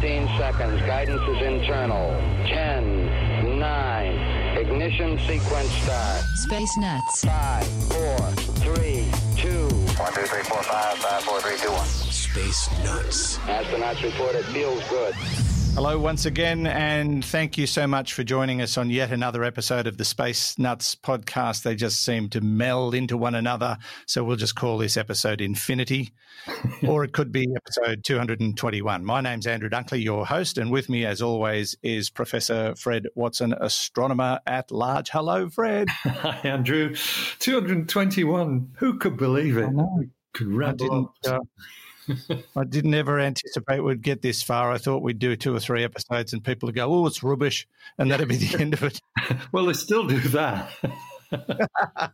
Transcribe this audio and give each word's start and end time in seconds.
15 0.00 0.28
seconds. 0.36 0.80
Guidance 0.82 1.22
is 1.22 1.42
internal. 1.42 2.10
10, 2.46 3.58
9, 3.58 4.58
ignition 4.58 5.18
sequence 5.20 5.70
start. 5.70 6.22
Space 6.34 6.76
Nuts. 6.76 7.24
5, 7.24 7.66
4, 7.66 8.18
3, 8.74 9.10
2. 9.36 9.48
1, 9.48 10.12
2, 10.12 10.22
3, 10.22 10.42
4, 10.42 10.62
5, 10.62 10.98
5, 10.98 11.22
4, 11.22 11.40
3, 11.40 11.56
2, 11.56 11.70
1. 11.72 11.86
Space 11.86 12.84
Nuts. 12.84 13.38
Astronauts 13.38 14.02
report 14.02 14.34
it 14.34 14.44
feels 14.46 14.86
good. 14.90 15.14
Hello, 15.76 15.98
once 15.98 16.24
again, 16.24 16.66
and 16.66 17.22
thank 17.22 17.58
you 17.58 17.66
so 17.66 17.86
much 17.86 18.14
for 18.14 18.24
joining 18.24 18.62
us 18.62 18.78
on 18.78 18.88
yet 18.88 19.12
another 19.12 19.44
episode 19.44 19.86
of 19.86 19.98
the 19.98 20.06
Space 20.06 20.58
Nuts 20.58 20.94
podcast. 20.94 21.64
They 21.64 21.76
just 21.76 22.02
seem 22.02 22.30
to 22.30 22.40
meld 22.40 22.94
into 22.94 23.18
one 23.18 23.34
another, 23.34 23.76
so 24.06 24.24
we'll 24.24 24.36
just 24.36 24.54
call 24.54 24.78
this 24.78 24.96
episode 24.96 25.42
Infinity, 25.42 26.14
or 26.88 27.04
it 27.04 27.12
could 27.12 27.30
be 27.30 27.46
episode 27.54 28.04
221. 28.04 29.04
My 29.04 29.20
name's 29.20 29.46
Andrew 29.46 29.68
Dunkley, 29.68 30.02
your 30.02 30.24
host, 30.24 30.56
and 30.56 30.70
with 30.70 30.88
me, 30.88 31.04
as 31.04 31.20
always, 31.20 31.76
is 31.82 32.08
Professor 32.08 32.74
Fred 32.74 33.08
Watson, 33.14 33.52
astronomer 33.52 34.40
at 34.46 34.70
large. 34.72 35.10
Hello, 35.10 35.50
Fred. 35.50 35.90
Hi, 35.90 36.40
Andrew. 36.42 36.94
221. 37.38 38.70
Who 38.78 38.98
could 38.98 39.18
believe 39.18 39.58
it? 39.58 39.68
Could 40.32 40.64
I 40.64 40.68
up. 40.68 40.70
uh, 40.70 40.70
I 40.70 40.72
didn't 40.72 41.08
ever 42.94 43.20
anticipate 43.20 43.80
we'd 43.80 44.02
get 44.02 44.22
this 44.22 44.42
far. 44.42 44.72
I 44.72 44.78
thought 44.78 45.02
we'd 45.02 45.18
do 45.18 45.36
two 45.36 45.54
or 45.54 45.60
three 45.60 45.84
episodes 45.84 46.32
and 46.32 46.42
people 46.42 46.66
would 46.66 46.74
go, 46.74 46.92
oh, 46.92 47.06
it's 47.06 47.22
rubbish. 47.22 47.66
And 47.98 48.10
that'd 48.10 48.28
be 48.28 48.36
the 48.36 48.60
end 48.60 48.74
of 48.74 48.82
it. 48.82 49.00
Well, 49.52 49.66
they 49.66 49.72
still 49.72 50.06
do 50.06 50.20
that. 50.20 50.70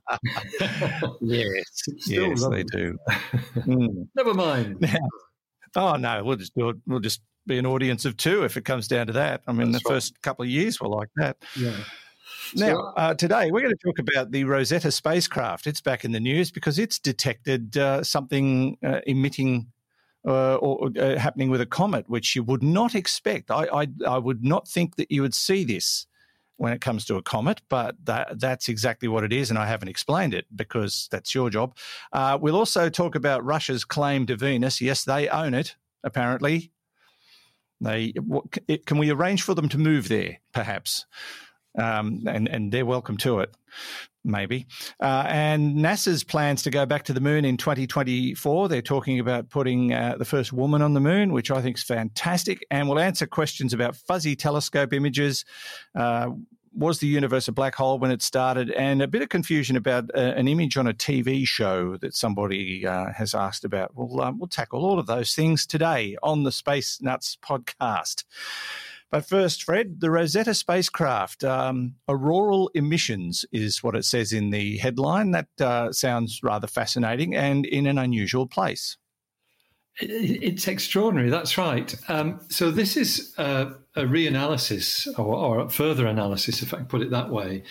Yes. 1.20 1.64
Still 1.98 2.28
yes, 2.28 2.48
they 2.48 2.62
do. 2.64 2.98
Mm. 3.54 4.08
Never 4.16 4.34
mind. 4.34 4.84
Oh, 5.76 5.96
no, 5.96 6.24
we'll 6.24 6.36
just 6.36 6.54
do 6.54 6.70
it. 6.70 6.76
We'll 6.86 7.00
just 7.00 7.20
be 7.46 7.58
an 7.58 7.66
audience 7.66 8.04
of 8.04 8.16
two 8.16 8.44
if 8.44 8.56
it 8.56 8.64
comes 8.64 8.88
down 8.88 9.06
to 9.08 9.12
that. 9.14 9.42
I 9.46 9.52
mean, 9.52 9.72
That's 9.72 9.84
the 9.84 9.90
right. 9.90 9.96
first 9.96 10.20
couple 10.22 10.44
of 10.44 10.48
years 10.48 10.80
were 10.80 10.88
like 10.88 11.08
that. 11.16 11.36
Yeah. 11.56 11.76
Now, 12.54 12.92
uh, 12.96 13.14
today 13.14 13.50
we're 13.50 13.60
going 13.62 13.74
to 13.74 13.84
talk 13.84 13.98
about 13.98 14.30
the 14.30 14.44
Rosetta 14.44 14.90
spacecraft. 14.90 15.66
It's 15.66 15.80
back 15.80 16.04
in 16.04 16.12
the 16.12 16.20
news 16.20 16.50
because 16.50 16.78
it's 16.78 16.98
detected 16.98 17.76
uh, 17.76 18.04
something 18.04 18.76
uh, 18.84 19.00
emitting 19.06 19.71
uh, 20.26 20.56
or 20.56 20.90
uh, 20.98 21.18
happening 21.18 21.50
with 21.50 21.60
a 21.60 21.66
comet, 21.66 22.08
which 22.08 22.36
you 22.36 22.42
would 22.44 22.62
not 22.62 22.94
expect. 22.94 23.50
I, 23.50 23.66
I, 23.72 23.86
I 24.06 24.18
would 24.18 24.44
not 24.44 24.68
think 24.68 24.96
that 24.96 25.10
you 25.10 25.22
would 25.22 25.34
see 25.34 25.64
this 25.64 26.06
when 26.56 26.72
it 26.72 26.80
comes 26.80 27.04
to 27.06 27.16
a 27.16 27.22
comet, 27.22 27.60
but 27.68 27.96
that, 28.04 28.38
that's 28.38 28.68
exactly 28.68 29.08
what 29.08 29.24
it 29.24 29.32
is, 29.32 29.50
and 29.50 29.58
I 29.58 29.66
haven't 29.66 29.88
explained 29.88 30.32
it 30.32 30.46
because 30.54 31.08
that's 31.10 31.34
your 31.34 31.50
job. 31.50 31.76
Uh, 32.12 32.38
we'll 32.40 32.56
also 32.56 32.88
talk 32.88 33.14
about 33.16 33.44
Russia's 33.44 33.84
claim 33.84 34.26
to 34.26 34.36
Venus. 34.36 34.80
Yes, 34.80 35.04
they 35.04 35.28
own 35.28 35.54
it, 35.54 35.74
apparently. 36.04 36.70
They 37.80 38.12
what, 38.24 38.44
it, 38.68 38.86
can 38.86 38.98
we 38.98 39.10
arrange 39.10 39.42
for 39.42 39.54
them 39.54 39.68
to 39.70 39.78
move 39.78 40.08
there, 40.08 40.38
perhaps? 40.52 41.04
Um, 41.78 42.24
and 42.26 42.48
and 42.48 42.70
they're 42.70 42.86
welcome 42.86 43.16
to 43.18 43.40
it, 43.40 43.54
maybe. 44.24 44.66
Uh, 45.00 45.24
and 45.26 45.76
NASA's 45.76 46.22
plans 46.22 46.62
to 46.64 46.70
go 46.70 46.84
back 46.84 47.04
to 47.04 47.12
the 47.12 47.20
moon 47.20 47.44
in 47.44 47.56
2024. 47.56 48.68
They're 48.68 48.82
talking 48.82 49.18
about 49.18 49.48
putting 49.48 49.92
uh, 49.92 50.16
the 50.18 50.24
first 50.24 50.52
woman 50.52 50.82
on 50.82 50.94
the 50.94 51.00
moon, 51.00 51.32
which 51.32 51.50
I 51.50 51.62
think 51.62 51.78
is 51.78 51.82
fantastic. 51.82 52.66
And 52.70 52.88
we'll 52.88 52.98
answer 52.98 53.26
questions 53.26 53.72
about 53.72 53.96
fuzzy 53.96 54.36
telescope 54.36 54.92
images. 54.92 55.44
Uh, 55.94 56.30
was 56.74 56.98
the 56.98 57.06
universe 57.06 57.48
a 57.48 57.52
black 57.52 57.74
hole 57.74 57.98
when 57.98 58.10
it 58.10 58.22
started? 58.22 58.70
And 58.70 59.02
a 59.02 59.08
bit 59.08 59.22
of 59.22 59.28
confusion 59.28 59.76
about 59.76 60.10
uh, 60.14 60.20
an 60.20 60.48
image 60.48 60.76
on 60.76 60.86
a 60.86 60.94
TV 60.94 61.46
show 61.46 61.96
that 61.98 62.14
somebody 62.14 62.86
uh, 62.86 63.12
has 63.12 63.34
asked 63.34 63.64
about. 63.64 63.92
We'll, 63.94 64.20
um, 64.20 64.38
we'll 64.38 64.48
tackle 64.48 64.84
all 64.84 64.98
of 64.98 65.06
those 65.06 65.34
things 65.34 65.66
today 65.66 66.16
on 66.22 66.44
the 66.44 66.52
Space 66.52 67.00
Nuts 67.00 67.36
podcast. 67.42 68.24
But 69.12 69.28
first, 69.28 69.62
Fred, 69.64 70.00
the 70.00 70.10
Rosetta 70.10 70.54
spacecraft, 70.54 71.44
um, 71.44 71.96
auroral 72.08 72.70
emissions 72.74 73.44
is 73.52 73.82
what 73.82 73.94
it 73.94 74.06
says 74.06 74.32
in 74.32 74.48
the 74.48 74.78
headline. 74.78 75.32
That 75.32 75.48
uh, 75.60 75.92
sounds 75.92 76.40
rather 76.42 76.66
fascinating 76.66 77.36
and 77.36 77.66
in 77.66 77.86
an 77.86 77.98
unusual 77.98 78.46
place. 78.46 78.96
It's 80.00 80.66
extraordinary. 80.66 81.28
That's 81.28 81.58
right. 81.58 81.94
Um, 82.08 82.40
so 82.48 82.70
this 82.70 82.96
is 82.96 83.34
uh, 83.36 83.74
a 83.94 84.04
reanalysis 84.04 85.06
or, 85.18 85.36
or 85.36 85.60
a 85.60 85.68
further 85.68 86.06
analysis, 86.06 86.62
if 86.62 86.72
I 86.72 86.78
can 86.78 86.86
put 86.86 87.02
it 87.02 87.10
that 87.10 87.28
way, 87.28 87.64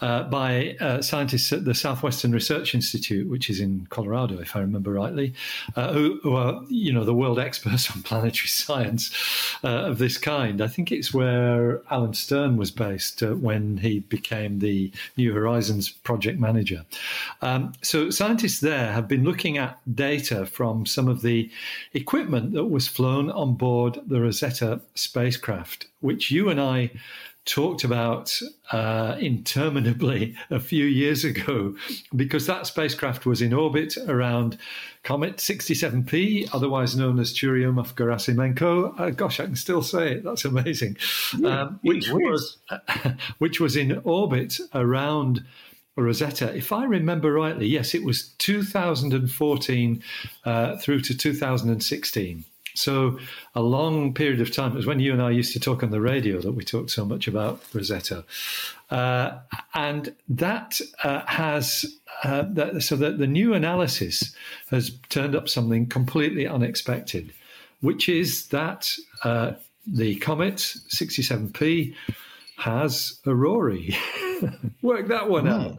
uh, 0.00 0.24
by 0.24 0.76
uh, 0.80 1.00
scientists 1.00 1.52
at 1.52 1.64
the 1.64 1.74
Southwestern 1.74 2.32
Research 2.32 2.74
Institute, 2.74 3.28
which 3.28 3.48
is 3.48 3.60
in 3.60 3.86
Colorado, 3.90 4.38
if 4.38 4.54
I 4.54 4.60
remember 4.60 4.92
rightly, 4.92 5.34
uh, 5.74 5.92
who, 5.92 6.20
who 6.22 6.34
are 6.34 6.62
you 6.68 6.92
know 6.92 7.04
the 7.04 7.14
world 7.14 7.38
experts 7.46 7.90
on 7.90 8.02
planetary 8.02 8.48
science 8.48 9.10
uh, 9.64 9.86
of 9.86 9.98
this 9.98 10.18
kind. 10.18 10.60
I 10.60 10.68
think 10.68 10.92
it's 10.92 11.14
where 11.14 11.82
Alan 11.90 12.14
Stern 12.14 12.56
was 12.56 12.70
based 12.70 13.22
uh, 13.22 13.34
when 13.34 13.78
he 13.78 14.00
became 14.00 14.58
the 14.58 14.92
New 15.16 15.32
Horizons 15.32 15.88
project 15.88 16.38
manager. 16.38 16.84
Um, 17.42 17.72
so 17.82 18.10
scientists 18.10 18.60
there 18.60 18.92
have 18.92 19.08
been 19.08 19.24
looking 19.24 19.58
at 19.58 19.78
data 19.94 20.46
from 20.46 20.86
some 20.86 21.08
of 21.08 21.22
the 21.22 21.50
equipment 21.94 22.52
that 22.52 22.66
was 22.66 22.88
flown 22.88 23.30
on 23.30 23.54
board 23.54 23.98
the 24.06 24.20
Rosetta 24.20 24.80
spacecraft, 24.94 25.86
which 26.00 26.30
you 26.30 26.48
and 26.48 26.60
I 26.60 26.90
talked 27.46 27.84
about 27.84 28.38
uh, 28.72 29.16
interminably 29.18 30.36
a 30.50 30.60
few 30.60 30.84
years 30.84 31.24
ago, 31.24 31.74
because 32.14 32.46
that 32.46 32.66
spacecraft 32.66 33.24
was 33.24 33.40
in 33.40 33.54
orbit 33.54 33.96
around 34.08 34.58
Comet 35.02 35.36
67P, 35.36 36.50
otherwise 36.52 36.96
known 36.96 37.18
as 37.18 37.32
Churyumov-Gerasimenko. 37.32 39.00
Uh, 39.00 39.10
gosh, 39.10 39.40
I 39.40 39.46
can 39.46 39.56
still 39.56 39.82
say 39.82 40.14
it. 40.14 40.24
That's 40.24 40.44
amazing. 40.44 40.96
Um, 41.44 41.78
which 41.82 42.10
was 42.10 42.58
which 43.38 43.60
was 43.60 43.76
in 43.76 44.00
orbit 44.04 44.58
around 44.74 45.44
Rosetta. 45.96 46.54
If 46.54 46.72
I 46.72 46.84
remember 46.84 47.32
rightly, 47.32 47.66
yes, 47.66 47.94
it 47.94 48.04
was 48.04 48.28
2014 48.38 50.02
uh, 50.44 50.76
through 50.76 51.00
to 51.00 51.16
2016. 51.16 52.44
So 52.78 53.18
a 53.54 53.60
long 53.60 54.14
period 54.14 54.40
of 54.40 54.52
time. 54.52 54.72
It 54.72 54.76
was 54.76 54.86
when 54.86 55.00
you 55.00 55.12
and 55.12 55.22
I 55.22 55.30
used 55.30 55.52
to 55.54 55.60
talk 55.60 55.82
on 55.82 55.90
the 55.90 56.00
radio 56.00 56.40
that 56.40 56.52
we 56.52 56.64
talked 56.64 56.90
so 56.90 57.04
much 57.04 57.26
about 57.26 57.62
Rosetta, 57.72 58.24
uh, 58.90 59.38
and 59.74 60.14
that 60.28 60.80
uh, 61.02 61.24
has 61.26 61.86
uh, 62.22 62.44
that, 62.50 62.82
so 62.82 62.96
that 62.96 63.18
the 63.18 63.26
new 63.26 63.54
analysis 63.54 64.34
has 64.70 64.96
turned 65.08 65.34
up 65.34 65.48
something 65.48 65.86
completely 65.86 66.46
unexpected, 66.46 67.32
which 67.80 68.08
is 68.08 68.48
that 68.48 68.96
uh, 69.24 69.52
the 69.86 70.16
comet 70.16 70.56
67P 70.56 71.94
has 72.56 73.20
a. 73.26 73.96
Work 74.82 75.08
that 75.08 75.28
one 75.28 75.48
out. 75.48 75.78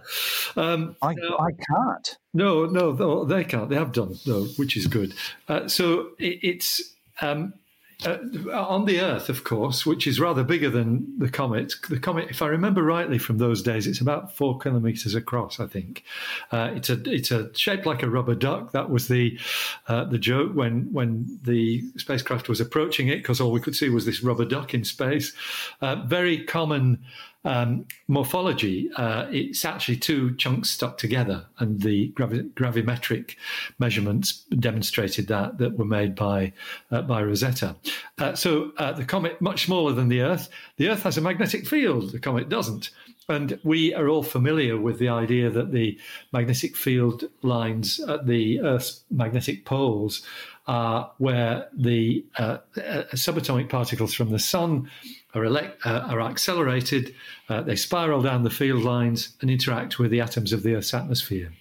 Um, 0.55 0.95
I, 1.01 1.09
I 1.39 1.51
can't. 1.51 2.17
no, 2.33 2.65
no, 2.65 2.91
no, 2.91 3.25
they 3.25 3.43
can't. 3.43 3.69
They 3.69 3.75
have 3.75 3.91
done, 3.91 4.15
though, 4.25 4.45
which 4.57 4.75
is 4.77 4.87
good. 4.87 5.13
Uh, 5.47 5.67
so 5.67 6.09
it, 6.19 6.39
it's 6.41 6.95
um, 7.21 7.53
uh, 8.05 8.17
on 8.53 8.85
the 8.85 8.99
Earth, 8.99 9.27
of 9.27 9.43
course, 9.43 9.83
which 9.83 10.05
is 10.05 10.19
rather 10.19 10.43
bigger 10.43 10.69
than 10.69 11.17
the 11.17 11.29
comet. 11.29 11.73
The 11.89 11.99
comet, 11.99 12.29
if 12.29 12.43
I 12.43 12.47
remember 12.47 12.83
rightly 12.83 13.17
from 13.17 13.39
those 13.39 13.63
days, 13.63 13.87
it's 13.87 14.01
about 14.01 14.35
four 14.35 14.59
kilometers 14.59 15.15
across. 15.15 15.59
I 15.59 15.65
think 15.65 16.03
uh, 16.51 16.71
it's 16.75 16.91
a 16.91 17.01
it's 17.09 17.31
a 17.31 17.51
shaped 17.57 17.87
like 17.87 18.03
a 18.03 18.09
rubber 18.09 18.35
duck. 18.35 18.71
That 18.71 18.91
was 18.91 19.07
the 19.07 19.39
uh, 19.87 20.03
the 20.05 20.19
joke 20.19 20.53
when 20.53 20.93
when 20.93 21.39
the 21.41 21.81
spacecraft 21.97 22.49
was 22.49 22.61
approaching 22.61 23.07
it, 23.07 23.17
because 23.17 23.41
all 23.41 23.51
we 23.51 23.61
could 23.61 23.75
see 23.75 23.89
was 23.89 24.05
this 24.05 24.21
rubber 24.21 24.45
duck 24.45 24.75
in 24.75 24.83
space. 24.83 25.33
Uh, 25.81 25.95
very 26.05 26.43
common 26.43 27.03
um, 27.47 27.85
morphology, 28.09 28.89
uh, 28.97 29.27
it's 29.31 29.63
actually 29.63 29.95
two 29.95 30.35
chunks 30.35 30.69
stuck 30.69 30.97
together, 30.97 31.45
and 31.59 31.81
the 31.81 32.09
gravi- 32.09 32.49
gravimetric 32.55 33.35
measurements 33.79 34.43
demonstrated 34.59 35.27
that 35.27 35.57
that 35.57 35.77
were 35.77 35.85
made 35.85 36.13
by 36.13 36.51
uh, 36.91 37.01
by 37.03 37.23
Rosetta. 37.23 37.77
Uh, 38.17 38.35
so 38.35 38.73
uh, 38.77 38.91
the 38.91 39.05
comet 39.05 39.39
much 39.41 39.65
smaller 39.65 39.93
than 39.93 40.09
the 40.09 40.21
Earth. 40.21 40.49
The 40.75 40.89
Earth 40.89 41.03
has 41.03 41.17
a 41.17 41.21
magnetic 41.21 41.65
field. 41.65 42.11
The 42.11 42.19
comet 42.19 42.49
doesn't. 42.49 42.89
And 43.29 43.59
we 43.63 43.93
are 43.93 44.07
all 44.07 44.23
familiar 44.23 44.79
with 44.79 44.99
the 44.99 45.09
idea 45.09 45.49
that 45.49 45.71
the 45.71 45.97
magnetic 46.31 46.75
field 46.75 47.25
lines 47.41 47.99
at 47.99 48.25
the 48.25 48.61
Earth's 48.61 49.03
magnetic 49.09 49.65
poles 49.65 50.21
are 50.67 51.11
where 51.17 51.67
the 51.73 52.25
uh, 52.37 52.57
uh, 52.77 53.03
subatomic 53.13 53.69
particles 53.69 54.13
from 54.13 54.31
the 54.31 54.39
sun 54.39 54.89
are, 55.37 55.45
elect- 55.45 55.85
uh, 55.85 56.07
are 56.09 56.21
accelerated, 56.21 57.13
uh, 57.49 57.61
they 57.61 57.75
spiral 57.75 58.21
down 58.21 58.43
the 58.43 58.49
field 58.49 58.83
lines 58.83 59.35
and 59.41 59.49
interact 59.49 59.99
with 59.99 60.11
the 60.11 60.21
atoms 60.21 60.53
of 60.53 60.63
the 60.63 60.75
Earth's 60.75 60.93
atmosphere 60.93 61.51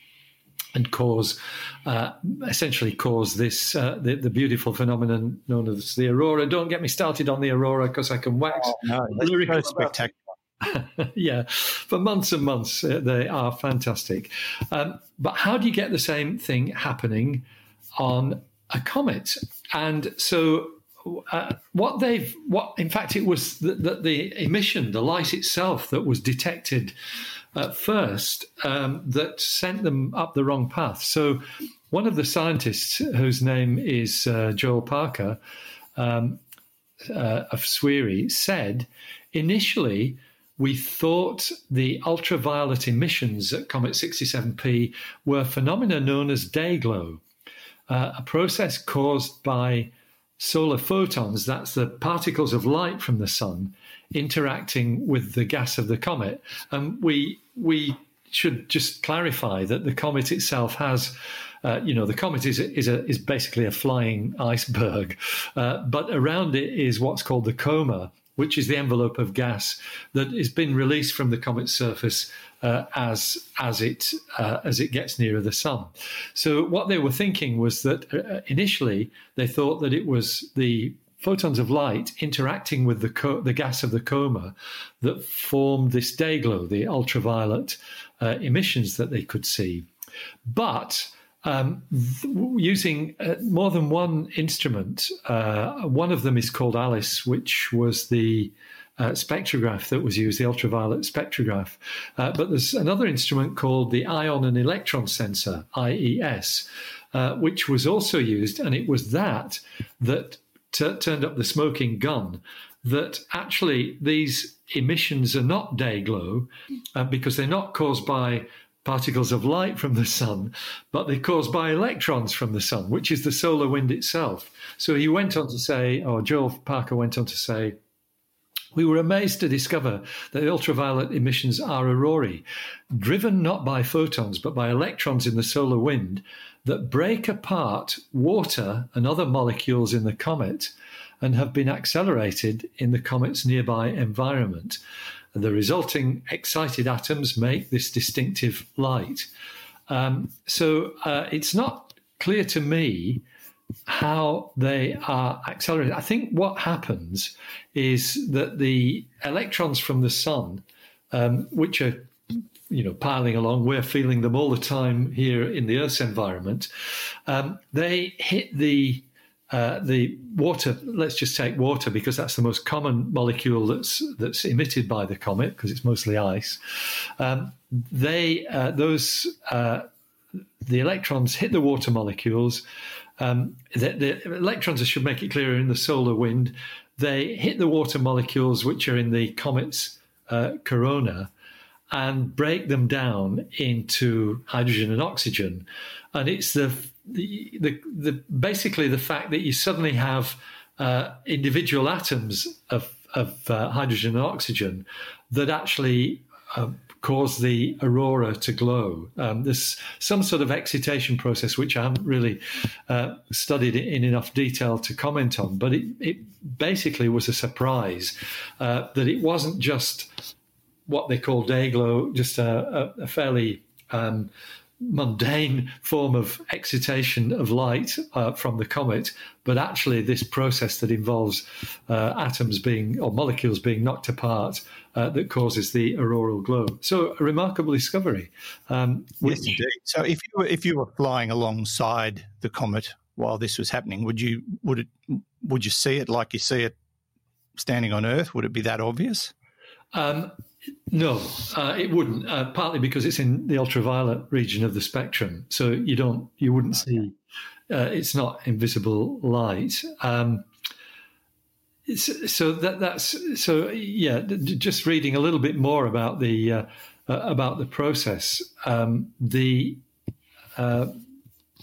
and 0.74 0.90
cause, 0.90 1.40
uh, 1.86 2.12
essentially 2.46 2.92
cause 2.92 3.36
this, 3.36 3.74
uh, 3.74 3.98
the, 4.00 4.14
the 4.14 4.30
beautiful 4.30 4.74
phenomenon 4.74 5.40
known 5.48 5.68
as 5.68 5.94
the 5.96 6.08
aurora. 6.08 6.46
Don't 6.46 6.68
get 6.68 6.82
me 6.82 6.88
started 6.88 7.28
on 7.28 7.40
the 7.40 7.50
aurora 7.50 7.88
because 7.88 8.10
I 8.10 8.18
can 8.18 8.38
wax 8.38 8.68
No, 8.84 9.06
that's 9.18 9.30
so 9.30 9.60
spectacular. 9.60 10.26
yeah, 11.14 11.44
for 11.48 11.98
months 11.98 12.32
and 12.32 12.42
months, 12.42 12.82
uh, 12.84 13.00
they 13.00 13.28
are 13.28 13.52
fantastic. 13.52 14.30
Um, 14.70 14.98
but 15.18 15.36
how 15.36 15.58
do 15.58 15.66
you 15.66 15.72
get 15.72 15.90
the 15.90 15.98
same 15.98 16.38
thing 16.38 16.68
happening 16.68 17.44
on 17.98 18.42
a 18.70 18.80
comet? 18.80 19.36
And 19.72 20.14
so, 20.16 20.70
uh, 21.32 21.54
what 21.72 22.00
they've 22.00 22.34
what 22.48 22.74
in 22.78 22.88
fact 22.88 23.16
it 23.16 23.26
was 23.26 23.58
that 23.60 23.82
the, 23.82 23.94
the, 23.96 24.44
emission, 24.44 24.92
the 24.92 25.02
light 25.02 25.34
itself, 25.34 25.90
that 25.90 26.02
was 26.02 26.20
detected 26.20 26.92
at 27.54 27.76
first 27.76 28.44
um, 28.64 29.02
that 29.06 29.40
sent 29.40 29.82
them 29.82 30.14
up 30.14 30.34
the 30.34 30.44
wrong 30.44 30.68
path. 30.68 31.02
So 31.02 31.40
one 31.90 32.06
of 32.06 32.16
the 32.16 32.24
scientists, 32.24 32.98
whose 32.98 33.42
name 33.42 33.78
is 33.78 34.26
uh, 34.26 34.52
Joel 34.52 34.82
Parker 34.82 35.38
um, 35.96 36.38
uh, 37.10 37.44
of 37.50 37.60
SwRI, 37.60 38.30
said 38.30 38.86
initially 39.32 40.18
we 40.58 40.74
thought 40.74 41.50
the 41.70 42.00
ultraviolet 42.06 42.88
emissions 42.88 43.52
at 43.52 43.68
Comet 43.68 43.92
67P 43.92 44.94
were 45.24 45.44
phenomena 45.44 46.00
known 46.00 46.30
as 46.30 46.48
dayglow, 46.48 47.20
uh, 47.88 48.12
a 48.16 48.22
process 48.22 48.78
caused 48.78 49.42
by 49.42 49.90
solar 50.38 50.78
photons, 50.78 51.46
that's 51.46 51.74
the 51.74 51.86
particles 51.86 52.52
of 52.52 52.66
light 52.66 53.00
from 53.00 53.18
the 53.18 53.26
sun, 53.26 53.74
interacting 54.14 55.06
with 55.06 55.32
the 55.34 55.44
gas 55.44 55.78
of 55.78 55.88
the 55.88 55.96
comet. 55.96 56.42
And 56.70 57.02
we, 57.02 57.40
we 57.56 57.96
should 58.30 58.68
just 58.68 59.02
clarify 59.02 59.64
that 59.64 59.84
the 59.84 59.94
comet 59.94 60.32
itself 60.32 60.74
has 60.74 61.16
uh, 61.64 61.80
you 61.82 61.94
know, 61.94 62.06
the 62.06 62.14
comet 62.14 62.46
is 62.46 62.60
is 62.60 62.86
a, 62.86 63.04
is 63.06 63.18
basically 63.18 63.64
a 63.64 63.72
flying 63.72 64.34
iceberg, 64.38 65.18
uh, 65.56 65.78
but 65.78 66.08
around 66.10 66.54
it 66.54 66.72
is 66.72 67.00
what's 67.00 67.24
called 67.24 67.44
the 67.44 67.52
coma, 67.52 68.12
which 68.36 68.56
is 68.56 68.68
the 68.68 68.76
envelope 68.76 69.18
of 69.18 69.34
gas 69.34 69.80
that 70.12 70.30
has 70.32 70.48
been 70.48 70.76
released 70.76 71.14
from 71.14 71.30
the 71.30 71.38
comet's 71.38 71.72
surface 71.72 72.30
uh, 72.62 72.84
as 72.94 73.36
as 73.58 73.80
it 73.80 74.12
uh, 74.38 74.58
as 74.64 74.80
it 74.80 74.92
gets 74.92 75.18
nearer 75.18 75.40
the 75.40 75.52
sun. 75.52 75.84
So 76.34 76.64
what 76.64 76.88
they 76.88 76.98
were 76.98 77.12
thinking 77.12 77.58
was 77.58 77.82
that 77.82 78.12
uh, 78.12 78.40
initially 78.46 79.10
they 79.34 79.46
thought 79.46 79.80
that 79.80 79.92
it 79.92 80.06
was 80.06 80.50
the 80.54 80.94
photons 81.18 81.58
of 81.58 81.70
light 81.70 82.12
interacting 82.20 82.84
with 82.84 83.00
the 83.00 83.08
co- 83.08 83.40
the 83.40 83.52
gas 83.52 83.82
of 83.82 83.90
the 83.90 84.00
coma 84.00 84.54
that 85.02 85.24
formed 85.24 85.92
this 85.92 86.14
day 86.14 86.38
glow, 86.38 86.66
the 86.66 86.86
ultraviolet 86.86 87.76
uh, 88.20 88.38
emissions 88.40 88.96
that 88.96 89.10
they 89.10 89.22
could 89.22 89.44
see. 89.44 89.84
But 90.46 91.10
um, 91.44 91.82
th- 91.92 92.34
using 92.56 93.14
uh, 93.20 93.36
more 93.42 93.70
than 93.70 93.88
one 93.88 94.30
instrument. 94.36 95.10
Uh, 95.26 95.82
one 95.82 96.10
of 96.10 96.22
them 96.22 96.36
is 96.36 96.50
called 96.50 96.74
ALICE, 96.74 97.24
which 97.24 97.72
was 97.72 98.08
the 98.08 98.52
uh, 98.98 99.10
spectrograph 99.10 99.88
that 99.88 100.02
was 100.02 100.16
used, 100.16 100.38
the 100.38 100.46
ultraviolet 100.46 101.00
spectrograph. 101.00 101.76
Uh, 102.16 102.32
but 102.32 102.48
there's 102.48 102.74
another 102.74 103.06
instrument 103.06 103.56
called 103.56 103.90
the 103.90 104.06
ion 104.06 104.44
and 104.44 104.56
electron 104.56 105.06
sensor, 105.06 105.66
IES, 105.76 106.68
uh, 107.12 107.34
which 107.36 107.68
was 107.68 107.86
also 107.86 108.18
used, 108.18 108.58
and 108.58 108.74
it 108.74 108.88
was 108.88 109.10
that 109.12 109.60
that 110.00 110.38
t- 110.72 110.96
turned 110.96 111.24
up 111.24 111.36
the 111.36 111.44
smoking 111.44 111.98
gun. 111.98 112.40
That 112.84 113.20
actually 113.32 113.98
these 114.00 114.56
emissions 114.74 115.34
are 115.34 115.42
not 115.42 115.76
day 115.76 116.00
glow 116.00 116.46
uh, 116.94 117.02
because 117.02 117.36
they're 117.36 117.46
not 117.46 117.74
caused 117.74 118.06
by 118.06 118.46
particles 118.84 119.32
of 119.32 119.44
light 119.44 119.76
from 119.78 119.94
the 119.94 120.06
sun, 120.06 120.54
but 120.92 121.08
they're 121.08 121.18
caused 121.18 121.52
by 121.52 121.72
electrons 121.72 122.32
from 122.32 122.52
the 122.52 122.60
sun, 122.60 122.88
which 122.88 123.10
is 123.10 123.24
the 123.24 123.32
solar 123.32 123.66
wind 123.66 123.90
itself. 123.90 124.48
So 124.78 124.94
he 124.94 125.08
went 125.08 125.36
on 125.36 125.48
to 125.48 125.58
say, 125.58 126.04
or 126.04 126.22
Joel 126.22 126.50
Parker 126.64 126.94
went 126.94 127.18
on 127.18 127.26
to 127.26 127.36
say, 127.36 127.74
we 128.76 128.84
were 128.84 128.98
amazed 128.98 129.40
to 129.40 129.48
discover 129.48 130.02
that 130.30 130.48
ultraviolet 130.48 131.10
emissions 131.10 131.58
are 131.60 131.88
aurorae, 131.88 132.44
driven 132.96 133.42
not 133.42 133.64
by 133.64 133.82
photons 133.82 134.38
but 134.38 134.54
by 134.54 134.70
electrons 134.70 135.26
in 135.26 135.34
the 135.34 135.42
solar 135.42 135.78
wind 135.78 136.22
that 136.66 136.90
break 136.90 137.26
apart 137.26 137.98
water 138.12 138.88
and 138.94 139.06
other 139.06 139.26
molecules 139.26 139.94
in 139.94 140.04
the 140.04 140.12
comet 140.12 140.72
and 141.20 141.34
have 141.34 141.52
been 141.52 141.68
accelerated 141.68 142.68
in 142.76 142.92
the 142.92 142.98
comet's 142.98 143.46
nearby 143.46 143.88
environment. 143.88 144.78
And 145.32 145.42
The 145.42 145.52
resulting 145.52 146.22
excited 146.30 146.86
atoms 146.86 147.36
make 147.36 147.70
this 147.70 147.90
distinctive 147.90 148.66
light. 148.76 149.26
Um, 149.88 150.30
so 150.46 150.92
uh, 151.04 151.28
it's 151.32 151.54
not 151.54 151.94
clear 152.20 152.44
to 152.44 152.60
me 152.60 153.22
how 153.86 154.52
they 154.56 154.96
are 155.06 155.40
accelerated. 155.48 155.92
I 155.92 156.00
think 156.00 156.30
what 156.30 156.58
happens 156.58 157.36
is 157.74 158.30
that 158.30 158.58
the 158.58 159.04
electrons 159.24 159.78
from 159.78 160.02
the 160.02 160.10
sun, 160.10 160.62
um, 161.12 161.48
which 161.50 161.80
are 161.80 162.08
you 162.68 162.82
know 162.82 162.94
piling 162.94 163.36
along, 163.36 163.64
we're 163.64 163.82
feeling 163.82 164.20
them 164.20 164.36
all 164.36 164.50
the 164.50 164.60
time 164.60 165.12
here 165.12 165.50
in 165.50 165.66
the 165.66 165.78
Earth's 165.78 166.00
environment. 166.00 166.68
Um, 167.26 167.58
they 167.72 168.14
hit 168.18 168.56
the 168.56 169.02
uh, 169.52 169.78
the 169.78 170.18
water, 170.34 170.76
let's 170.84 171.14
just 171.14 171.36
take 171.36 171.56
water 171.56 171.88
because 171.88 172.16
that's 172.16 172.34
the 172.34 172.42
most 172.42 172.64
common 172.64 173.12
molecule 173.12 173.66
that's 173.66 174.02
that's 174.18 174.44
emitted 174.44 174.88
by 174.88 175.06
the 175.06 175.14
comet 175.14 175.56
because 175.56 175.70
it's 175.70 175.84
mostly 175.84 176.16
ice. 176.16 176.58
Um, 177.20 177.52
they 177.92 178.46
uh, 178.48 178.72
those 178.72 179.26
uh, 179.50 179.82
the 180.66 180.80
electrons 180.80 181.36
hit 181.36 181.52
the 181.52 181.60
water 181.60 181.92
molecules. 181.92 182.62
Um, 183.18 183.56
the, 183.74 183.90
the, 183.90 184.34
electrons, 184.36 184.82
I 184.82 184.84
should 184.84 185.04
make 185.04 185.22
it 185.22 185.30
clearer, 185.30 185.54
in 185.56 185.68
the 185.68 185.76
solar 185.76 186.14
wind. 186.14 186.54
They 186.98 187.34
hit 187.36 187.58
the 187.58 187.68
water 187.68 187.98
molecules 187.98 188.64
which 188.64 188.88
are 188.88 188.96
in 188.96 189.10
the 189.10 189.32
comet's 189.32 189.98
uh, 190.28 190.52
corona 190.64 191.30
and 191.92 192.34
break 192.34 192.68
them 192.68 192.88
down 192.88 193.46
into 193.58 194.42
hydrogen 194.46 194.92
and 194.92 195.02
oxygen. 195.02 195.66
And 196.12 196.28
it's 196.28 196.52
the 196.52 196.72
the, 197.08 197.56
the, 197.60 197.80
the 197.86 198.12
basically 198.40 198.88
the 198.88 198.98
fact 198.98 199.30
that 199.30 199.40
you 199.40 199.52
suddenly 199.52 199.92
have 199.92 200.36
uh, 200.78 201.14
individual 201.24 201.88
atoms 201.88 202.48
of, 202.70 202.94
of 203.14 203.48
uh, 203.50 203.70
hydrogen 203.70 204.16
and 204.16 204.24
oxygen 204.24 204.84
that 205.30 205.48
actually 205.48 206.20
uh, 206.56 206.68
cause 207.06 207.38
the 207.38 207.78
aurora 207.82 208.34
to 208.34 208.50
glow. 208.50 209.08
Um, 209.16 209.44
there's 209.44 209.76
some 210.00 210.24
sort 210.24 210.42
of 210.42 210.50
excitation 210.50 211.16
process 211.16 211.56
which 211.56 211.76
I 211.76 211.84
haven't 211.84 212.04
really 212.04 212.40
uh, 212.88 213.14
studied 213.30 213.76
in 213.76 214.02
enough 214.02 214.34
detail 214.34 214.76
to 214.80 214.92
comment 214.92 215.38
on, 215.38 215.56
but 215.56 215.72
it, 215.72 215.84
it 216.00 216.16
basically 216.58 217.08
was 217.08 217.28
a 217.28 217.32
surprise 217.32 218.18
uh, 218.58 218.88
that 218.96 219.06
it 219.06 219.22
wasn't 219.22 219.60
just 219.60 220.34
what 220.86 221.08
they 221.08 221.16
call 221.16 221.44
day 221.44 221.70
glow, 221.70 222.12
just 222.12 222.38
a, 222.38 222.92
a, 222.98 223.02
a 223.02 223.06
fairly 223.06 223.62
um, 223.92 224.28
mundane 224.80 225.70
form 225.82 226.14
of 226.14 226.40
excitation 226.52 227.32
of 227.32 227.50
light 227.50 227.96
uh, 228.14 228.32
from 228.32 228.58
the 228.58 228.66
comet, 228.66 229.12
but 229.44 229.56
actually 229.56 230.02
this 230.02 230.22
process 230.22 230.80
that 230.80 230.90
involves 230.90 231.46
uh, 231.88 232.14
atoms 232.18 232.58
being 232.58 233.00
or 233.00 233.12
molecules 233.12 233.58
being 233.58 233.82
knocked 233.84 234.08
apart 234.08 234.60
uh, 234.96 235.10
that 235.10 235.30
causes 235.30 235.72
the 235.72 235.96
auroral 235.98 236.40
glow. 236.40 236.66
So 236.80 237.14
a 237.20 237.22
remarkable 237.22 237.72
discovery. 237.72 238.30
Um, 238.70 239.04
yes, 239.20 239.20
which, 239.20 239.38
indeed. 239.48 239.80
So 239.84 240.02
if 240.02 240.18
you 240.26 240.32
were, 240.34 240.46
if 240.46 240.64
you 240.64 240.78
were 240.78 240.86
flying 240.96 241.30
alongside 241.30 242.26
the 242.40 242.48
comet 242.48 242.94
while 243.14 243.38
this 243.38 243.58
was 243.58 243.70
happening, 243.70 244.04
would 244.04 244.20
you 244.20 244.42
would 244.64 244.80
it 244.80 244.88
would 245.46 245.64
you 245.64 245.70
see 245.70 245.98
it 245.98 246.08
like 246.08 246.32
you 246.32 246.38
see 246.38 246.62
it 246.62 246.76
standing 247.56 247.92
on 247.92 248.04
Earth? 248.04 248.34
Would 248.34 248.44
it 248.44 248.52
be 248.52 248.62
that 248.62 248.80
obvious? 248.80 249.34
Um, 249.92 250.32
no, 250.90 251.20
uh, 251.56 251.76
it 251.78 251.90
wouldn't. 251.90 252.28
Uh, 252.28 252.50
partly 252.50 252.78
because 252.80 253.04
it's 253.04 253.18
in 253.18 253.46
the 253.46 253.58
ultraviolet 253.58 254.24
region 254.30 254.64
of 254.64 254.74
the 254.74 254.80
spectrum, 254.80 255.46
so 255.48 255.70
you 255.70 255.94
don't, 255.94 256.28
you 256.38 256.52
wouldn't 256.52 256.76
see. 256.76 257.12
Uh, 257.70 257.88
it's 257.92 258.14
not 258.14 258.40
invisible 258.46 259.20
light. 259.20 259.82
Um, 260.02 260.44
so 261.94 262.52
that 262.52 262.80
that's 262.80 263.40
so 263.40 263.68
yeah. 263.70 264.20
Just 264.20 264.86
reading 264.86 265.14
a 265.14 265.20
little 265.20 265.38
bit 265.38 265.56
more 265.56 265.86
about 265.86 266.18
the 266.20 266.52
uh, 266.52 266.62
uh, 267.08 267.20
about 267.20 267.58
the 267.58 267.66
process. 267.66 268.42
Um, 268.64 269.12
the 269.20 269.76
uh, 270.56 270.86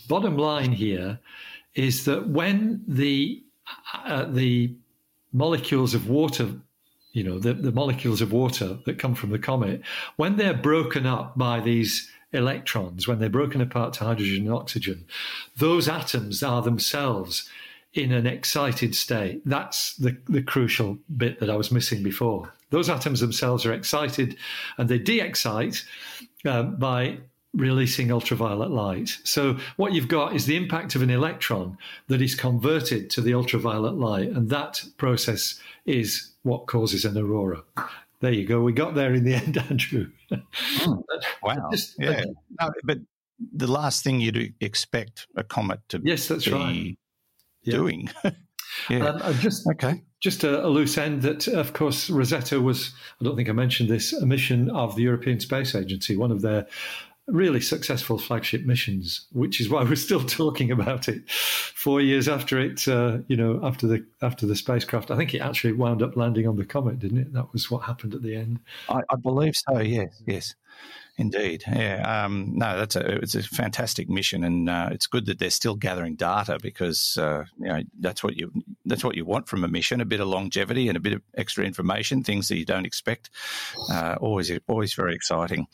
bottom 0.08 0.38
line 0.38 0.72
here 0.72 1.20
is 1.76 2.06
that 2.06 2.28
when 2.28 2.84
the 2.88 3.44
the 4.28 4.74
molecules 5.34 5.94
of 5.94 6.08
water 6.08 6.50
you 7.14 7.24
know, 7.24 7.38
the, 7.38 7.54
the 7.54 7.72
molecules 7.72 8.22
of 8.22 8.34
water 8.34 8.80
that 8.86 8.98
come 8.98 9.14
from 9.14 9.30
the 9.30 9.40
comet, 9.40 9.82
when 10.16 10.36
they're 10.36 10.54
broken 10.54 11.06
up 11.06 11.38
by 11.38 11.60
these 11.60 12.12
electrons, 12.34 13.08
when 13.08 13.20
they're 13.20 13.30
broken 13.30 13.62
apart 13.62 13.94
to 13.94 14.04
hydrogen 14.04 14.46
and 14.46 14.54
oxygen, 14.54 15.06
those 15.58 15.88
atoms 15.88 16.42
are 16.42 16.64
themselves 16.64 17.48
in 17.94 18.12
an 18.12 18.26
excited 18.26 18.96
state. 18.96 19.42
That's 19.46 19.96
the, 19.96 20.18
the 20.28 20.42
crucial 20.42 20.98
bit 21.16 21.40
that 21.40 21.50
I 21.50 21.56
was 21.56 21.72
missing 21.72 22.04
before. 22.04 22.52
Those 22.70 22.90
atoms 22.90 23.20
themselves 23.20 23.66
are 23.66 23.74
excited 23.74 24.36
and 24.78 24.90
they 24.90 24.98
de 24.98 25.20
excite 25.20 25.86
um, 26.46 26.76
by 26.78 27.20
releasing 27.54 28.12
ultraviolet 28.12 28.72
light. 28.72 29.20
So, 29.24 29.58
what 29.78 29.94
you've 29.94 30.08
got 30.08 30.36
is 30.36 30.46
the 30.46 30.58
impact 30.58 30.96
of 30.96 31.02
an 31.02 31.10
electron 31.10 31.78
that 32.08 32.22
is 32.22 32.36
converted 32.36 33.10
to 33.12 33.22
the 33.22 33.34
ultraviolet 33.34 33.94
light, 33.94 34.30
and 34.30 34.50
that 34.50 34.84
process 34.98 35.60
is 35.86 36.32
what 36.42 36.66
causes 36.66 37.06
an 37.06 37.18
aurora. 37.18 37.64
There 38.22 38.32
you 38.32 38.46
go. 38.46 38.62
We 38.62 38.74
got 38.74 38.96
there 38.96 39.14
in 39.14 39.24
the 39.24 39.36
end, 39.36 39.58
Andrew. 39.58 40.10
Mm, 40.32 41.04
wow. 41.44 41.70
Just, 41.72 41.96
yeah. 42.00 42.24
No, 42.60 42.72
but 42.84 42.98
the 43.54 43.68
last 43.68 44.04
thing 44.04 44.20
you'd 44.20 44.54
expect 44.62 45.28
a 45.36 45.44
comet 45.44 45.82
to 45.90 46.02
yes, 46.04 46.28
that's 46.28 46.46
be 46.46 46.52
right. 46.52 46.98
Doing. 47.64 48.10
Yeah. 48.90 49.06
Um, 49.06 49.38
just 49.40 49.68
okay. 49.68 50.02
Just 50.20 50.44
a, 50.44 50.66
a, 50.66 50.68
loose 50.68 50.98
end 50.98 51.22
that, 51.22 51.48
of 51.48 51.74
course, 51.74 52.10
Rosetta 52.10 52.60
was, 52.60 52.92
I 53.22 53.24
don't 53.24 53.36
think 53.36 53.50
I 53.50 53.52
mentioned 53.52 53.90
this, 53.90 54.14
a 54.14 54.26
mission 54.26 54.70
of 54.72 54.96
the 54.96 55.04
European 55.04 55.40
Space 55.40 55.76
Agency, 55.76 56.18
one 56.18 56.32
of 56.32 56.42
their 56.42 56.66
really 57.28 57.62
successful 57.62 58.18
flagship 58.18 58.66
missions, 58.66 59.28
which 59.32 59.62
is 59.62 59.70
why 59.70 59.84
we're 59.84 59.96
still 59.96 60.24
talking 60.26 60.72
about 60.72 61.08
it 61.08 61.30
four 61.30 62.02
years 62.02 62.28
after 62.28 62.60
it, 62.60 62.88
uh, 62.88 63.20
you 63.28 63.38
know, 63.38 63.60
after 63.64 63.88
the 63.88 64.06
after 64.22 64.46
the 64.46 64.56
spacecraft. 64.56 65.12
I 65.12 65.18
think 65.18 65.34
it 65.34 65.40
actually 65.40 65.74
wound 65.74 66.02
up 66.02 66.16
landing 66.18 66.48
on 66.48 66.58
the 66.58 66.66
comet, 66.66 67.00
didn't 67.00 67.20
it? 67.20 67.34
That 67.34 67.52
was 67.54 67.70
what 67.72 67.84
happened 67.84 68.14
at 68.14 68.24
the 68.24 68.36
end. 68.36 68.60
I, 68.90 69.02
I 69.10 69.16
believe 69.16 69.54
so, 69.56 69.80
yes, 69.80 70.22
yes. 70.26 70.56
Indeed, 71.16 71.64
yeah. 71.68 72.26
Um, 72.26 72.54
no, 72.56 72.76
that's 72.76 72.96
a 72.96 73.18
it's 73.18 73.36
a 73.36 73.44
fantastic 73.44 74.10
mission, 74.10 74.44
and 74.44 74.68
uh, 74.68 74.90
it's 74.92 75.06
good 75.06 75.28
that 75.28 75.38
they're 75.38 75.52
still 75.52 75.76
gathering 75.76 76.16
data 76.16 76.58
because 76.60 77.20
uh, 77.22 77.44
you 77.60 77.68
know 77.68 77.84
that's 78.00 78.24
what 78.24 78.36
you 78.36 78.52
that's 78.86 79.04
what 79.04 79.16
you 79.16 79.24
want 79.24 79.48
from 79.48 79.64
a 79.64 79.68
mission: 79.68 80.02
a 80.02 80.06
bit 80.06 80.22
of 80.22 80.28
longevity 80.28 80.88
and 80.88 80.98
a 80.98 81.00
bit 81.00 81.14
of 81.14 81.22
extra 81.38 81.66
information, 81.66 82.24
things 82.24 82.48
that 82.48 82.58
you 82.58 82.66
don't 82.66 82.88
expect. 82.88 83.30
Uh, 83.92 84.16
always, 84.22 84.52
always 84.68 84.96
very 84.96 85.14
exciting. 85.14 85.68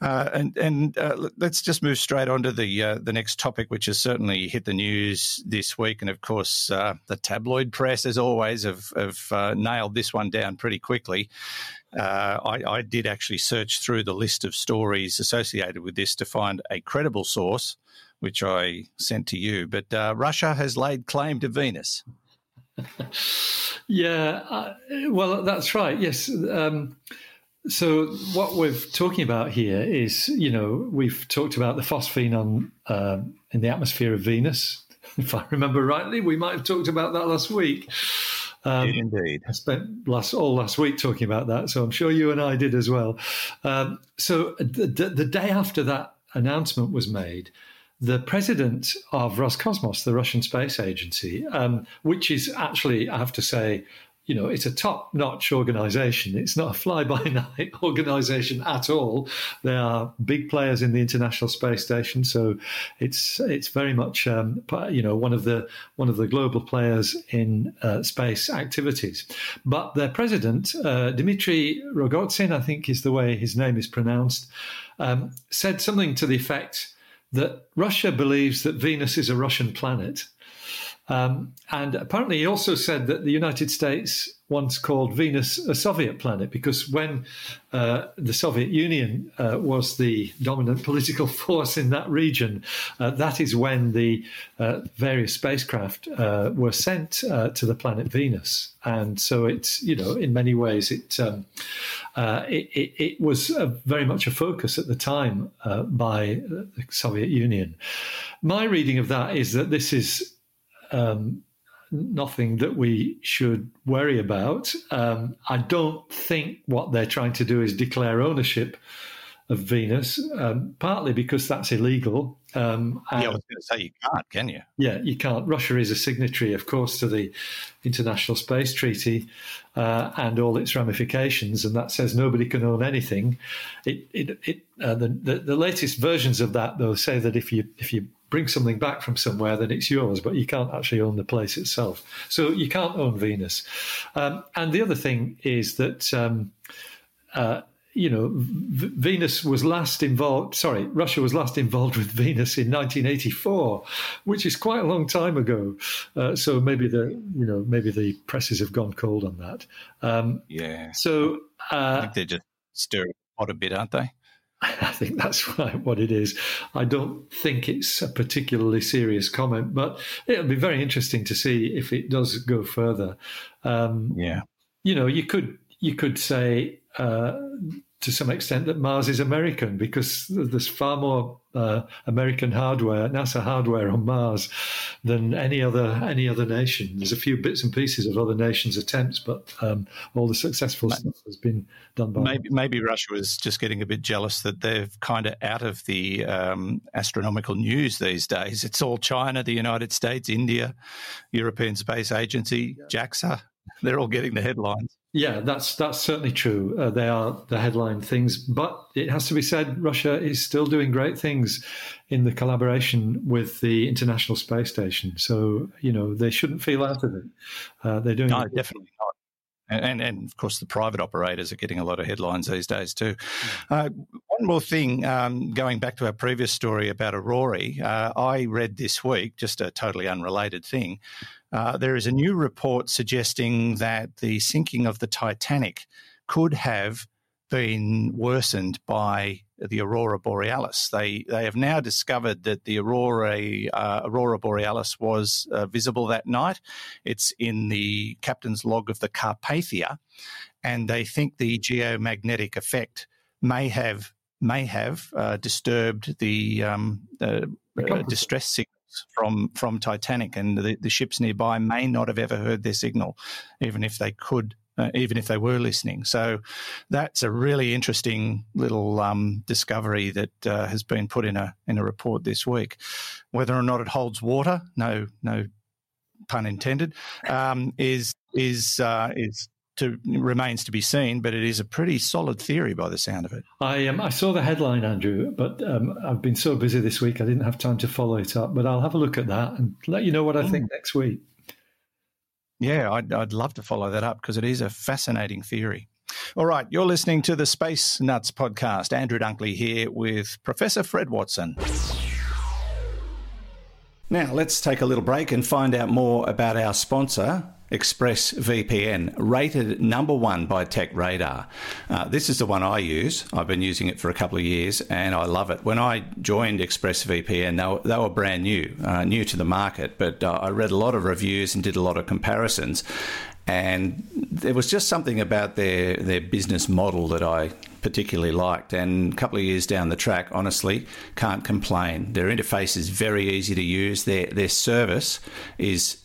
Uh, 0.00 0.30
and 0.32 0.56
and 0.58 0.96
uh, 0.96 1.28
let's 1.38 1.60
just 1.60 1.82
move 1.82 1.98
straight 1.98 2.28
on 2.28 2.44
to 2.44 2.52
the 2.52 2.80
uh, 2.80 2.98
the 3.02 3.12
next 3.12 3.40
topic, 3.40 3.72
which 3.72 3.86
has 3.86 3.98
certainly 3.98 4.46
hit 4.46 4.64
the 4.64 4.72
news 4.72 5.42
this 5.44 5.76
week, 5.76 6.02
and 6.02 6.10
of 6.10 6.20
course, 6.20 6.68
the 6.68 7.18
tabloid 7.20 7.72
press, 7.72 8.06
as 8.06 8.16
always, 8.16 8.62
have 8.62 8.92
have 8.94 9.56
nailed 9.56 9.96
this 9.96 10.14
one 10.14 10.30
down 10.30 10.54
pretty 10.54 10.78
quickly. 10.78 11.28
I, 11.96 12.60
I, 12.66 12.82
did 12.82 13.06
actually 13.06 13.38
search 13.38 13.80
through 13.80 14.02
the 14.02 14.14
list 14.14 14.44
of 14.44 14.52
stories 14.52 14.83
associated 14.92 15.78
with 15.78 15.94
this 15.94 16.14
to 16.16 16.24
find 16.24 16.60
a 16.70 16.80
credible 16.80 17.24
source, 17.24 17.76
which 18.20 18.42
I 18.42 18.84
sent 18.98 19.26
to 19.28 19.38
you. 19.38 19.66
But 19.66 19.92
uh, 19.92 20.14
Russia 20.16 20.54
has 20.54 20.76
laid 20.76 21.06
claim 21.06 21.40
to 21.40 21.48
Venus. 21.48 22.04
yeah, 23.88 24.44
uh, 24.48 24.74
well, 25.10 25.42
that's 25.42 25.74
right. 25.74 25.98
Yes. 25.98 26.28
Um, 26.28 26.96
so 27.66 28.08
what 28.34 28.56
we're 28.56 28.74
talking 28.92 29.24
about 29.24 29.50
here 29.50 29.80
is, 29.80 30.28
you 30.28 30.50
know, 30.50 30.88
we've 30.92 31.26
talked 31.28 31.56
about 31.56 31.76
the 31.76 31.82
phosphine 31.82 32.38
on 32.38 32.72
uh, 32.86 33.18
in 33.52 33.60
the 33.60 33.68
atmosphere 33.68 34.14
of 34.14 34.20
Venus. 34.20 34.80
If 35.16 35.32
I 35.34 35.44
remember 35.50 35.84
rightly, 35.84 36.20
we 36.20 36.34
might 36.34 36.52
have 36.52 36.64
talked 36.64 36.88
about 36.88 37.12
that 37.12 37.28
last 37.28 37.48
week. 37.48 37.88
Um, 38.64 38.88
Indeed. 38.88 39.42
I 39.46 39.52
spent 39.52 40.08
last 40.08 40.32
all 40.32 40.54
last 40.54 40.78
week 40.78 40.96
talking 40.96 41.26
about 41.26 41.48
that, 41.48 41.68
so 41.68 41.84
I'm 41.84 41.90
sure 41.90 42.10
you 42.10 42.30
and 42.30 42.40
I 42.40 42.56
did 42.56 42.74
as 42.74 42.88
well. 42.88 43.18
Um, 43.62 43.98
so 44.16 44.54
the, 44.58 44.86
the, 44.86 45.24
day 45.26 45.50
after 45.50 45.82
that 45.82 46.14
announcement 46.32 46.90
was 46.90 47.06
made, 47.06 47.50
the 48.00 48.18
president 48.18 48.94
of 49.12 49.36
Roscosmos, 49.36 50.04
the 50.04 50.14
Russian 50.14 50.40
space 50.40 50.80
agency, 50.80 51.46
um, 51.48 51.86
which 52.02 52.30
is 52.30 52.52
actually, 52.56 53.08
I 53.08 53.18
have 53.18 53.32
to 53.32 53.42
say, 53.42 53.84
you 54.26 54.34
know, 54.34 54.46
it's 54.46 54.64
a 54.64 54.74
top 54.74 55.12
notch 55.12 55.52
organization. 55.52 56.36
It's 56.38 56.56
not 56.56 56.74
a 56.74 56.78
fly 56.78 57.04
by 57.04 57.22
night 57.24 57.72
organization 57.82 58.62
at 58.62 58.88
all. 58.88 59.28
They 59.62 59.76
are 59.76 60.12
big 60.24 60.48
players 60.48 60.80
in 60.80 60.92
the 60.92 61.00
International 61.00 61.48
Space 61.48 61.84
Station. 61.84 62.24
So 62.24 62.56
it's, 63.00 63.38
it's 63.40 63.68
very 63.68 63.92
much, 63.92 64.26
um, 64.26 64.62
you 64.90 65.02
know, 65.02 65.14
one 65.14 65.34
of 65.34 65.44
the, 65.44 65.68
one 65.96 66.08
of 66.08 66.16
the 66.16 66.26
global 66.26 66.62
players 66.62 67.16
in 67.30 67.74
uh, 67.82 68.02
space 68.02 68.48
activities. 68.48 69.26
But 69.66 69.94
their 69.94 70.08
president, 70.08 70.74
uh, 70.84 71.10
Dmitry 71.10 71.82
Rogozin, 71.94 72.50
I 72.50 72.60
think 72.60 72.88
is 72.88 73.02
the 73.02 73.12
way 73.12 73.36
his 73.36 73.56
name 73.56 73.76
is 73.76 73.86
pronounced, 73.86 74.48
um, 74.98 75.32
said 75.50 75.80
something 75.80 76.14
to 76.14 76.26
the 76.26 76.36
effect 76.36 76.94
that 77.32 77.66
Russia 77.74 78.12
believes 78.12 78.62
that 78.62 78.76
Venus 78.76 79.18
is 79.18 79.28
a 79.28 79.36
Russian 79.36 79.72
planet 79.72 80.28
um, 81.08 81.52
and 81.70 81.94
apparently, 81.94 82.38
he 82.38 82.46
also 82.46 82.74
said 82.74 83.06
that 83.08 83.24
the 83.24 83.30
United 83.32 83.70
States 83.70 84.30
once 84.48 84.78
called 84.78 85.14
Venus 85.14 85.58
a 85.58 85.74
Soviet 85.74 86.18
planet 86.18 86.50
because 86.50 86.88
when 86.88 87.24
uh, 87.72 88.06
the 88.16 88.32
Soviet 88.32 88.68
Union 88.68 89.32
uh, 89.38 89.58
was 89.58 89.96
the 89.96 90.32
dominant 90.42 90.82
political 90.82 91.26
force 91.44 91.76
in 91.76 91.90
that 91.90 92.08
region, 92.08 92.62
uh, 93.00 93.10
that 93.10 93.40
is 93.40 93.56
when 93.56 93.92
the 93.92 94.22
uh, 94.58 94.80
various 94.96 95.34
spacecraft 95.34 96.08
uh, 96.08 96.52
were 96.54 96.72
sent 96.72 97.24
uh, 97.30 97.48
to 97.50 97.66
the 97.66 97.74
planet 97.74 98.06
Venus. 98.06 98.74
And 98.84 99.18
so 99.18 99.46
it's, 99.46 99.82
you 99.82 99.96
know, 99.96 100.12
in 100.12 100.32
many 100.34 100.54
ways, 100.54 100.90
it, 100.90 101.18
um, 101.18 101.46
it, 102.16 102.68
it, 102.72 102.92
it, 103.02 103.20
was 103.20 103.48
very 103.86 104.04
much 104.04 104.26
a 104.26 104.30
focus 104.30 104.76
at 104.78 104.86
the 104.86 104.94
time 104.94 105.50
by 105.86 106.42
the 106.46 106.68
Soviet 106.90 107.30
Union. 107.30 107.76
My 108.42 108.64
reading 108.64 108.98
of 108.98 109.08
that 109.08 109.36
is 109.36 109.54
that 109.54 109.70
this 109.70 109.94
is 109.94 110.33
um, 110.94 111.42
nothing 111.90 112.58
that 112.58 112.76
we 112.76 113.18
should 113.22 113.70
worry 113.86 114.18
about. 114.18 114.74
Um, 114.90 115.36
I 115.48 115.58
don't 115.58 116.08
think 116.10 116.58
what 116.66 116.92
they're 116.92 117.06
trying 117.06 117.32
to 117.34 117.44
do 117.44 117.62
is 117.62 117.76
declare 117.76 118.20
ownership 118.20 118.76
of 119.50 119.58
Venus, 119.58 120.18
um, 120.36 120.74
partly 120.78 121.12
because 121.12 121.46
that's 121.46 121.70
illegal. 121.70 122.38
Um, 122.54 123.02
yeah, 123.12 123.18
I 123.18 123.28
was 123.28 123.42
going 123.48 123.60
to 123.60 123.62
say 123.62 123.76
you 123.78 123.90
can't, 124.02 124.30
can 124.30 124.48
you? 124.48 124.62
Yeah, 124.78 125.00
you 125.02 125.16
can't. 125.16 125.46
Russia 125.46 125.78
is 125.78 125.90
a 125.90 125.96
signatory, 125.96 126.54
of 126.54 126.64
course, 126.66 126.98
to 127.00 127.08
the 127.08 127.30
International 127.82 128.36
Space 128.36 128.72
Treaty 128.72 129.28
uh, 129.76 130.12
and 130.16 130.38
all 130.38 130.56
its 130.56 130.74
ramifications, 130.74 131.66
and 131.66 131.76
that 131.76 131.90
says 131.90 132.16
nobody 132.16 132.46
can 132.46 132.64
own 132.64 132.82
anything. 132.82 133.36
It, 133.84 134.08
it, 134.14 134.38
it 134.44 134.60
uh, 134.80 134.94
the, 134.94 135.08
the, 135.08 135.38
the 135.40 135.56
latest 135.56 135.98
versions 135.98 136.40
of 136.40 136.54
that, 136.54 136.78
though, 136.78 136.94
say 136.94 137.18
that 137.18 137.36
if 137.36 137.52
you 137.52 137.64
if 137.76 137.92
you 137.92 138.08
bring 138.34 138.48
something 138.48 138.80
back 138.80 139.00
from 139.00 139.16
somewhere, 139.16 139.56
then 139.56 139.70
it's 139.70 139.88
yours, 139.88 140.18
but 140.20 140.34
you 140.34 140.44
can't 140.44 140.74
actually 140.74 141.00
own 141.00 141.14
the 141.14 141.22
place 141.22 141.56
itself. 141.56 142.02
So 142.28 142.50
you 142.50 142.68
can't 142.68 142.96
own 142.98 143.16
Venus. 143.16 143.62
Um, 144.16 144.42
and 144.56 144.72
the 144.72 144.82
other 144.82 144.96
thing 144.96 145.38
is 145.44 145.76
that. 145.76 146.12
Um, 146.12 146.50
uh, 147.32 147.60
you 147.96 148.10
know, 148.10 148.32
v- 148.34 148.90
Venus 148.96 149.44
was 149.44 149.64
last 149.64 150.02
involved. 150.02 150.56
Sorry, 150.56 150.84
Russia 150.86 151.20
was 151.20 151.32
last 151.32 151.56
involved 151.56 151.96
with 151.96 152.08
Venus 152.08 152.58
in 152.58 152.68
1984, 152.68 153.84
which 154.24 154.44
is 154.44 154.56
quite 154.56 154.80
a 154.80 154.82
long 154.82 155.06
time 155.06 155.36
ago. 155.36 155.76
Uh, 156.16 156.34
so 156.34 156.60
maybe 156.60 156.88
the 156.88 157.10
you 157.36 157.46
know 157.46 157.64
maybe 157.68 157.92
the 157.92 158.14
presses 158.26 158.58
have 158.58 158.72
gone 158.72 158.94
cold 158.94 159.22
on 159.22 159.38
that. 159.38 159.66
Um, 160.02 160.42
yeah. 160.48 160.90
So 160.90 161.36
uh, 161.70 161.98
I 161.98 162.00
think 162.00 162.14
they're 162.14 162.38
just 162.38 162.42
stirring 162.72 163.12
pot 163.38 163.50
a 163.50 163.54
bit, 163.54 163.72
aren't 163.72 163.92
they? 163.92 164.10
I 164.80 164.92
think 164.92 165.16
that's 165.20 165.42
what 165.58 165.98
it 165.98 166.10
is. 166.10 166.38
I 166.74 166.84
don't 166.84 167.30
think 167.32 167.68
it's 167.68 168.02
a 168.02 168.08
particularly 168.08 168.80
serious 168.80 169.28
comment, 169.28 169.74
but 169.74 170.00
it'll 170.26 170.46
be 170.46 170.54
very 170.54 170.82
interesting 170.82 171.24
to 171.24 171.34
see 171.34 171.66
if 171.66 171.92
it 171.92 172.08
does 172.08 172.38
go 172.38 172.62
further. 172.62 173.16
Um, 173.62 174.14
yeah, 174.16 174.42
you 174.82 174.94
know, 174.94 175.06
you 175.06 175.24
could 175.24 175.58
you 175.80 175.94
could 175.94 176.18
say 176.18 176.80
uh, 176.98 177.38
to 178.04 178.12
some 178.12 178.28
extent 178.28 178.66
that 178.66 178.76
Mars 178.76 179.08
is 179.08 179.18
American 179.18 179.78
because 179.78 180.26
there's 180.28 180.68
far 180.68 180.98
more 180.98 181.40
uh, 181.54 181.82
American 182.06 182.52
hardware, 182.52 183.08
NASA 183.08 183.40
hardware 183.40 183.88
on 183.88 184.04
Mars 184.04 184.50
than 185.04 185.32
any 185.32 185.62
other 185.62 185.98
any 186.04 186.28
other 186.28 186.44
nation. 186.44 186.90
There's 186.96 187.12
a 187.12 187.16
few 187.16 187.38
bits 187.38 187.64
and 187.64 187.72
pieces 187.72 188.04
of 188.04 188.18
other 188.18 188.34
nations' 188.34 188.76
attempts, 188.76 189.18
but 189.18 189.54
um, 189.62 189.86
all 190.14 190.28
the 190.28 190.34
successful 190.34 190.90
maybe, 190.90 191.00
stuff 191.00 191.22
has 191.24 191.38
been 191.38 191.66
done 191.94 192.12
by. 192.12 192.20
Maybe 192.20 192.50
maybe 192.50 192.82
Russia 192.82 193.06
was 193.10 193.38
just 193.38 193.58
getting 193.58 193.80
a 193.80 193.86
bit 193.86 194.02
jealous 194.02 194.42
that 194.42 194.60
they're 194.60 194.88
kind 195.00 195.24
of 195.24 195.34
out 195.40 195.62
of 195.62 195.82
the 195.86 196.26
um, 196.26 196.82
astronomical 196.92 197.54
news 197.54 197.98
these 197.98 198.26
days. 198.26 198.64
It's 198.64 198.82
all 198.82 198.98
China, 198.98 199.42
the 199.42 199.54
United 199.54 199.92
States, 199.92 200.28
India, 200.28 200.74
European 201.32 201.74
Space 201.74 202.12
Agency, 202.12 202.76
JAXA. 202.90 203.40
They're 203.82 203.98
all 203.98 204.08
getting 204.08 204.34
the 204.34 204.42
headlines. 204.42 204.96
Yeah, 205.12 205.40
that's 205.40 205.76
that's 205.76 206.00
certainly 206.00 206.32
true. 206.32 206.74
Uh, 206.76 206.90
they 206.90 207.06
are 207.06 207.40
the 207.48 207.60
headline 207.60 208.00
things, 208.00 208.36
but 208.36 208.84
it 208.96 209.08
has 209.10 209.28
to 209.28 209.34
be 209.34 209.42
said, 209.42 209.80
Russia 209.80 210.20
is 210.20 210.44
still 210.44 210.66
doing 210.66 210.90
great 210.90 211.16
things 211.16 211.64
in 212.08 212.24
the 212.24 212.32
collaboration 212.32 213.22
with 213.24 213.60
the 213.60 213.88
International 213.88 214.34
Space 214.34 214.70
Station. 214.70 215.12
So 215.16 215.70
you 215.80 215.92
know 215.92 216.14
they 216.14 216.30
shouldn't 216.30 216.62
feel 216.62 216.84
out 216.84 217.04
of 217.04 217.14
it. 217.14 217.24
Uh, 217.84 218.00
they're 218.00 218.16
doing 218.16 218.30
no, 218.30 218.40
it. 218.40 218.54
definitely. 218.56 218.88
And, 219.68 220.02
and, 220.02 220.24
of 220.24 220.36
course, 220.36 220.58
the 220.58 220.66
private 220.66 221.00
operators 221.00 221.50
are 221.50 221.56
getting 221.56 221.78
a 221.78 221.84
lot 221.84 221.98
of 221.98 222.06
headlines 222.06 222.46
these 222.46 222.66
days 222.66 222.92
too. 222.92 223.16
Uh, 223.70 223.88
one 224.26 224.46
more 224.46 224.60
thing, 224.60 225.06
um, 225.06 225.52
going 225.52 225.78
back 225.78 225.96
to 225.96 226.06
our 226.06 226.12
previous 226.12 226.52
story 226.52 226.90
about 226.90 227.14
Aurora, 227.14 227.62
uh, 227.82 228.12
I 228.14 228.44
read 228.44 228.76
this 228.76 229.02
week, 229.02 229.36
just 229.36 229.62
a 229.62 229.70
totally 229.70 230.06
unrelated 230.06 230.66
thing, 230.66 230.98
uh, 231.52 231.78
there 231.78 231.96
is 231.96 232.06
a 232.06 232.12
new 232.12 232.34
report 232.34 232.90
suggesting 232.90 233.76
that 233.76 234.16
the 234.16 234.40
sinking 234.40 234.86
of 234.86 234.98
the 234.98 235.06
Titanic 235.06 235.86
could 236.26 236.52
have 236.52 237.06
been 237.48 238.12
worsened 238.14 238.80
by 238.86 239.40
the 239.58 239.80
aurora 239.80 240.18
borealis. 240.18 240.88
They 240.88 241.24
they 241.28 241.44
have 241.44 241.56
now 241.56 241.80
discovered 241.80 242.44
that 242.44 242.64
the 242.64 242.78
aurora 242.78 243.38
uh, 243.72 244.02
aurora 244.04 244.38
borealis 244.38 244.98
was 244.98 245.46
uh, 245.50 245.66
visible 245.66 246.06
that 246.08 246.26
night. 246.26 246.60
It's 247.04 247.32
in 247.38 247.68
the 247.68 248.16
captain's 248.20 248.64
log 248.64 248.90
of 248.90 249.00
the 249.00 249.08
Carpathia, 249.08 249.98
and 250.62 250.88
they 250.88 251.04
think 251.04 251.38
the 251.38 251.58
geomagnetic 251.58 252.56
effect 252.56 253.06
may 253.42 253.68
have 253.68 254.12
may 254.40 254.66
have 254.66 255.10
uh, 255.16 255.36
disturbed 255.36 256.18
the 256.18 256.64
um, 256.64 257.02
uh, 257.20 257.46
distress 258.08 258.46
signals 258.46 259.06
from 259.14 259.50
from 259.54 259.78
Titanic, 259.78 260.36
and 260.36 260.58
the, 260.58 260.76
the 260.80 260.90
ships 260.90 261.20
nearby 261.20 261.58
may 261.58 261.86
not 261.86 262.08
have 262.08 262.18
ever 262.18 262.36
heard 262.36 262.62
their 262.62 262.74
signal, 262.74 263.16
even 263.60 263.84
if 263.84 263.98
they 263.98 264.12
could 264.12 264.54
uh, 264.78 264.90
even 264.94 265.16
if 265.16 265.26
they 265.26 265.36
were 265.36 265.58
listening. 265.58 266.04
So 266.04 266.40
that's 266.90 267.22
a 267.22 267.30
really 267.30 267.74
interesting 267.74 268.44
little 268.54 269.00
um, 269.00 269.42
discovery 269.46 270.10
that 270.10 270.46
uh, 270.46 270.66
has 270.66 270.82
been 270.82 271.08
put 271.08 271.24
in 271.24 271.36
a 271.36 271.54
in 271.66 271.78
a 271.78 271.84
report 271.84 272.24
this 272.24 272.46
week. 272.46 272.76
Whether 273.30 273.54
or 273.54 273.62
not 273.62 273.80
it 273.80 273.88
holds 273.88 274.20
water, 274.22 274.62
no 274.76 275.06
no 275.22 275.46
pun 276.28 276.46
intended, 276.46 276.94
um, 277.28 277.72
is 277.78 278.14
is 278.32 278.80
uh, 278.80 279.12
is 279.14 279.48
to 279.76 279.98
remains 280.04 280.64
to 280.64 280.70
be 280.70 280.80
seen, 280.80 281.20
but 281.20 281.34
it 281.34 281.42
is 281.42 281.58
a 281.58 281.64
pretty 281.64 281.98
solid 281.98 282.40
theory 282.40 282.74
by 282.74 282.88
the 282.88 282.98
sound 282.98 283.26
of 283.26 283.32
it. 283.32 283.44
I 283.60 283.86
um, 283.88 284.00
I 284.00 284.10
saw 284.10 284.32
the 284.32 284.42
headline, 284.42 284.84
Andrew, 284.84 285.30
but 285.30 285.62
um, 285.62 285.96
I've 286.04 286.22
been 286.22 286.36
so 286.36 286.56
busy 286.56 286.80
this 286.80 287.00
week 287.00 287.20
I 287.20 287.24
didn't 287.24 287.44
have 287.44 287.58
time 287.58 287.78
to 287.78 287.88
follow 287.88 288.16
it 288.16 288.36
up. 288.36 288.54
But 288.54 288.66
I'll 288.66 288.80
have 288.80 288.94
a 288.94 288.98
look 288.98 289.18
at 289.18 289.26
that 289.28 289.52
and 289.52 289.74
let 289.86 290.04
you 290.04 290.12
know 290.12 290.24
what 290.24 290.36
I 290.36 290.48
think 290.48 290.66
mm. 290.66 290.68
next 290.72 290.94
week. 290.94 291.20
Yeah, 292.60 292.90
I'd, 292.90 293.12
I'd 293.12 293.32
love 293.32 293.54
to 293.54 293.62
follow 293.62 293.90
that 293.90 294.04
up 294.04 294.20
because 294.20 294.36
it 294.36 294.44
is 294.44 294.60
a 294.60 294.70
fascinating 294.70 295.42
theory. 295.42 295.88
All 296.36 296.46
right, 296.46 296.66
you're 296.70 296.86
listening 296.86 297.22
to 297.22 297.36
the 297.36 297.46
Space 297.46 298.00
Nuts 298.00 298.30
podcast. 298.30 298.92
Andrew 298.92 299.18
Dunkley 299.18 299.54
here 299.54 299.90
with 299.90 300.38
Professor 300.44 300.82
Fred 300.82 301.10
Watson. 301.10 301.56
Now, 304.14 304.32
let's 304.32 304.60
take 304.60 304.80
a 304.80 304.86
little 304.86 305.02
break 305.02 305.32
and 305.32 305.44
find 305.44 305.74
out 305.74 305.88
more 305.88 306.30
about 306.30 306.56
our 306.56 306.72
sponsor, 306.72 307.42
ExpressVPN, 307.72 309.14
rated 309.16 309.80
number 309.80 310.14
one 310.14 310.46
by 310.46 310.64
TechRadar. 310.64 311.48
Uh, 311.90 312.04
this 312.06 312.30
is 312.30 312.38
the 312.38 312.46
one 312.46 312.62
I 312.62 312.78
use. 312.78 313.24
I've 313.32 313.48
been 313.48 313.60
using 313.60 313.88
it 313.88 313.98
for 313.98 314.10
a 314.10 314.14
couple 314.14 314.38
of 314.38 314.44
years 314.44 314.80
and 314.82 315.16
I 315.16 315.24
love 315.24 315.50
it. 315.50 315.64
When 315.64 315.80
I 315.80 316.04
joined 316.22 316.60
ExpressVPN, 316.60 317.56
they 317.56 317.66
were, 317.66 317.80
they 317.84 318.00
were 318.00 318.08
brand 318.08 318.44
new, 318.44 318.76
uh, 318.84 319.02
new 319.02 319.24
to 319.24 319.36
the 319.36 319.44
market, 319.44 319.98
but 319.98 320.22
uh, 320.22 320.38
I 320.40 320.50
read 320.50 320.70
a 320.70 320.76
lot 320.76 320.94
of 320.94 321.02
reviews 321.02 321.56
and 321.56 321.64
did 321.64 321.74
a 321.74 321.80
lot 321.80 321.96
of 321.96 322.06
comparisons. 322.06 322.84
And 323.46 324.08
there 324.30 324.54
was 324.54 324.70
just 324.70 324.88
something 324.88 325.20
about 325.20 325.56
their, 325.56 325.96
their 325.96 326.20
business 326.20 326.68
model 326.68 327.08
that 327.08 327.22
I 327.22 327.50
particularly 327.82 328.32
liked. 328.32 328.72
And 328.72 329.12
a 329.12 329.16
couple 329.16 329.38
of 329.38 329.44
years 329.44 329.66
down 329.66 329.90
the 329.90 329.96
track, 329.96 330.28
honestly, 330.32 330.86
can't 331.16 331.44
complain. 331.44 332.14
Their 332.14 332.28
interface 332.28 332.76
is 332.76 332.88
very 332.88 333.28
easy 333.28 333.54
to 333.54 333.62
use. 333.62 334.04
Their 334.04 334.26
their 334.26 334.48
service 334.48 335.20
is 335.58 336.03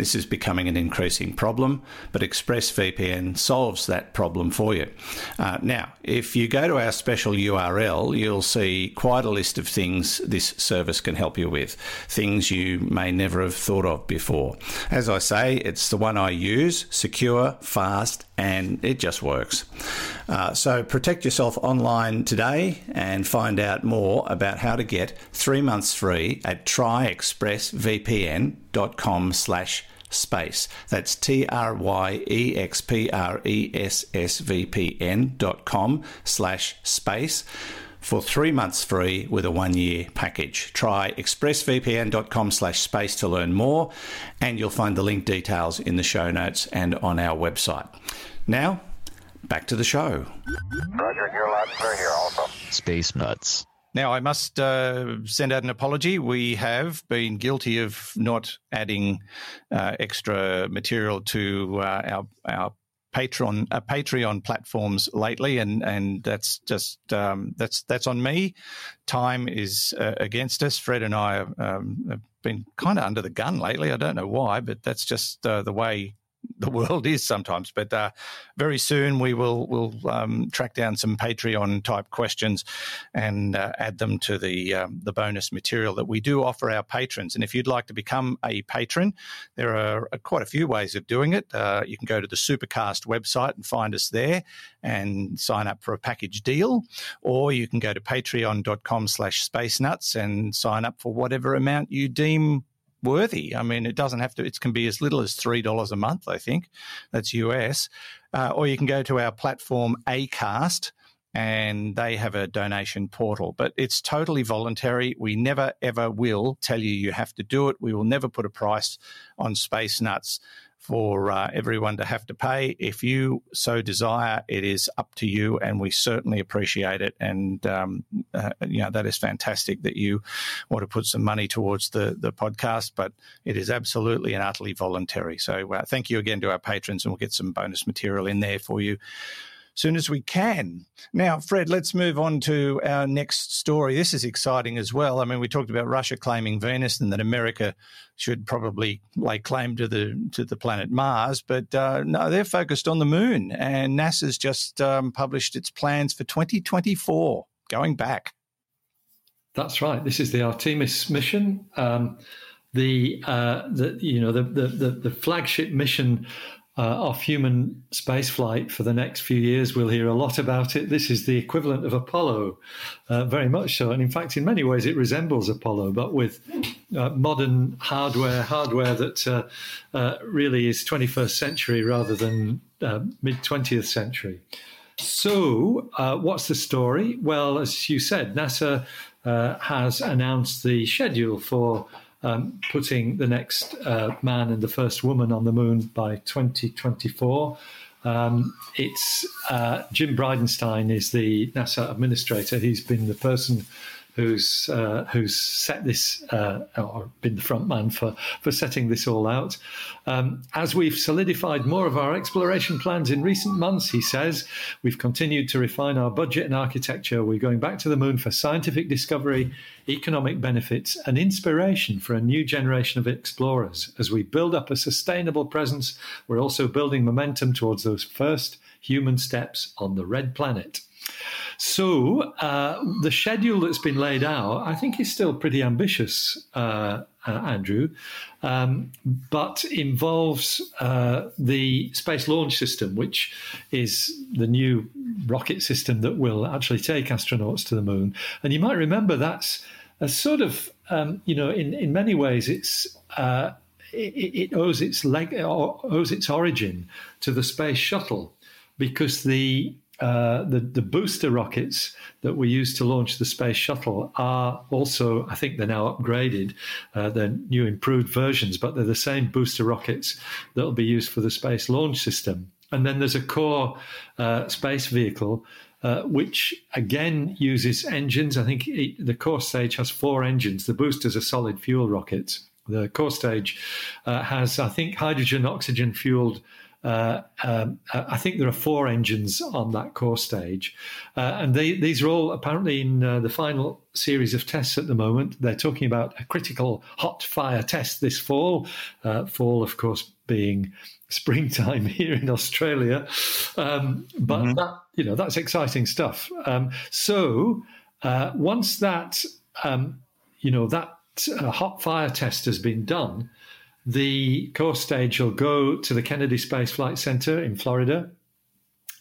This 0.00 0.14
is 0.14 0.24
becoming 0.24 0.66
an 0.66 0.78
increasing 0.78 1.34
problem, 1.34 1.82
but 2.10 2.22
ExpressVPN 2.22 3.36
solves 3.36 3.84
that 3.84 4.14
problem 4.14 4.50
for 4.50 4.74
you. 4.74 4.90
Uh, 5.38 5.58
now, 5.60 5.92
if 6.02 6.34
you 6.34 6.48
go 6.48 6.66
to 6.66 6.78
our 6.78 6.90
special 6.90 7.34
URL, 7.34 8.16
you'll 8.16 8.40
see 8.40 8.94
quite 8.96 9.26
a 9.26 9.30
list 9.30 9.58
of 9.58 9.68
things 9.68 10.16
this 10.26 10.54
service 10.56 11.02
can 11.02 11.16
help 11.16 11.36
you 11.36 11.50
with, 11.50 11.74
things 12.08 12.50
you 12.50 12.80
may 12.80 13.12
never 13.12 13.42
have 13.42 13.54
thought 13.54 13.84
of 13.84 14.06
before. 14.06 14.56
As 14.90 15.10
I 15.10 15.18
say, 15.18 15.56
it's 15.56 15.90
the 15.90 15.98
one 15.98 16.16
I 16.16 16.30
use, 16.30 16.86
secure, 16.88 17.58
fast, 17.60 18.24
and 18.38 18.82
it 18.82 18.98
just 18.98 19.22
works. 19.22 19.66
Uh, 20.30 20.54
so 20.54 20.82
protect 20.82 21.26
yourself 21.26 21.58
online 21.58 22.24
today 22.24 22.80
and 22.92 23.26
find 23.26 23.60
out 23.60 23.84
more 23.84 24.24
about 24.28 24.56
how 24.56 24.76
to 24.76 24.84
get 24.84 25.18
three 25.34 25.60
months 25.60 25.92
free 25.92 26.40
at 26.42 26.64
tryexpressvpn.com 26.64 29.32
slash 29.34 29.84
space. 30.10 30.68
That's 30.88 31.14
T 31.14 31.46
R 31.46 31.74
Y 31.74 32.22
E 32.28 32.56
X 32.56 32.80
P 32.80 33.08
R 33.10 33.40
E 33.44 33.70
S 33.72 34.04
S 34.12 34.40
V 34.40 34.66
P 34.66 34.96
N 35.00 35.34
dot 35.38 35.64
com 35.64 36.02
slash 36.24 36.76
space 36.82 37.44
for 38.00 38.22
three 38.22 38.50
months 38.50 38.82
free 38.82 39.26
with 39.30 39.44
a 39.44 39.50
one 39.50 39.74
year 39.74 40.06
package. 40.14 40.72
Try 40.72 41.12
expressvpn.com 41.12 42.50
slash 42.50 42.80
space 42.80 43.16
to 43.16 43.28
learn 43.28 43.52
more, 43.52 43.90
and 44.40 44.58
you'll 44.58 44.70
find 44.70 44.96
the 44.96 45.02
link 45.02 45.24
details 45.24 45.78
in 45.80 45.96
the 45.96 46.02
show 46.02 46.30
notes 46.30 46.66
and 46.68 46.94
on 46.96 47.18
our 47.18 47.36
website. 47.36 47.88
Now, 48.46 48.80
back 49.44 49.66
to 49.68 49.76
the 49.76 49.84
show. 49.84 50.26
Roger, 50.94 51.30
you're 51.32 51.50
loud 51.50 51.68
and 51.68 51.76
clear 51.76 51.96
here 51.96 52.10
also. 52.10 52.46
Space 52.70 53.14
Nuts. 53.14 53.66
Now, 53.92 54.12
I 54.12 54.20
must 54.20 54.60
uh, 54.60 55.24
send 55.24 55.52
out 55.52 55.64
an 55.64 55.70
apology. 55.70 56.18
We 56.18 56.54
have 56.54 57.02
been 57.08 57.38
guilty 57.38 57.78
of 57.78 58.12
not 58.16 58.56
adding 58.70 59.20
uh, 59.70 59.96
extra 59.98 60.68
material 60.68 61.20
to 61.22 61.80
uh, 61.80 62.02
our 62.04 62.26
our 62.44 62.72
Patreon 63.12 63.66
uh, 63.70 63.80
Patreon 63.80 64.44
platforms 64.44 65.08
lately, 65.12 65.58
and 65.58 65.82
and 65.82 66.22
that's 66.22 66.60
just 66.60 67.00
um, 67.12 67.52
that's 67.56 67.82
that's 67.82 68.06
on 68.06 68.22
me. 68.22 68.54
Time 69.06 69.48
is 69.48 69.92
uh, 69.98 70.14
against 70.18 70.62
us. 70.62 70.78
Fred 70.78 71.02
and 71.02 71.14
I 71.14 71.44
um, 71.58 72.06
have 72.08 72.20
been 72.42 72.64
kind 72.76 72.98
of 72.98 73.04
under 73.04 73.22
the 73.22 73.30
gun 73.30 73.58
lately. 73.58 73.90
I 73.90 73.96
don't 73.96 74.14
know 74.16 74.28
why, 74.28 74.60
but 74.60 74.82
that's 74.82 75.04
just 75.04 75.44
uh, 75.44 75.62
the 75.62 75.72
way 75.72 76.14
the 76.58 76.70
world 76.70 77.06
is 77.06 77.24
sometimes. 77.24 77.72
But 77.72 77.92
uh, 77.92 78.10
very 78.56 78.78
soon 78.78 79.18
we 79.18 79.34
will 79.34 79.66
will 79.66 79.94
um, 80.08 80.50
track 80.50 80.74
down 80.74 80.96
some 80.96 81.16
Patreon 81.16 81.82
type 81.82 82.10
questions 82.10 82.64
and 83.14 83.56
uh, 83.56 83.72
add 83.78 83.98
them 83.98 84.18
to 84.20 84.38
the 84.38 84.74
um, 84.74 85.00
the 85.02 85.12
bonus 85.12 85.52
material 85.52 85.94
that 85.94 86.06
we 86.06 86.20
do 86.20 86.42
offer 86.42 86.70
our 86.70 86.82
patrons. 86.82 87.34
And 87.34 87.42
if 87.42 87.54
you'd 87.54 87.66
like 87.66 87.86
to 87.86 87.94
become 87.94 88.38
a 88.44 88.62
patron, 88.62 89.14
there 89.56 89.76
are 89.76 90.08
uh, 90.12 90.18
quite 90.18 90.42
a 90.42 90.46
few 90.46 90.66
ways 90.66 90.94
of 90.94 91.06
doing 91.06 91.32
it. 91.32 91.46
Uh, 91.54 91.82
you 91.86 91.96
can 91.96 92.06
go 92.06 92.20
to 92.20 92.26
the 92.26 92.36
Supercast 92.36 93.06
website 93.06 93.54
and 93.54 93.64
find 93.64 93.94
us 93.94 94.08
there 94.08 94.42
and 94.82 95.38
sign 95.38 95.66
up 95.66 95.82
for 95.82 95.94
a 95.94 95.98
package 95.98 96.42
deal, 96.42 96.82
or 97.22 97.52
you 97.52 97.68
can 97.68 97.78
go 97.78 97.92
to 97.92 98.00
patreon.com 98.00 99.08
slash 99.08 99.42
space 99.42 99.80
nuts 99.80 100.14
and 100.14 100.54
sign 100.54 100.84
up 100.84 101.00
for 101.00 101.12
whatever 101.12 101.54
amount 101.54 101.90
you 101.90 102.08
deem 102.08 102.64
worthy. 103.02 103.54
I 103.54 103.62
mean, 103.62 103.86
it 103.86 103.94
doesn't 103.94 104.20
have 104.20 104.34
to, 104.36 104.44
it 104.44 104.60
can 104.60 104.72
be 104.72 104.86
as 104.86 105.00
little 105.00 105.20
as 105.20 105.34
$3 105.36 105.92
a 105.92 105.96
month, 105.96 106.28
I 106.28 106.38
think. 106.38 106.70
That's 107.12 107.34
US. 107.34 107.88
Uh, 108.32 108.52
or 108.54 108.66
you 108.66 108.76
can 108.76 108.86
go 108.86 109.02
to 109.02 109.18
our 109.18 109.32
platform, 109.32 109.96
ACAST, 110.06 110.92
and 111.32 111.94
they 111.96 112.16
have 112.16 112.34
a 112.34 112.46
donation 112.46 113.08
portal. 113.08 113.54
But 113.56 113.72
it's 113.76 114.00
totally 114.00 114.42
voluntary. 114.42 115.14
We 115.18 115.36
never, 115.36 115.72
ever 115.80 116.10
will 116.10 116.58
tell 116.60 116.80
you 116.80 116.90
you 116.90 117.12
have 117.12 117.32
to 117.34 117.42
do 117.42 117.68
it. 117.68 117.76
We 117.80 117.92
will 117.92 118.04
never 118.04 118.28
put 118.28 118.46
a 118.46 118.50
price 118.50 118.98
on 119.38 119.54
Space 119.54 120.00
Nuts 120.00 120.40
for 120.80 121.30
uh, 121.30 121.50
everyone 121.52 121.98
to 121.98 122.04
have 122.04 122.26
to 122.26 122.34
pay. 122.34 122.74
If 122.78 123.02
you 123.02 123.42
so 123.52 123.82
desire, 123.82 124.42
it 124.48 124.64
is 124.64 124.90
up 124.96 125.14
to 125.16 125.26
you, 125.26 125.58
and 125.58 125.78
we 125.78 125.90
certainly 125.90 126.40
appreciate 126.40 127.02
it. 127.02 127.14
And 127.20 127.64
um, 127.66 128.04
uh, 128.32 128.50
you 128.66 128.78
know 128.78 128.90
that 128.90 129.06
is 129.06 129.18
fantastic 129.18 129.82
that 129.82 129.96
you 129.96 130.22
want 130.70 130.82
to 130.82 130.86
put 130.88 131.04
some 131.04 131.22
money 131.22 131.46
towards 131.46 131.90
the 131.90 132.16
the 132.18 132.32
podcast, 132.32 132.92
but 132.96 133.12
it 133.44 133.56
is 133.56 133.70
absolutely 133.70 134.34
and 134.34 134.42
utterly 134.42 134.72
voluntary. 134.72 135.38
So 135.38 135.72
uh, 135.74 135.84
thank 135.84 136.08
you 136.08 136.18
again 136.18 136.40
to 136.40 136.50
our 136.50 136.58
patrons, 136.58 137.04
and 137.04 137.12
we'll 137.12 137.18
get 137.18 137.34
some 137.34 137.52
bonus 137.52 137.86
material 137.86 138.26
in 138.26 138.40
there 138.40 138.58
for 138.58 138.80
you 138.80 138.96
soon 139.74 139.96
as 139.96 140.10
we 140.10 140.20
can. 140.20 140.84
Now, 141.12 141.40
Fred, 141.40 141.68
let's 141.68 141.94
move 141.94 142.18
on 142.18 142.40
to 142.40 142.80
our 142.84 143.06
next 143.06 143.56
story. 143.56 143.94
This 143.94 144.12
is 144.12 144.24
exciting 144.24 144.78
as 144.78 144.92
well. 144.92 145.20
I 145.20 145.24
mean, 145.24 145.40
we 145.40 145.48
talked 145.48 145.70
about 145.70 145.86
Russia 145.86 146.16
claiming 146.16 146.60
Venus 146.60 147.00
and 147.00 147.12
that 147.12 147.20
America 147.20 147.74
should 148.16 148.46
probably 148.46 149.00
lay 149.16 149.38
claim 149.38 149.76
to 149.76 149.88
the 149.88 150.28
to 150.32 150.44
the 150.44 150.56
planet 150.56 150.90
Mars, 150.90 151.42
but 151.42 151.74
uh, 151.74 152.02
no, 152.04 152.28
they're 152.28 152.44
focused 152.44 152.86
on 152.86 152.98
the 152.98 153.06
moon. 153.06 153.52
And 153.52 153.98
NASA's 153.98 154.36
just 154.36 154.80
um, 154.80 155.12
published 155.12 155.56
its 155.56 155.70
plans 155.70 156.12
for 156.12 156.24
2024, 156.24 157.46
going 157.70 157.96
back. 157.96 158.34
That's 159.54 159.82
right. 159.82 160.04
This 160.04 160.20
is 160.20 160.30
the 160.32 160.42
Artemis 160.42 161.10
mission. 161.10 161.66
Um, 161.76 162.18
the, 162.72 163.22
uh, 163.26 163.62
the 163.72 163.98
you 164.00 164.20
know 164.20 164.30
the, 164.30 164.42
the, 164.42 164.90
the 164.90 165.10
flagship 165.10 165.72
mission 165.72 166.26
uh, 166.78 167.02
off 167.02 167.22
human 167.22 167.82
spaceflight 167.90 168.70
for 168.70 168.84
the 168.84 168.92
next 168.92 169.20
few 169.20 169.36
years. 169.36 169.74
We'll 169.74 169.88
hear 169.88 170.06
a 170.06 170.14
lot 170.14 170.38
about 170.38 170.76
it. 170.76 170.88
This 170.88 171.10
is 171.10 171.26
the 171.26 171.36
equivalent 171.36 171.84
of 171.84 171.92
Apollo, 171.92 172.58
uh, 173.08 173.24
very 173.24 173.48
much 173.48 173.76
so. 173.76 173.90
And 173.90 174.00
in 174.00 174.10
fact, 174.10 174.36
in 174.36 174.44
many 174.44 174.62
ways, 174.62 174.86
it 174.86 174.96
resembles 174.96 175.48
Apollo, 175.48 175.92
but 175.92 176.14
with 176.14 176.40
uh, 176.96 177.10
modern 177.10 177.76
hardware, 177.80 178.42
hardware 178.42 178.94
that 178.94 179.26
uh, 179.26 179.48
uh, 179.96 180.16
really 180.24 180.68
is 180.68 180.84
21st 180.84 181.30
century 181.36 181.82
rather 181.82 182.14
than 182.14 182.60
uh, 182.80 183.00
mid 183.20 183.36
20th 183.42 183.86
century. 183.86 184.40
So, 184.96 185.90
what's 186.22 186.46
the 186.46 186.54
story? 186.54 187.18
Well, 187.22 187.58
as 187.58 187.88
you 187.88 187.98
said, 187.98 188.34
NASA 188.34 188.86
has 189.24 190.00
announced 190.00 190.62
the 190.62 190.84
schedule 190.86 191.40
for 191.40 191.86
um, 192.22 192.60
putting 192.70 193.16
the 193.16 193.26
next 193.26 193.74
uh, 193.86 194.14
man 194.22 194.50
and 194.50 194.62
the 194.62 194.68
first 194.68 195.02
woman 195.02 195.32
on 195.32 195.44
the 195.44 195.52
moon 195.52 195.80
by 195.94 196.16
2024. 196.16 197.56
Um, 198.02 198.54
it's 198.76 199.26
uh, 199.50 199.82
Jim 199.92 200.16
Bridenstine 200.16 200.90
is 200.90 201.12
the 201.12 201.50
NASA 201.52 201.90
administrator. 201.90 202.58
He's 202.58 202.80
been 202.80 203.08
the 203.08 203.14
person 203.14 203.66
who's 204.20 204.68
uh, 204.68 205.04
who's 205.12 205.34
set 205.34 205.84
this 205.84 206.22
uh, 206.30 206.60
or 206.76 207.10
been 207.22 207.36
the 207.36 207.42
front 207.42 207.66
man 207.66 207.90
for 207.90 208.14
for 208.42 208.52
setting 208.52 208.88
this 208.88 209.06
all 209.06 209.26
out. 209.26 209.56
Um, 210.06 210.42
as 210.54 210.74
we've 210.74 210.98
solidified 210.98 211.64
more 211.64 211.86
of 211.86 211.96
our 211.96 212.14
exploration 212.14 212.78
plans 212.78 213.10
in 213.10 213.22
recent 213.22 213.58
months, 213.58 213.90
he 213.90 214.00
says 214.00 214.46
we've 214.82 214.98
continued 214.98 215.48
to 215.50 215.58
refine 215.58 215.96
our 215.96 216.10
budget 216.10 216.44
and 216.44 216.54
architecture. 216.54 217.24
We're 217.24 217.38
going 217.38 217.60
back 217.60 217.78
to 217.80 217.88
the 217.88 217.96
moon 217.96 218.18
for 218.18 218.30
scientific 218.30 218.88
discovery, 218.88 219.52
economic 219.88 220.40
benefits, 220.40 220.96
and 221.06 221.16
inspiration 221.18 221.98
for 221.98 222.14
a 222.14 222.20
new 222.20 222.44
generation 222.44 222.98
of 222.98 223.06
explorers. 223.06 223.92
As 223.98 224.10
we 224.10 224.22
build 224.22 224.54
up 224.54 224.70
a 224.70 224.76
sustainable 224.76 225.46
presence, 225.46 225.98
we're 226.28 226.40
also 226.40 226.68
building 226.68 227.04
momentum 227.04 227.52
towards 227.52 227.84
those 227.84 228.04
first 228.04 228.58
human 228.80 229.18
steps 229.18 229.72
on 229.78 229.94
the 229.94 230.06
red 230.06 230.34
planet. 230.34 230.80
So 231.62 232.22
uh, 232.40 232.82
the 233.02 233.12
schedule 233.12 233.60
that's 233.60 233.76
been 233.76 233.96
laid 233.96 234.24
out, 234.24 234.66
I 234.66 234.74
think, 234.74 234.98
is 234.98 235.12
still 235.12 235.34
pretty 235.34 235.62
ambitious, 235.62 236.46
uh, 236.54 237.02
uh, 237.26 237.30
Andrew, 237.30 237.90
um, 238.42 238.92
but 239.28 239.64
involves 239.64 240.62
uh, 240.80 241.28
the 241.36 241.92
Space 241.92 242.28
Launch 242.28 242.56
System, 242.56 242.96
which 242.96 243.34
is 243.72 244.10
the 244.32 244.46
new 244.46 244.88
rocket 245.26 245.62
system 245.62 246.00
that 246.00 246.16
will 246.16 246.46
actually 246.46 246.78
take 246.78 247.08
astronauts 247.08 247.68
to 247.68 247.74
the 247.74 247.82
moon. 247.82 248.14
And 248.42 248.54
you 248.54 248.58
might 248.58 248.78
remember 248.78 249.18
that's 249.18 249.62
a 250.00 250.08
sort 250.08 250.40
of, 250.40 250.70
um, 250.88 251.20
you 251.26 251.34
know, 251.34 251.50
in, 251.50 251.74
in 251.74 251.92
many 251.92 252.14
ways, 252.14 252.48
it's 252.48 252.96
uh, 253.18 253.50
it, 253.92 254.52
it, 254.52 254.54
owes 254.54 254.80
its 254.80 255.04
leg 255.04 255.34
owes 255.34 256.10
its 256.10 256.30
origin 256.30 256.88
to 257.20 257.32
the 257.32 257.42
space 257.42 257.76
shuttle 257.76 258.32
because 258.78 259.24
the 259.24 259.74
uh, 260.00 260.44
the, 260.44 260.60
the 260.60 260.82
booster 260.82 261.30
rockets 261.30 261.94
that 262.22 262.36
we 262.36 262.48
use 262.48 262.76
to 262.78 262.84
launch 262.84 263.18
the 263.18 263.24
space 263.24 263.56
shuttle 263.56 264.12
are 264.16 264.64
also, 264.70 265.26
I 265.28 265.34
think 265.34 265.58
they're 265.58 265.66
now 265.66 265.94
upgraded. 265.94 266.54
Uh, 266.94 267.10
they're 267.10 267.28
new 267.28 267.66
improved 267.66 268.08
versions, 268.08 268.56
but 268.56 268.74
they're 268.74 268.84
the 268.84 268.94
same 268.94 269.30
booster 269.30 269.64
rockets 269.64 270.18
that 270.54 270.62
will 270.62 270.72
be 270.72 270.84
used 270.84 271.10
for 271.10 271.20
the 271.20 271.30
space 271.30 271.68
launch 271.68 271.98
system. 271.98 272.50
And 272.72 272.86
then 272.86 272.98
there's 272.98 273.14
a 273.14 273.22
core 273.22 273.76
uh, 274.16 274.48
space 274.48 274.86
vehicle, 274.86 275.44
uh, 275.82 276.02
which 276.02 276.54
again 276.74 277.36
uses 277.38 277.84
engines. 277.84 278.38
I 278.38 278.44
think 278.44 278.68
it, 278.68 279.04
the 279.04 279.14
core 279.14 279.40
stage 279.40 279.76
has 279.76 279.90
four 279.90 280.24
engines. 280.24 280.66
The 280.66 280.74
boosters 280.74 281.16
are 281.16 281.20
solid 281.20 281.60
fuel 281.60 281.88
rockets. 281.88 282.46
The 282.68 282.88
core 282.88 283.10
stage 283.10 283.58
uh, 284.06 284.22
has, 284.22 284.58
I 284.58 284.68
think, 284.68 284.94
hydrogen, 284.94 285.44
oxygen 285.44 285.92
fueled 285.92 286.40
uh, 286.82 287.22
um, 287.42 287.78
I 287.92 288.16
think 288.16 288.38
there 288.38 288.48
are 288.48 288.52
four 288.52 288.88
engines 288.88 289.42
on 289.42 289.72
that 289.72 289.92
core 289.92 290.16
stage, 290.16 290.74
uh, 291.16 291.36
and 291.38 291.54
they, 291.54 291.72
these 291.72 292.02
are 292.02 292.08
all 292.08 292.32
apparently 292.32 292.80
in 292.80 293.04
uh, 293.04 293.20
the 293.20 293.28
final 293.28 293.82
series 293.92 294.32
of 294.32 294.46
tests 294.46 294.78
at 294.78 294.86
the 294.86 294.94
moment. 294.94 295.40
They're 295.42 295.54
talking 295.54 295.86
about 295.86 296.18
a 296.18 296.24
critical 296.24 296.82
hot 296.96 297.22
fire 297.22 297.62
test 297.62 298.00
this 298.00 298.18
fall. 298.18 298.66
Uh, 299.04 299.26
fall, 299.26 299.62
of 299.62 299.76
course, 299.76 300.10
being 300.26 300.72
springtime 301.10 301.84
here 301.98 302.14
in 302.14 302.30
Australia, 302.30 303.06
um, 303.58 304.06
but 304.18 304.42
mm-hmm. 304.42 304.54
that 304.54 304.80
you 304.94 305.04
know 305.04 305.14
that's 305.14 305.36
exciting 305.36 305.84
stuff. 305.84 306.30
Um, 306.46 306.70
so 306.90 307.62
uh, 308.02 308.32
once 308.34 308.78
that 308.78 309.22
um, 309.64 310.00
you 310.40 310.50
know 310.50 310.66
that 310.68 310.96
uh, 311.38 311.50
hot 311.50 311.82
fire 311.82 312.08
test 312.08 312.46
has 312.46 312.58
been 312.58 312.86
done 312.86 313.28
the 313.92 314.48
core 314.54 314.76
stage 314.76 315.20
will 315.20 315.32
go 315.32 315.76
to 315.76 315.94
the 315.94 316.02
Kennedy 316.02 316.38
Space 316.38 316.70
Flight 316.70 316.96
Center 316.96 317.42
in 317.42 317.56
Florida 317.56 318.10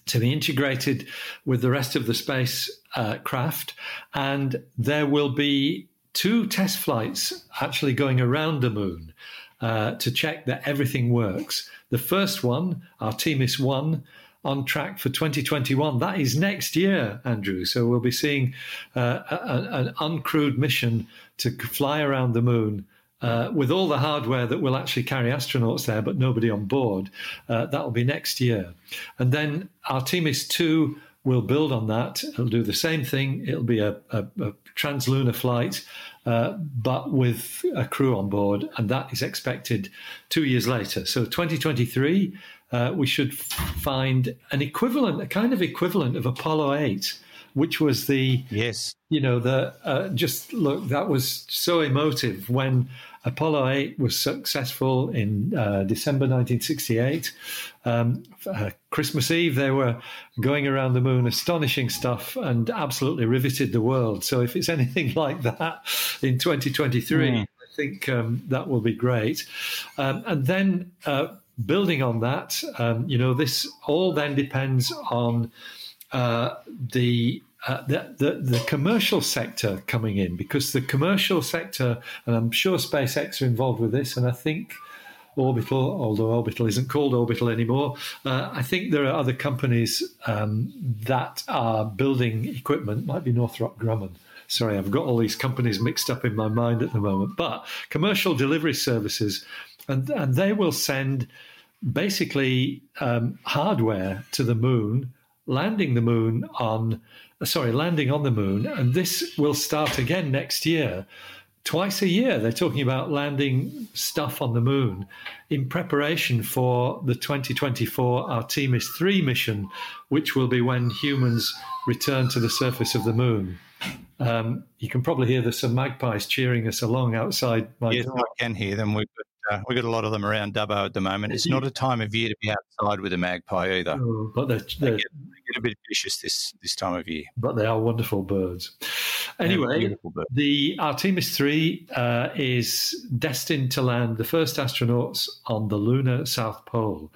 to 0.07 0.19
be 0.19 0.33
integrated 0.33 1.07
with 1.45 1.61
the 1.61 1.69
rest 1.69 1.95
of 1.95 2.07
the 2.07 2.13
space 2.15 2.69
uh, 2.95 3.17
craft, 3.23 3.75
and 4.15 4.63
there 4.79 5.05
will 5.05 5.29
be 5.29 5.87
two 6.13 6.47
test 6.47 6.79
flights 6.79 7.45
actually 7.61 7.93
going 7.93 8.19
around 8.19 8.61
the 8.61 8.71
moon 8.71 9.13
uh, 9.61 9.91
to 9.95 10.09
check 10.09 10.47
that 10.47 10.67
everything 10.67 11.13
works. 11.13 11.69
The 11.91 11.99
first 11.99 12.43
one, 12.43 12.81
Artemis 12.99 13.59
1, 13.59 14.03
on 14.43 14.65
track 14.65 14.97
for 14.97 15.09
2021. 15.09 15.99
That 15.99 16.19
is 16.19 16.35
next 16.35 16.75
year, 16.75 17.21
Andrew. 17.25 17.65
So 17.65 17.85
we'll 17.85 17.99
be 17.99 18.11
seeing 18.11 18.55
uh, 18.95 19.19
a, 19.29 19.67
an 19.71 19.93
uncrewed 19.99 20.57
mission 20.57 21.05
to 21.37 21.51
fly 21.51 22.01
around 22.01 22.33
the 22.33 22.41
moon 22.41 22.87
uh, 23.21 23.51
with 23.53 23.71
all 23.71 23.87
the 23.87 23.97
hardware 23.97 24.45
that 24.47 24.61
will 24.61 24.75
actually 24.75 25.03
carry 25.03 25.29
astronauts 25.31 25.85
there, 25.85 26.01
but 26.01 26.17
nobody 26.17 26.49
on 26.49 26.65
board. 26.65 27.09
Uh, 27.47 27.65
that 27.67 27.83
will 27.83 27.91
be 27.91 28.03
next 28.03 28.39
year. 28.39 28.73
And 29.17 29.31
then 29.31 29.69
Artemis 29.89 30.47
2 30.47 30.97
will 31.23 31.41
build 31.41 31.71
on 31.71 31.87
that. 31.87 32.23
It'll 32.23 32.45
do 32.45 32.63
the 32.63 32.73
same 32.73 33.03
thing. 33.03 33.45
It'll 33.47 33.63
be 33.63 33.79
a, 33.79 33.97
a, 34.11 34.25
a 34.39 34.53
translunar 34.75 35.35
flight, 35.35 35.85
uh, 36.25 36.53
but 36.53 37.11
with 37.11 37.65
a 37.75 37.85
crew 37.85 38.17
on 38.17 38.29
board. 38.29 38.69
And 38.77 38.89
that 38.89 39.11
is 39.11 39.21
expected 39.21 39.89
two 40.29 40.45
years 40.45 40.67
later. 40.67 41.05
So 41.05 41.25
2023, 41.25 42.33
uh, 42.71 42.93
we 42.95 43.07
should 43.07 43.37
find 43.37 44.35
an 44.51 44.61
equivalent, 44.61 45.21
a 45.21 45.27
kind 45.27 45.53
of 45.53 45.61
equivalent 45.61 46.15
of 46.15 46.25
Apollo 46.25 46.75
8 46.75 47.19
which 47.59 47.79
was 47.79 48.07
the 48.07 48.43
yes, 48.49 48.95
you 49.09 49.19
know 49.19 49.39
the 49.39 49.73
uh, 49.83 50.07
just 50.09 50.53
look 50.53 50.87
that 50.87 51.07
was 51.09 51.45
so 51.49 51.81
emotive 51.81 52.49
when 52.49 52.89
Apollo 53.25 53.67
8 53.67 53.99
was 53.99 54.17
successful 54.17 55.09
in 55.09 55.53
uh, 55.55 55.83
December 55.83 56.23
1968. 56.23 57.33
Um, 57.83 58.23
uh, 58.47 58.69
Christmas 58.91 59.29
Eve, 59.29 59.55
they 59.55 59.71
were 59.71 60.01
going 60.39 60.67
around 60.67 60.93
the 60.93 61.01
moon, 61.01 61.27
astonishing 61.27 61.89
stuff, 61.89 62.37
and 62.37 62.69
absolutely 62.69 63.25
riveted 63.25 63.73
the 63.73 63.81
world. 63.81 64.23
So, 64.23 64.41
if 64.41 64.55
it's 64.55 64.69
anything 64.77 65.13
like 65.15 65.41
that 65.41 65.81
in 66.21 66.39
2023, 66.39 67.31
mm. 67.31 67.41
I 67.41 67.75
think 67.75 68.07
um, 68.07 68.41
that 68.47 68.69
will 68.69 68.81
be 68.81 68.93
great. 68.93 69.45
Um, 69.97 70.23
and 70.25 70.45
then, 70.45 70.91
uh, 71.05 71.27
building 71.65 72.01
on 72.01 72.21
that, 72.21 72.63
um, 72.77 73.07
you 73.09 73.17
know, 73.17 73.33
this 73.33 73.67
all 73.85 74.13
then 74.13 74.33
depends 74.33 74.93
on 75.11 75.51
uh, 76.13 76.55
the 76.93 77.43
uh, 77.67 77.85
the, 77.87 78.15
the, 78.17 78.31
the, 78.41 78.59
commercial 78.65 79.19
sector 79.19 79.83
coming 79.85 80.17
in 80.17 80.37
because 80.37 80.71
the 80.71 80.81
commercial 80.81 81.41
sector, 81.41 82.01
and 82.25 82.35
I'm 82.35 82.51
sure 82.51 82.77
SpaceX 82.77 83.41
are 83.41 83.45
involved 83.45 83.81
with 83.81 83.91
this, 83.91 84.15
and 84.15 84.25
I 84.25 84.31
think 84.31 84.73
Orbital, 85.35 86.01
although 86.01 86.31
Orbital 86.31 86.67
isn't 86.67 86.89
called 86.89 87.13
Orbital 87.13 87.49
anymore, 87.49 87.95
uh, 88.25 88.49
I 88.51 88.61
think 88.61 88.91
there 88.91 89.05
are 89.05 89.13
other 89.13 89.33
companies 89.33 90.03
um, 90.25 90.73
that 91.03 91.43
are 91.47 91.85
building 91.85 92.45
equipment, 92.45 93.05
might 93.05 93.23
be 93.23 93.31
Northrop 93.31 93.77
Grumman. 93.77 94.11
Sorry, 94.47 94.77
I've 94.77 94.91
got 94.91 95.05
all 95.05 95.17
these 95.17 95.35
companies 95.35 95.79
mixed 95.79 96.09
up 96.09 96.25
in 96.25 96.35
my 96.35 96.47
mind 96.47 96.81
at 96.81 96.93
the 96.93 96.99
moment, 96.99 97.35
but 97.37 97.65
commercial 97.89 98.35
delivery 98.35 98.73
services, 98.73 99.45
and, 99.87 100.09
and 100.09 100.35
they 100.35 100.53
will 100.53 100.71
send 100.71 101.27
basically 101.93 102.81
um, 102.99 103.37
hardware 103.43 104.25
to 104.31 104.43
the 104.43 104.55
moon, 104.55 105.13
landing 105.45 105.93
the 105.93 106.01
moon 106.01 106.45
on 106.55 107.01
sorry, 107.43 107.71
landing 107.71 108.11
on 108.11 108.23
the 108.23 108.31
moon, 108.31 108.65
and 108.65 108.93
this 108.93 109.35
will 109.37 109.53
start 109.53 109.97
again 109.97 110.31
next 110.31 110.65
year. 110.65 111.05
Twice 111.63 112.01
a 112.01 112.07
year, 112.07 112.39
they're 112.39 112.51
talking 112.51 112.81
about 112.81 113.11
landing 113.11 113.87
stuff 113.93 114.41
on 114.41 114.53
the 114.53 114.61
moon 114.61 115.05
in 115.49 115.69
preparation 115.69 116.41
for 116.41 117.01
the 117.05 117.13
2024 117.13 118.29
Artemis 118.29 118.87
3 118.97 119.21
mission, 119.21 119.69
which 120.07 120.35
will 120.35 120.47
be 120.47 120.61
when 120.61 120.89
humans 120.89 121.53
return 121.85 122.27
to 122.29 122.39
the 122.39 122.49
surface 122.49 122.95
of 122.95 123.03
the 123.03 123.13
moon. 123.13 123.59
Um, 124.19 124.63
you 124.79 124.89
can 124.89 125.01
probably 125.01 125.27
hear 125.27 125.41
there's 125.41 125.59
some 125.59 125.75
magpies 125.75 126.25
cheering 126.25 126.67
us 126.67 126.81
along 126.81 127.15
outside 127.15 127.69
my 127.79 127.91
yes, 127.91 128.05
door. 128.05 128.19
I 128.19 128.23
can 128.37 128.55
hear 128.55 128.75
them. 128.75 128.93
We've 128.93 129.07
got, 129.15 129.25
uh, 129.49 129.61
we've 129.67 129.75
got 129.75 129.85
a 129.85 129.89
lot 129.89 130.05
of 130.05 130.11
them 130.11 130.25
around 130.25 130.53
Dubbo 130.53 130.85
at 130.85 130.93
the 130.93 131.01
moment. 131.01 131.33
It's 131.33 131.47
not 131.47 131.63
a 131.63 131.71
time 131.71 132.01
of 132.01 132.13
year 132.13 132.29
to 132.29 132.35
be 132.41 132.51
outside 132.51 132.99
with 132.99 133.13
a 133.13 133.17
magpie 133.17 133.79
either. 133.79 133.97
Oh, 133.99 134.31
but 134.35 134.47
they're, 134.47 134.59
they're, 134.79 134.91
they 134.91 134.97
get, 134.97 135.05
get 135.47 135.57
a 135.57 135.61
bit 135.61 135.77
vicious 135.87 136.17
this 136.17 136.53
this 136.61 136.75
time 136.75 136.93
of 136.93 137.07
year. 137.07 137.23
But 137.37 137.55
they 137.55 137.65
are 137.65 137.79
wonderful 137.79 138.23
birds. 138.23 138.71
Anyway, 139.39 139.95
bird. 140.03 140.25
the 140.31 140.75
Artemis 140.79 141.35
3 141.35 141.87
uh, 141.95 142.29
is 142.35 143.07
destined 143.17 143.71
to 143.71 143.81
land 143.81 144.17
the 144.17 144.23
first 144.23 144.57
astronauts 144.57 145.29
on 145.47 145.67
the 145.67 145.77
lunar 145.77 146.25
South 146.25 146.65
Pole. 146.65 147.11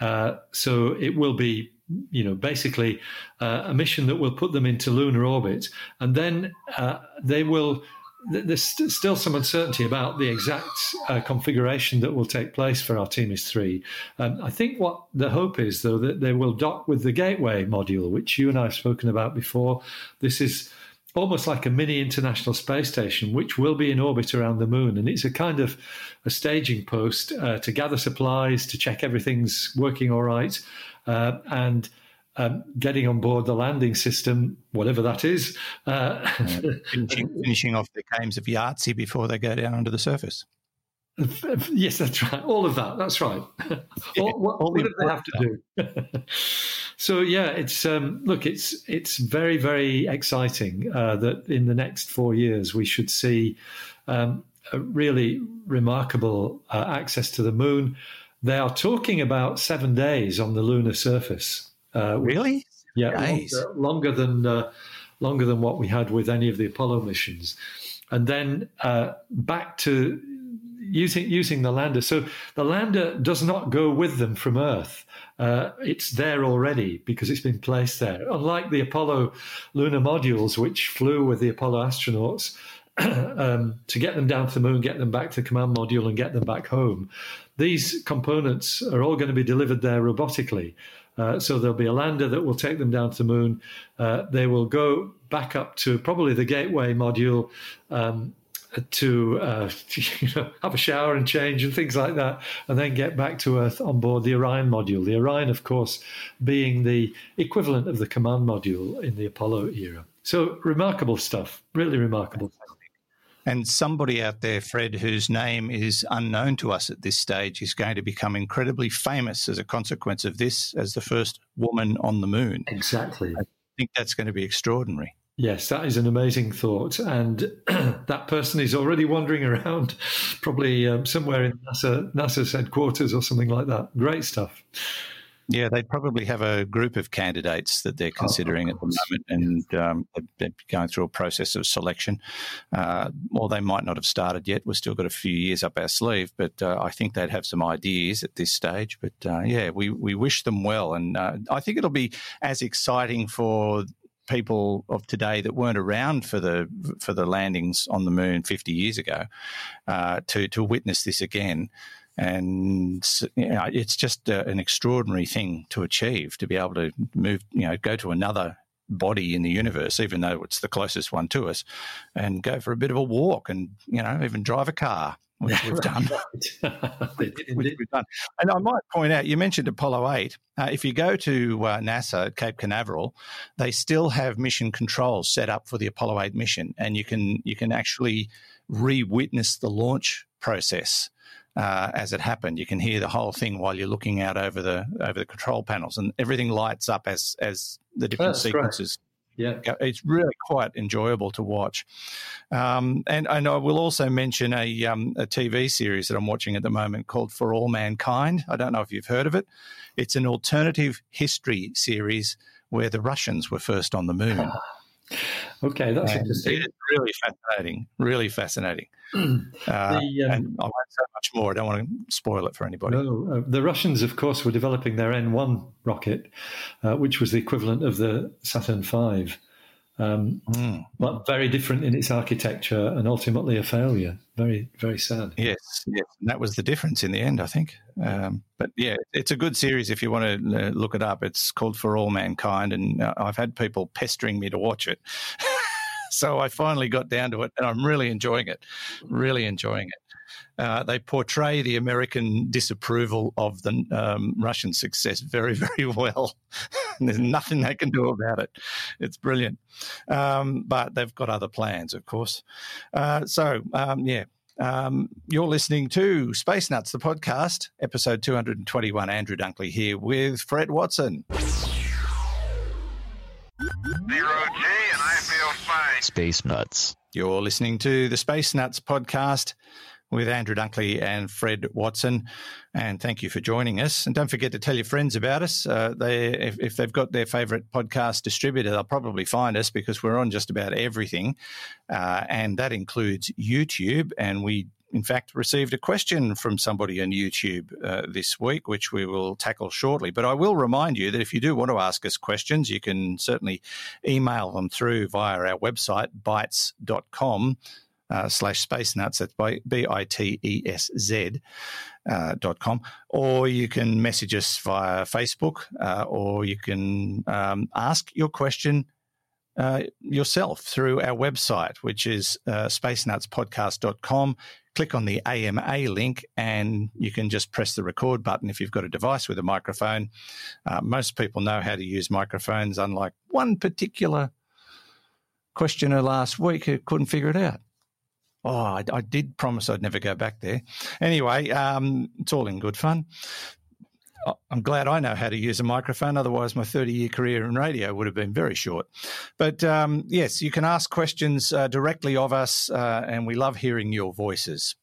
Uh, 0.00 0.38
so 0.50 0.96
it 1.00 1.16
will 1.16 1.34
be, 1.34 1.70
you 2.10 2.24
know, 2.24 2.34
basically 2.34 3.00
uh, 3.40 3.64
a 3.66 3.74
mission 3.74 4.06
that 4.06 4.16
will 4.16 4.32
put 4.32 4.52
them 4.52 4.66
into 4.66 4.90
lunar 4.90 5.24
orbit, 5.24 5.68
and 6.00 6.14
then 6.14 6.52
uh, 6.76 6.98
they 7.22 7.44
will. 7.44 7.82
There's 8.30 8.62
still 8.62 9.16
some 9.16 9.34
uncertainty 9.34 9.84
about 9.84 10.18
the 10.18 10.28
exact 10.28 10.68
uh, 11.08 11.20
configuration 11.20 12.00
that 12.00 12.14
will 12.14 12.24
take 12.24 12.54
place 12.54 12.80
for 12.80 12.96
Artemis 12.96 13.50
3. 13.50 13.82
Um, 14.18 14.40
I 14.42 14.50
think 14.50 14.78
what 14.78 15.02
the 15.12 15.30
hope 15.30 15.58
is, 15.58 15.82
though, 15.82 15.98
that 15.98 16.20
they 16.20 16.32
will 16.32 16.52
dock 16.52 16.86
with 16.86 17.02
the 17.02 17.12
Gateway 17.12 17.64
module, 17.64 18.10
which 18.10 18.38
you 18.38 18.48
and 18.48 18.58
I 18.58 18.64
have 18.64 18.74
spoken 18.74 19.08
about 19.08 19.34
before. 19.34 19.82
This 20.20 20.40
is 20.40 20.72
almost 21.14 21.46
like 21.46 21.66
a 21.66 21.70
mini 21.70 22.00
international 22.00 22.54
space 22.54 22.88
station, 22.88 23.32
which 23.32 23.58
will 23.58 23.74
be 23.74 23.90
in 23.90 24.00
orbit 24.00 24.34
around 24.34 24.58
the 24.58 24.66
moon. 24.66 24.96
And 24.96 25.08
it's 25.08 25.24
a 25.24 25.30
kind 25.30 25.60
of 25.60 25.76
a 26.24 26.30
staging 26.30 26.84
post 26.84 27.32
uh, 27.32 27.58
to 27.58 27.72
gather 27.72 27.96
supplies, 27.96 28.66
to 28.68 28.78
check 28.78 29.02
everything's 29.02 29.74
working 29.76 30.10
all 30.10 30.22
right, 30.22 30.58
uh, 31.06 31.38
and 31.50 31.88
um, 32.36 32.64
getting 32.78 33.06
on 33.06 33.20
board 33.20 33.46
the 33.46 33.54
landing 33.54 33.94
system, 33.94 34.56
whatever 34.72 35.02
that 35.02 35.24
is. 35.24 35.56
Uh, 35.86 36.26
finishing, 36.90 37.28
finishing, 37.42 37.74
off 37.74 37.88
the 37.94 38.02
games 38.18 38.36
of 38.38 38.44
Yahtzee 38.44 38.96
before 38.96 39.28
they 39.28 39.38
go 39.38 39.54
down 39.54 39.74
onto 39.74 39.90
the 39.90 39.98
surface. 39.98 40.44
Yes, 41.70 41.98
that's 41.98 42.22
right. 42.22 42.42
All 42.42 42.64
of 42.64 42.74
that. 42.76 42.96
That's 42.96 43.20
right. 43.20 43.42
all, 44.18 44.38
what, 44.38 44.60
all 44.60 44.72
what 44.72 44.82
do 44.82 44.94
they 44.98 45.06
have 45.06 45.22
to 45.24 45.58
do? 45.76 46.22
so 46.96 47.20
yeah, 47.20 47.48
it's 47.48 47.84
um, 47.84 48.22
look, 48.24 48.46
it's 48.46 48.82
it's 48.88 49.18
very 49.18 49.58
very 49.58 50.06
exciting 50.06 50.90
uh, 50.94 51.16
that 51.16 51.46
in 51.48 51.66
the 51.66 51.74
next 51.74 52.10
four 52.10 52.34
years 52.34 52.74
we 52.74 52.86
should 52.86 53.10
see 53.10 53.56
um, 54.08 54.42
a 54.72 54.80
really 54.80 55.42
remarkable 55.66 56.62
uh, 56.70 56.84
access 56.88 57.30
to 57.32 57.42
the 57.42 57.52
moon. 57.52 57.96
They 58.42 58.56
are 58.56 58.74
talking 58.74 59.20
about 59.20 59.58
seven 59.58 59.94
days 59.94 60.40
on 60.40 60.54
the 60.54 60.62
lunar 60.62 60.94
surface. 60.94 61.71
Uh, 61.94 62.18
really? 62.18 62.66
Yeah, 62.94 63.10
longer, 63.10 63.74
longer, 63.74 64.12
than 64.12 64.46
uh, 64.46 64.72
longer 65.20 65.44
than 65.46 65.60
what 65.60 65.78
we 65.78 65.88
had 65.88 66.10
with 66.10 66.28
any 66.28 66.48
of 66.48 66.58
the 66.58 66.66
Apollo 66.66 67.02
missions, 67.02 67.56
and 68.10 68.26
then 68.26 68.68
uh, 68.80 69.12
back 69.30 69.78
to 69.78 70.20
using 70.78 71.28
using 71.28 71.62
the 71.62 71.72
lander. 71.72 72.02
So 72.02 72.24
the 72.54 72.64
lander 72.64 73.18
does 73.18 73.42
not 73.42 73.70
go 73.70 73.90
with 73.90 74.18
them 74.18 74.34
from 74.34 74.58
Earth. 74.58 75.06
Uh, 75.38 75.70
it's 75.80 76.10
there 76.10 76.44
already 76.44 76.98
because 76.98 77.30
it's 77.30 77.40
been 77.40 77.58
placed 77.58 77.98
there. 77.98 78.28
Unlike 78.30 78.70
the 78.70 78.80
Apollo 78.80 79.32
lunar 79.72 80.00
modules, 80.00 80.58
which 80.58 80.88
flew 80.88 81.24
with 81.24 81.40
the 81.40 81.48
Apollo 81.48 81.86
astronauts 81.86 82.56
um, 82.98 83.80
to 83.86 83.98
get 83.98 84.14
them 84.14 84.26
down 84.26 84.46
to 84.48 84.54
the 84.54 84.60
moon, 84.60 84.80
get 84.80 84.98
them 84.98 85.10
back 85.10 85.30
to 85.30 85.40
the 85.40 85.48
command 85.48 85.76
module, 85.76 86.06
and 86.08 86.16
get 86.16 86.32
them 86.32 86.44
back 86.44 86.66
home, 86.66 87.08
these 87.56 88.02
components 88.04 88.82
are 88.82 89.02
all 89.02 89.16
going 89.16 89.28
to 89.28 89.34
be 89.34 89.44
delivered 89.44 89.82
there 89.82 90.02
robotically. 90.02 90.74
Uh, 91.18 91.38
so 91.38 91.58
there'll 91.58 91.76
be 91.76 91.86
a 91.86 91.92
lander 91.92 92.28
that 92.28 92.42
will 92.42 92.54
take 92.54 92.78
them 92.78 92.90
down 92.90 93.10
to 93.10 93.18
the 93.18 93.24
moon. 93.24 93.60
Uh, 93.98 94.22
they 94.30 94.46
will 94.46 94.66
go 94.66 95.12
back 95.28 95.54
up 95.54 95.76
to 95.76 95.98
probably 95.98 96.34
the 96.34 96.44
gateway 96.44 96.94
module 96.94 97.50
um, 97.90 98.34
to 98.90 99.38
uh, 99.40 99.70
you 100.20 100.28
know, 100.34 100.50
have 100.62 100.74
a 100.74 100.78
shower 100.78 101.14
and 101.14 101.26
change 101.26 101.64
and 101.64 101.74
things 101.74 101.96
like 101.96 102.14
that, 102.16 102.40
and 102.68 102.78
then 102.78 102.94
get 102.94 103.16
back 103.16 103.38
to 103.40 103.58
Earth 103.58 103.80
on 103.80 104.00
board 104.00 104.24
the 104.24 104.34
Orion 104.34 104.70
module. 104.70 105.04
The 105.04 105.16
Orion, 105.16 105.50
of 105.50 105.64
course, 105.64 106.02
being 106.42 106.84
the 106.84 107.14
equivalent 107.36 107.88
of 107.88 107.98
the 107.98 108.06
command 108.06 108.48
module 108.48 109.02
in 109.02 109.16
the 109.16 109.26
Apollo 109.26 109.70
era. 109.70 110.04
So 110.22 110.58
remarkable 110.64 111.16
stuff, 111.16 111.62
really 111.74 111.98
remarkable. 111.98 112.52
And 113.44 113.66
somebody 113.66 114.22
out 114.22 114.40
there, 114.40 114.60
Fred, 114.60 114.94
whose 114.94 115.28
name 115.28 115.70
is 115.70 116.06
unknown 116.10 116.56
to 116.58 116.72
us 116.72 116.90
at 116.90 117.02
this 117.02 117.18
stage, 117.18 117.60
is 117.60 117.74
going 117.74 117.96
to 117.96 118.02
become 118.02 118.36
incredibly 118.36 118.88
famous 118.88 119.48
as 119.48 119.58
a 119.58 119.64
consequence 119.64 120.24
of 120.24 120.38
this 120.38 120.74
as 120.74 120.94
the 120.94 121.00
first 121.00 121.40
woman 121.56 121.96
on 122.00 122.20
the 122.20 122.26
moon. 122.26 122.64
Exactly. 122.68 123.34
I 123.38 123.42
think 123.76 123.90
that's 123.96 124.14
going 124.14 124.28
to 124.28 124.32
be 124.32 124.44
extraordinary. 124.44 125.16
Yes, 125.36 125.70
that 125.70 125.86
is 125.86 125.96
an 125.96 126.06
amazing 126.06 126.52
thought. 126.52 126.98
And 126.98 127.50
that 127.66 128.28
person 128.28 128.60
is 128.60 128.74
already 128.74 129.04
wandering 129.04 129.42
around, 129.44 129.94
probably 130.40 130.86
um, 130.86 131.06
somewhere 131.06 131.44
in 131.44 131.58
NASA, 131.68 132.12
NASA's 132.14 132.52
headquarters 132.52 133.14
or 133.14 133.22
something 133.22 133.48
like 133.48 133.66
that. 133.66 133.96
Great 133.96 134.24
stuff. 134.24 134.62
Yeah, 135.48 135.68
they 135.68 135.82
probably 135.82 136.24
have 136.24 136.40
a 136.40 136.64
group 136.64 136.96
of 136.96 137.10
candidates 137.10 137.82
that 137.82 137.96
they're 137.96 138.08
oh, 138.08 138.18
considering 138.18 138.68
oh, 138.68 138.72
at 138.72 138.80
the 138.80 138.86
moment, 138.86 139.24
and 139.28 139.74
um, 139.74 140.08
they're 140.38 140.50
going 140.68 140.88
through 140.88 141.04
a 141.04 141.08
process 141.08 141.54
of 141.54 141.66
selection. 141.66 142.20
Uh, 142.72 143.10
or 143.32 143.48
they 143.48 143.60
might 143.60 143.84
not 143.84 143.96
have 143.96 144.06
started 144.06 144.46
yet. 144.46 144.62
We've 144.64 144.76
still 144.76 144.94
got 144.94 145.06
a 145.06 145.10
few 145.10 145.34
years 145.34 145.62
up 145.62 145.78
our 145.78 145.88
sleeve, 145.88 146.32
but 146.36 146.62
uh, 146.62 146.78
I 146.80 146.90
think 146.90 147.14
they'd 147.14 147.30
have 147.30 147.46
some 147.46 147.62
ideas 147.62 148.22
at 148.22 148.36
this 148.36 148.52
stage. 148.52 148.98
But 149.00 149.14
uh, 149.26 149.40
yeah, 149.40 149.70
we, 149.70 149.90
we 149.90 150.14
wish 150.14 150.44
them 150.44 150.64
well, 150.64 150.94
and 150.94 151.16
uh, 151.16 151.36
I 151.50 151.60
think 151.60 151.78
it'll 151.78 151.90
be 151.90 152.12
as 152.40 152.62
exciting 152.62 153.28
for 153.28 153.84
people 154.28 154.84
of 154.88 155.06
today 155.06 155.40
that 155.40 155.54
weren't 155.54 155.78
around 155.78 156.24
for 156.24 156.40
the 156.40 156.68
for 157.00 157.12
the 157.12 157.26
landings 157.26 157.88
on 157.90 158.04
the 158.04 158.10
moon 158.10 158.42
50 158.42 158.72
years 158.72 158.98
ago 158.98 159.24
uh, 159.88 160.20
to 160.28 160.48
to 160.48 160.62
witness 160.62 161.02
this 161.04 161.20
again. 161.20 161.68
And 162.18 163.08
you 163.36 163.48
know, 163.48 163.68
it's 163.72 163.96
just 163.96 164.28
uh, 164.28 164.44
an 164.46 164.60
extraordinary 164.60 165.26
thing 165.26 165.66
to 165.70 165.82
achieve 165.82 166.36
to 166.38 166.46
be 166.46 166.56
able 166.56 166.74
to 166.74 166.92
move, 167.14 167.42
you 167.52 167.66
know, 167.66 167.76
go 167.76 167.96
to 167.96 168.10
another 168.10 168.58
body 168.88 169.34
in 169.34 169.42
the 169.42 169.50
universe, 169.50 169.98
even 169.98 170.20
though 170.20 170.42
it's 170.42 170.60
the 170.60 170.68
closest 170.68 171.12
one 171.12 171.28
to 171.28 171.48
us, 171.48 171.64
and 172.14 172.42
go 172.42 172.60
for 172.60 172.72
a 172.72 172.76
bit 172.76 172.90
of 172.90 172.96
a 172.96 173.02
walk 173.02 173.48
and 173.48 173.70
you 173.86 174.02
know 174.02 174.20
even 174.22 174.42
drive 174.42 174.68
a 174.68 174.72
car 174.72 175.16
which 175.42 175.64
we've 175.64 175.80
done. 175.80 176.08
which 177.16 177.34
we've 177.56 177.90
done. 177.92 178.04
And 178.40 178.48
I 178.48 178.58
might 178.58 178.82
point 178.92 179.12
out, 179.12 179.26
you 179.26 179.36
mentioned 179.36 179.66
Apollo 179.66 180.08
8. 180.08 180.38
Uh, 180.56 180.68
if 180.70 180.84
you 180.84 180.92
go 180.92 181.16
to 181.16 181.64
uh, 181.64 181.78
NASA 181.80 182.26
at 182.26 182.36
Cape 182.36 182.58
Canaveral, 182.58 183.16
they 183.58 183.72
still 183.72 184.10
have 184.10 184.38
mission 184.38 184.70
controls 184.70 185.28
set 185.28 185.48
up 185.48 185.66
for 185.66 185.78
the 185.78 185.88
Apollo 185.88 186.20
8 186.20 186.34
mission, 186.36 186.74
and 186.78 186.96
you 186.96 187.04
can 187.04 187.42
you 187.44 187.56
can 187.56 187.72
actually 187.72 188.28
re-witness 188.68 189.56
the 189.56 189.68
launch 189.68 190.26
process. 190.38 191.10
Uh, 191.54 191.90
as 191.92 192.14
it 192.14 192.20
happened, 192.20 192.58
you 192.58 192.64
can 192.64 192.80
hear 192.80 192.98
the 192.98 193.08
whole 193.08 193.30
thing 193.30 193.58
while 193.58 193.74
you're 193.74 193.86
looking 193.86 194.22
out 194.22 194.38
over 194.38 194.62
the 194.62 194.86
over 195.00 195.18
the 195.18 195.26
control 195.26 195.62
panels, 195.62 195.98
and 195.98 196.12
everything 196.18 196.48
lights 196.48 196.88
up 196.88 197.06
as 197.06 197.36
as 197.40 197.78
the 197.96 198.08
different 198.08 198.36
sequences 198.36 198.96
great 198.96 199.08
yeah, 199.36 199.60
it's 199.80 200.04
really 200.04 200.34
quite 200.46 200.72
enjoyable 200.76 201.30
to 201.32 201.42
watch. 201.42 201.86
Um, 202.50 203.02
and, 203.06 203.26
and 203.28 203.48
I 203.48 203.56
will 203.56 203.78
also 203.78 204.08
mention 204.08 204.52
a, 204.52 204.84
um, 204.86 205.14
a 205.16 205.26
TV 205.26 205.70
series 205.70 206.08
that 206.08 206.16
I'm 206.16 206.26
watching 206.26 206.54
at 206.56 206.62
the 206.62 206.70
moment 206.70 207.06
called 207.06 207.32
For 207.32 207.54
All 207.54 207.68
Mankind. 207.68 208.44
I 208.48 208.56
don't 208.56 208.72
know 208.72 208.82
if 208.82 208.92
you've 208.92 209.06
heard 209.06 209.26
of 209.26 209.34
it. 209.34 209.46
It's 209.96 210.16
an 210.16 210.26
alternative 210.26 211.02
history 211.10 211.70
series 211.74 212.36
where 212.68 212.90
the 212.90 213.00
Russians 213.00 213.50
were 213.50 213.58
first 213.58 213.94
on 213.94 214.06
the 214.06 214.14
moon. 214.14 214.50
Okay, 215.62 215.92
that's 215.92 216.12
interesting. 216.12 216.54
It's 216.54 216.74
really 216.90 217.12
fascinating. 217.24 217.86
Really 217.98 218.28
fascinating. 218.28 218.86
Uh, 219.68 220.00
the, 220.00 220.24
um, 220.24 220.30
and 220.30 220.56
I 220.58 220.64
won't 220.64 220.74
say 220.88 221.02
much 221.14 221.30
more. 221.34 221.50
I 221.50 221.54
don't 221.54 221.66
want 221.66 221.86
to 221.86 222.14
spoil 222.14 222.46
it 222.46 222.56
for 222.56 222.66
anybody. 222.66 222.96
No, 222.96 223.28
uh, 223.30 223.42
the 223.46 223.62
Russians, 223.62 224.02
of 224.02 224.16
course, 224.16 224.42
were 224.42 224.50
developing 224.50 224.96
their 224.96 225.12
N1 225.12 225.70
rocket, 225.84 226.30
uh, 226.82 226.96
which 226.96 227.20
was 227.20 227.30
the 227.30 227.38
equivalent 227.38 227.84
of 227.84 227.98
the 227.98 228.32
Saturn 228.42 228.82
V, 228.82 229.34
um, 229.98 230.40
mm. 230.50 230.84
but 230.98 231.26
very 231.26 231.48
different 231.48 231.84
in 231.84 231.94
its 231.94 232.10
architecture 232.10 232.88
and 232.88 233.06
ultimately 233.06 233.56
a 233.56 233.62
failure. 233.62 234.18
Very, 234.36 234.70
very 234.78 234.98
sad. 234.98 235.34
Yes, 235.36 235.84
yes, 235.86 236.06
and 236.20 236.30
that 236.30 236.40
was 236.40 236.54
the 236.54 236.62
difference 236.62 237.04
in 237.04 237.12
the 237.12 237.20
end, 237.20 237.40
I 237.40 237.46
think. 237.46 237.76
Um, 238.02 238.42
but 238.58 238.70
yeah, 238.76 238.96
it's 239.12 239.30
a 239.30 239.36
good 239.36 239.56
series 239.56 239.90
if 239.90 240.02
you 240.02 240.10
want 240.10 240.24
to 240.24 240.66
uh, 240.66 240.70
look 240.70 240.94
it 240.94 241.02
up. 241.02 241.22
It's 241.22 241.52
called 241.52 241.76
For 241.76 241.98
All 241.98 242.10
Mankind, 242.10 242.72
and 242.72 243.02
uh, 243.02 243.12
I've 243.18 243.36
had 243.36 243.54
people 243.54 243.90
pestering 243.94 244.38
me 244.38 244.48
to 244.48 244.58
watch 244.58 244.88
it. 244.88 245.00
so 246.12 246.38
I 246.38 246.48
finally 246.48 246.88
got 246.88 247.08
down 247.08 247.30
to 247.32 247.42
it, 247.42 247.52
and 247.56 247.66
I'm 247.66 247.84
really 247.84 248.10
enjoying 248.10 248.48
it. 248.48 248.64
Really 249.08 249.44
enjoying 249.44 249.88
it. 249.88 249.94
Uh, 250.58 250.82
they 250.82 250.98
portray 250.98 251.62
the 251.62 251.76
American 251.76 252.50
disapproval 252.50 253.32
of 253.36 253.62
the 253.62 253.84
um, 253.90 254.34
Russian 254.38 254.72
success 254.72 255.20
very, 255.20 255.54
very 255.76 255.86
well. 255.86 256.36
There's 257.00 257.18
nothing 257.18 257.62
they 257.62 257.74
can 257.74 257.90
do 257.90 258.10
about 258.10 258.38
it. 258.38 258.50
It's 259.00 259.16
brilliant. 259.16 259.58
Um, 260.08 260.64
but 260.66 260.94
they've 260.94 261.14
got 261.14 261.28
other 261.28 261.48
plans, 261.48 261.94
of 261.94 262.06
course. 262.06 262.42
Uh, 262.92 263.26
so, 263.26 263.62
um, 263.72 264.00
yeah. 264.00 264.24
Um, 264.60 265.08
you're 265.28 265.46
listening 265.46 265.88
to 265.90 266.34
Space 266.34 266.70
Nuts, 266.70 266.92
the 266.92 266.98
podcast, 266.98 267.70
episode 267.80 268.22
221. 268.22 269.08
Andrew 269.08 269.34
Dunkley 269.34 269.70
here 269.70 269.96
with 269.96 270.40
Fred 270.42 270.70
Watson. 270.70 271.24
Space 276.02 276.44
Nuts. 276.44 276.96
You're 277.14 277.40
listening 277.40 277.78
to 277.78 278.08
the 278.08 278.16
Space 278.16 278.54
Nuts 278.54 278.80
podcast 278.80 279.54
with 280.10 280.28
Andrew 280.28 280.54
Dunkley 280.54 281.00
and 281.00 281.30
Fred 281.30 281.66
Watson. 281.72 282.28
And 282.74 283.00
thank 283.00 283.22
you 283.22 283.30
for 283.30 283.40
joining 283.40 283.80
us. 283.80 284.04
And 284.06 284.14
don't 284.14 284.30
forget 284.30 284.52
to 284.52 284.58
tell 284.58 284.74
your 284.74 284.84
friends 284.84 285.16
about 285.16 285.42
us. 285.42 285.66
Uh, 285.66 285.94
they, 285.96 286.34
if, 286.34 286.58
if, 286.60 286.76
they've 286.76 286.92
got 286.92 287.12
their 287.12 287.24
favourite 287.24 287.70
podcast 287.72 288.22
distributor, 288.22 288.70
they'll 288.70 288.84
probably 288.84 289.24
find 289.24 289.56
us 289.56 289.70
because 289.70 290.02
we're 290.02 290.18
on 290.18 290.30
just 290.30 290.50
about 290.50 290.74
everything, 290.74 291.36
uh, 291.88 292.24
and 292.28 292.58
that 292.58 292.72
includes 292.72 293.30
YouTube. 293.40 294.12
And 294.18 294.42
we 294.42 294.68
in 294.92 295.02
fact, 295.02 295.34
received 295.34 295.72
a 295.72 295.78
question 295.78 296.34
from 296.34 296.58
somebody 296.58 297.00
on 297.00 297.10
YouTube 297.10 297.72
uh, 297.82 298.02
this 298.08 298.38
week, 298.38 298.68
which 298.68 298.92
we 298.92 299.06
will 299.06 299.36
tackle 299.36 299.70
shortly. 299.70 300.10
But 300.10 300.26
I 300.26 300.34
will 300.34 300.54
remind 300.54 300.98
you 300.98 301.10
that 301.10 301.20
if 301.20 301.32
you 301.32 301.40
do 301.40 301.56
want 301.56 301.70
to 301.70 301.78
ask 301.78 302.04
us 302.04 302.16
questions, 302.16 302.68
you 302.68 302.78
can 302.78 303.18
certainly 303.18 303.62
email 304.06 304.52
them 304.52 304.68
through 304.68 305.08
via 305.08 305.38
our 305.38 305.58
website, 305.58 306.08
bitesz.com. 306.22 307.56
Uh, 308.10 308.28
slash 308.28 308.60
space 308.60 308.94
nuts. 308.94 309.16
That's 309.18 309.32
by 309.32 309.60
B 309.66 309.86
I 309.88 310.04
T 310.04 310.38
E 310.42 310.62
S 310.66 310.90
Z 310.98 311.40
uh, 312.10 312.34
dot 312.38 312.58
com, 312.58 312.82
or 313.08 313.48
you 313.48 313.68
can 313.68 314.02
message 314.02 314.34
us 314.34 314.58
via 314.58 315.04
Facebook, 315.04 315.62
uh, 315.80 316.04
or 316.06 316.44
you 316.44 316.58
can 316.58 317.24
um, 317.26 317.70
ask 317.74 318.14
your 318.14 318.28
question 318.28 318.84
uh, 319.56 319.84
yourself 320.00 320.60
through 320.60 321.00
our 321.00 321.16
website, 321.16 321.78
which 321.78 322.06
is 322.06 322.38
uh, 322.46 322.66
spacenutspodcast.com. 322.66 324.36
Click 324.74 324.94
on 324.94 325.04
the 325.04 325.20
AMA 325.26 325.78
link 325.90 326.24
and 326.36 326.90
you 326.94 327.10
can 327.10 327.28
just 327.28 327.52
press 327.52 327.74
the 327.74 327.82
record 327.82 328.22
button 328.22 328.48
if 328.48 328.60
you've 328.60 328.70
got 328.70 328.84
a 328.84 328.88
device 328.88 329.28
with 329.28 329.38
a 329.38 329.42
microphone. 329.42 330.08
Uh, 330.64 330.80
most 330.82 331.16
people 331.16 331.42
know 331.42 331.60
how 331.60 331.76
to 331.76 331.84
use 331.84 332.10
microphones, 332.10 332.78
unlike 332.78 333.12
one 333.28 333.56
particular 333.56 334.30
questioner 335.54 336.00
last 336.00 336.38
week 336.38 336.64
who 336.64 336.78
couldn't 336.78 337.06
figure 337.06 337.28
it 337.28 337.36
out. 337.36 337.60
Oh, 338.44 338.56
I, 338.56 338.84
I 338.92 339.00
did 339.02 339.36
promise 339.36 339.68
I'd 339.68 339.82
never 339.82 339.98
go 339.98 340.14
back 340.14 340.40
there. 340.40 340.62
Anyway, 341.00 341.50
um, 341.50 342.10
it's 342.18 342.32
all 342.32 342.48
in 342.48 342.58
good 342.58 342.76
fun. 342.76 343.04
I'm 344.50 344.62
glad 344.62 344.88
I 344.88 345.00
know 345.00 345.14
how 345.14 345.28
to 345.28 345.36
use 345.36 345.60
a 345.60 345.64
microphone. 345.64 346.16
Otherwise, 346.16 346.54
my 346.54 346.64
30 346.64 346.92
year 346.92 347.08
career 347.08 347.44
in 347.44 347.54
radio 347.54 347.94
would 347.94 348.06
have 348.06 348.14
been 348.14 348.32
very 348.32 348.54
short. 348.54 348.86
But 349.38 349.64
um, 349.64 350.04
yes, 350.06 350.42
you 350.42 350.50
can 350.50 350.64
ask 350.64 350.90
questions 350.90 351.52
uh, 351.52 351.68
directly 351.68 352.16
of 352.16 352.32
us, 352.32 352.70
uh, 352.70 353.04
and 353.06 353.26
we 353.26 353.34
love 353.34 353.56
hearing 353.56 353.92
your 353.92 354.12
voices. 354.12 354.76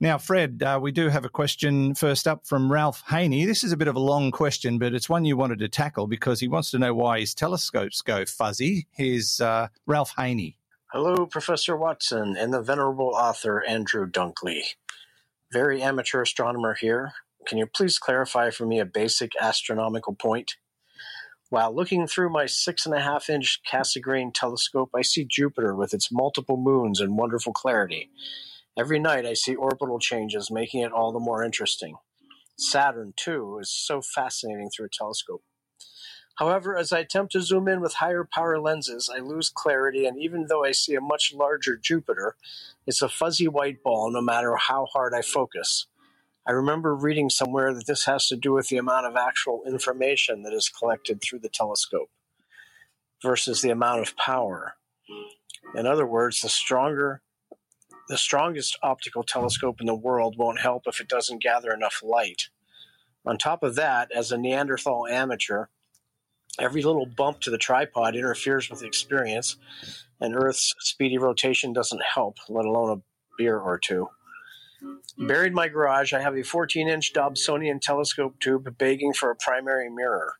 Now, 0.00 0.18
Fred, 0.18 0.62
uh, 0.62 0.78
we 0.80 0.92
do 0.92 1.08
have 1.08 1.24
a 1.24 1.30
question 1.30 1.94
first 1.94 2.28
up 2.28 2.46
from 2.46 2.70
Ralph 2.70 3.02
Haney. 3.08 3.44
This 3.46 3.64
is 3.64 3.72
a 3.72 3.76
bit 3.76 3.88
of 3.88 3.96
a 3.96 4.00
long 4.00 4.30
question, 4.30 4.78
but 4.78 4.94
it's 4.94 5.08
one 5.08 5.24
you 5.24 5.36
wanted 5.36 5.58
to 5.60 5.68
tackle 5.68 6.06
because 6.06 6.40
he 6.40 6.48
wants 6.48 6.70
to 6.70 6.78
know 6.78 6.94
why 6.94 7.20
his 7.20 7.34
telescopes 7.34 8.02
go 8.02 8.24
fuzzy. 8.24 8.86
Here's 8.90 9.40
uh, 9.40 9.68
Ralph 9.86 10.12
Haney. 10.16 10.56
Hello, 10.92 11.26
Professor 11.26 11.76
Watson 11.76 12.36
and 12.36 12.52
the 12.52 12.62
venerable 12.62 13.12
author 13.14 13.64
Andrew 13.66 14.08
Dunkley. 14.08 14.62
Very 15.52 15.82
amateur 15.82 16.22
astronomer 16.22 16.74
here. 16.74 17.12
Can 17.46 17.58
you 17.58 17.66
please 17.66 17.98
clarify 17.98 18.50
for 18.50 18.66
me 18.66 18.80
a 18.80 18.84
basic 18.84 19.32
astronomical 19.40 20.14
point? 20.14 20.56
While 21.48 21.72
looking 21.72 22.08
through 22.08 22.30
my 22.30 22.46
six 22.46 22.84
and 22.86 22.94
a 22.94 23.00
half 23.00 23.30
inch 23.30 23.60
Cassegrain 23.64 24.32
telescope, 24.34 24.90
I 24.96 25.02
see 25.02 25.24
Jupiter 25.24 25.76
with 25.76 25.94
its 25.94 26.10
multiple 26.10 26.56
moons 26.56 27.00
and 27.00 27.16
wonderful 27.16 27.52
clarity. 27.52 28.10
Every 28.76 28.98
night 28.98 29.24
I 29.24 29.34
see 29.34 29.54
orbital 29.54 30.00
changes, 30.00 30.50
making 30.50 30.82
it 30.82 30.90
all 30.90 31.12
the 31.12 31.20
more 31.20 31.44
interesting. 31.44 31.96
Saturn, 32.58 33.14
too, 33.16 33.58
is 33.60 33.70
so 33.70 34.02
fascinating 34.02 34.68
through 34.68 34.86
a 34.86 34.90
telescope. 34.90 35.44
However, 36.38 36.76
as 36.76 36.92
I 36.92 36.98
attempt 36.98 37.32
to 37.32 37.40
zoom 37.40 37.68
in 37.68 37.80
with 37.80 37.94
higher 37.94 38.28
power 38.30 38.60
lenses, 38.60 39.08
I 39.14 39.20
lose 39.20 39.50
clarity, 39.50 40.04
and 40.04 40.20
even 40.20 40.46
though 40.48 40.64
I 40.64 40.72
see 40.72 40.96
a 40.96 41.00
much 41.00 41.32
larger 41.32 41.76
Jupiter, 41.76 42.34
it's 42.86 43.02
a 43.02 43.08
fuzzy 43.08 43.46
white 43.46 43.84
ball 43.84 44.10
no 44.10 44.20
matter 44.20 44.56
how 44.56 44.86
hard 44.86 45.14
I 45.14 45.22
focus. 45.22 45.86
I 46.48 46.52
remember 46.52 46.94
reading 46.94 47.28
somewhere 47.28 47.74
that 47.74 47.86
this 47.86 48.04
has 48.04 48.28
to 48.28 48.36
do 48.36 48.52
with 48.52 48.68
the 48.68 48.76
amount 48.76 49.06
of 49.06 49.16
actual 49.16 49.62
information 49.66 50.42
that 50.42 50.52
is 50.52 50.68
collected 50.68 51.20
through 51.20 51.40
the 51.40 51.48
telescope 51.48 52.10
versus 53.22 53.62
the 53.62 53.70
amount 53.70 54.02
of 54.02 54.16
power. 54.16 54.74
In 55.74 55.86
other 55.86 56.06
words, 56.06 56.40
the 56.40 56.48
stronger 56.48 57.22
the 58.08 58.16
strongest 58.16 58.78
optical 58.84 59.24
telescope 59.24 59.80
in 59.80 59.86
the 59.86 59.94
world 59.94 60.36
won't 60.38 60.60
help 60.60 60.84
if 60.86 61.00
it 61.00 61.08
doesn't 61.08 61.42
gather 61.42 61.72
enough 61.72 62.02
light. 62.04 62.50
On 63.24 63.36
top 63.36 63.64
of 63.64 63.74
that, 63.74 64.12
as 64.14 64.30
a 64.30 64.38
Neanderthal 64.38 65.08
amateur, 65.08 65.66
every 66.60 66.82
little 66.82 67.06
bump 67.06 67.40
to 67.40 67.50
the 67.50 67.58
tripod 67.58 68.14
interferes 68.14 68.70
with 68.70 68.78
the 68.78 68.86
experience, 68.86 69.56
and 70.20 70.36
Earth's 70.36 70.74
speedy 70.78 71.18
rotation 71.18 71.72
doesn't 71.72 72.02
help, 72.14 72.36
let 72.48 72.64
alone 72.64 72.98
a 72.98 73.02
beer 73.36 73.58
or 73.58 73.76
two. 73.76 74.08
Buried 75.18 75.54
my 75.54 75.68
garage, 75.68 76.12
I 76.12 76.20
have 76.20 76.36
a 76.36 76.42
14 76.42 76.88
inch 76.88 77.12
Dobsonian 77.14 77.80
telescope 77.80 78.38
tube 78.38 78.76
begging 78.76 79.14
for 79.14 79.30
a 79.30 79.36
primary 79.36 79.88
mirror. 79.88 80.34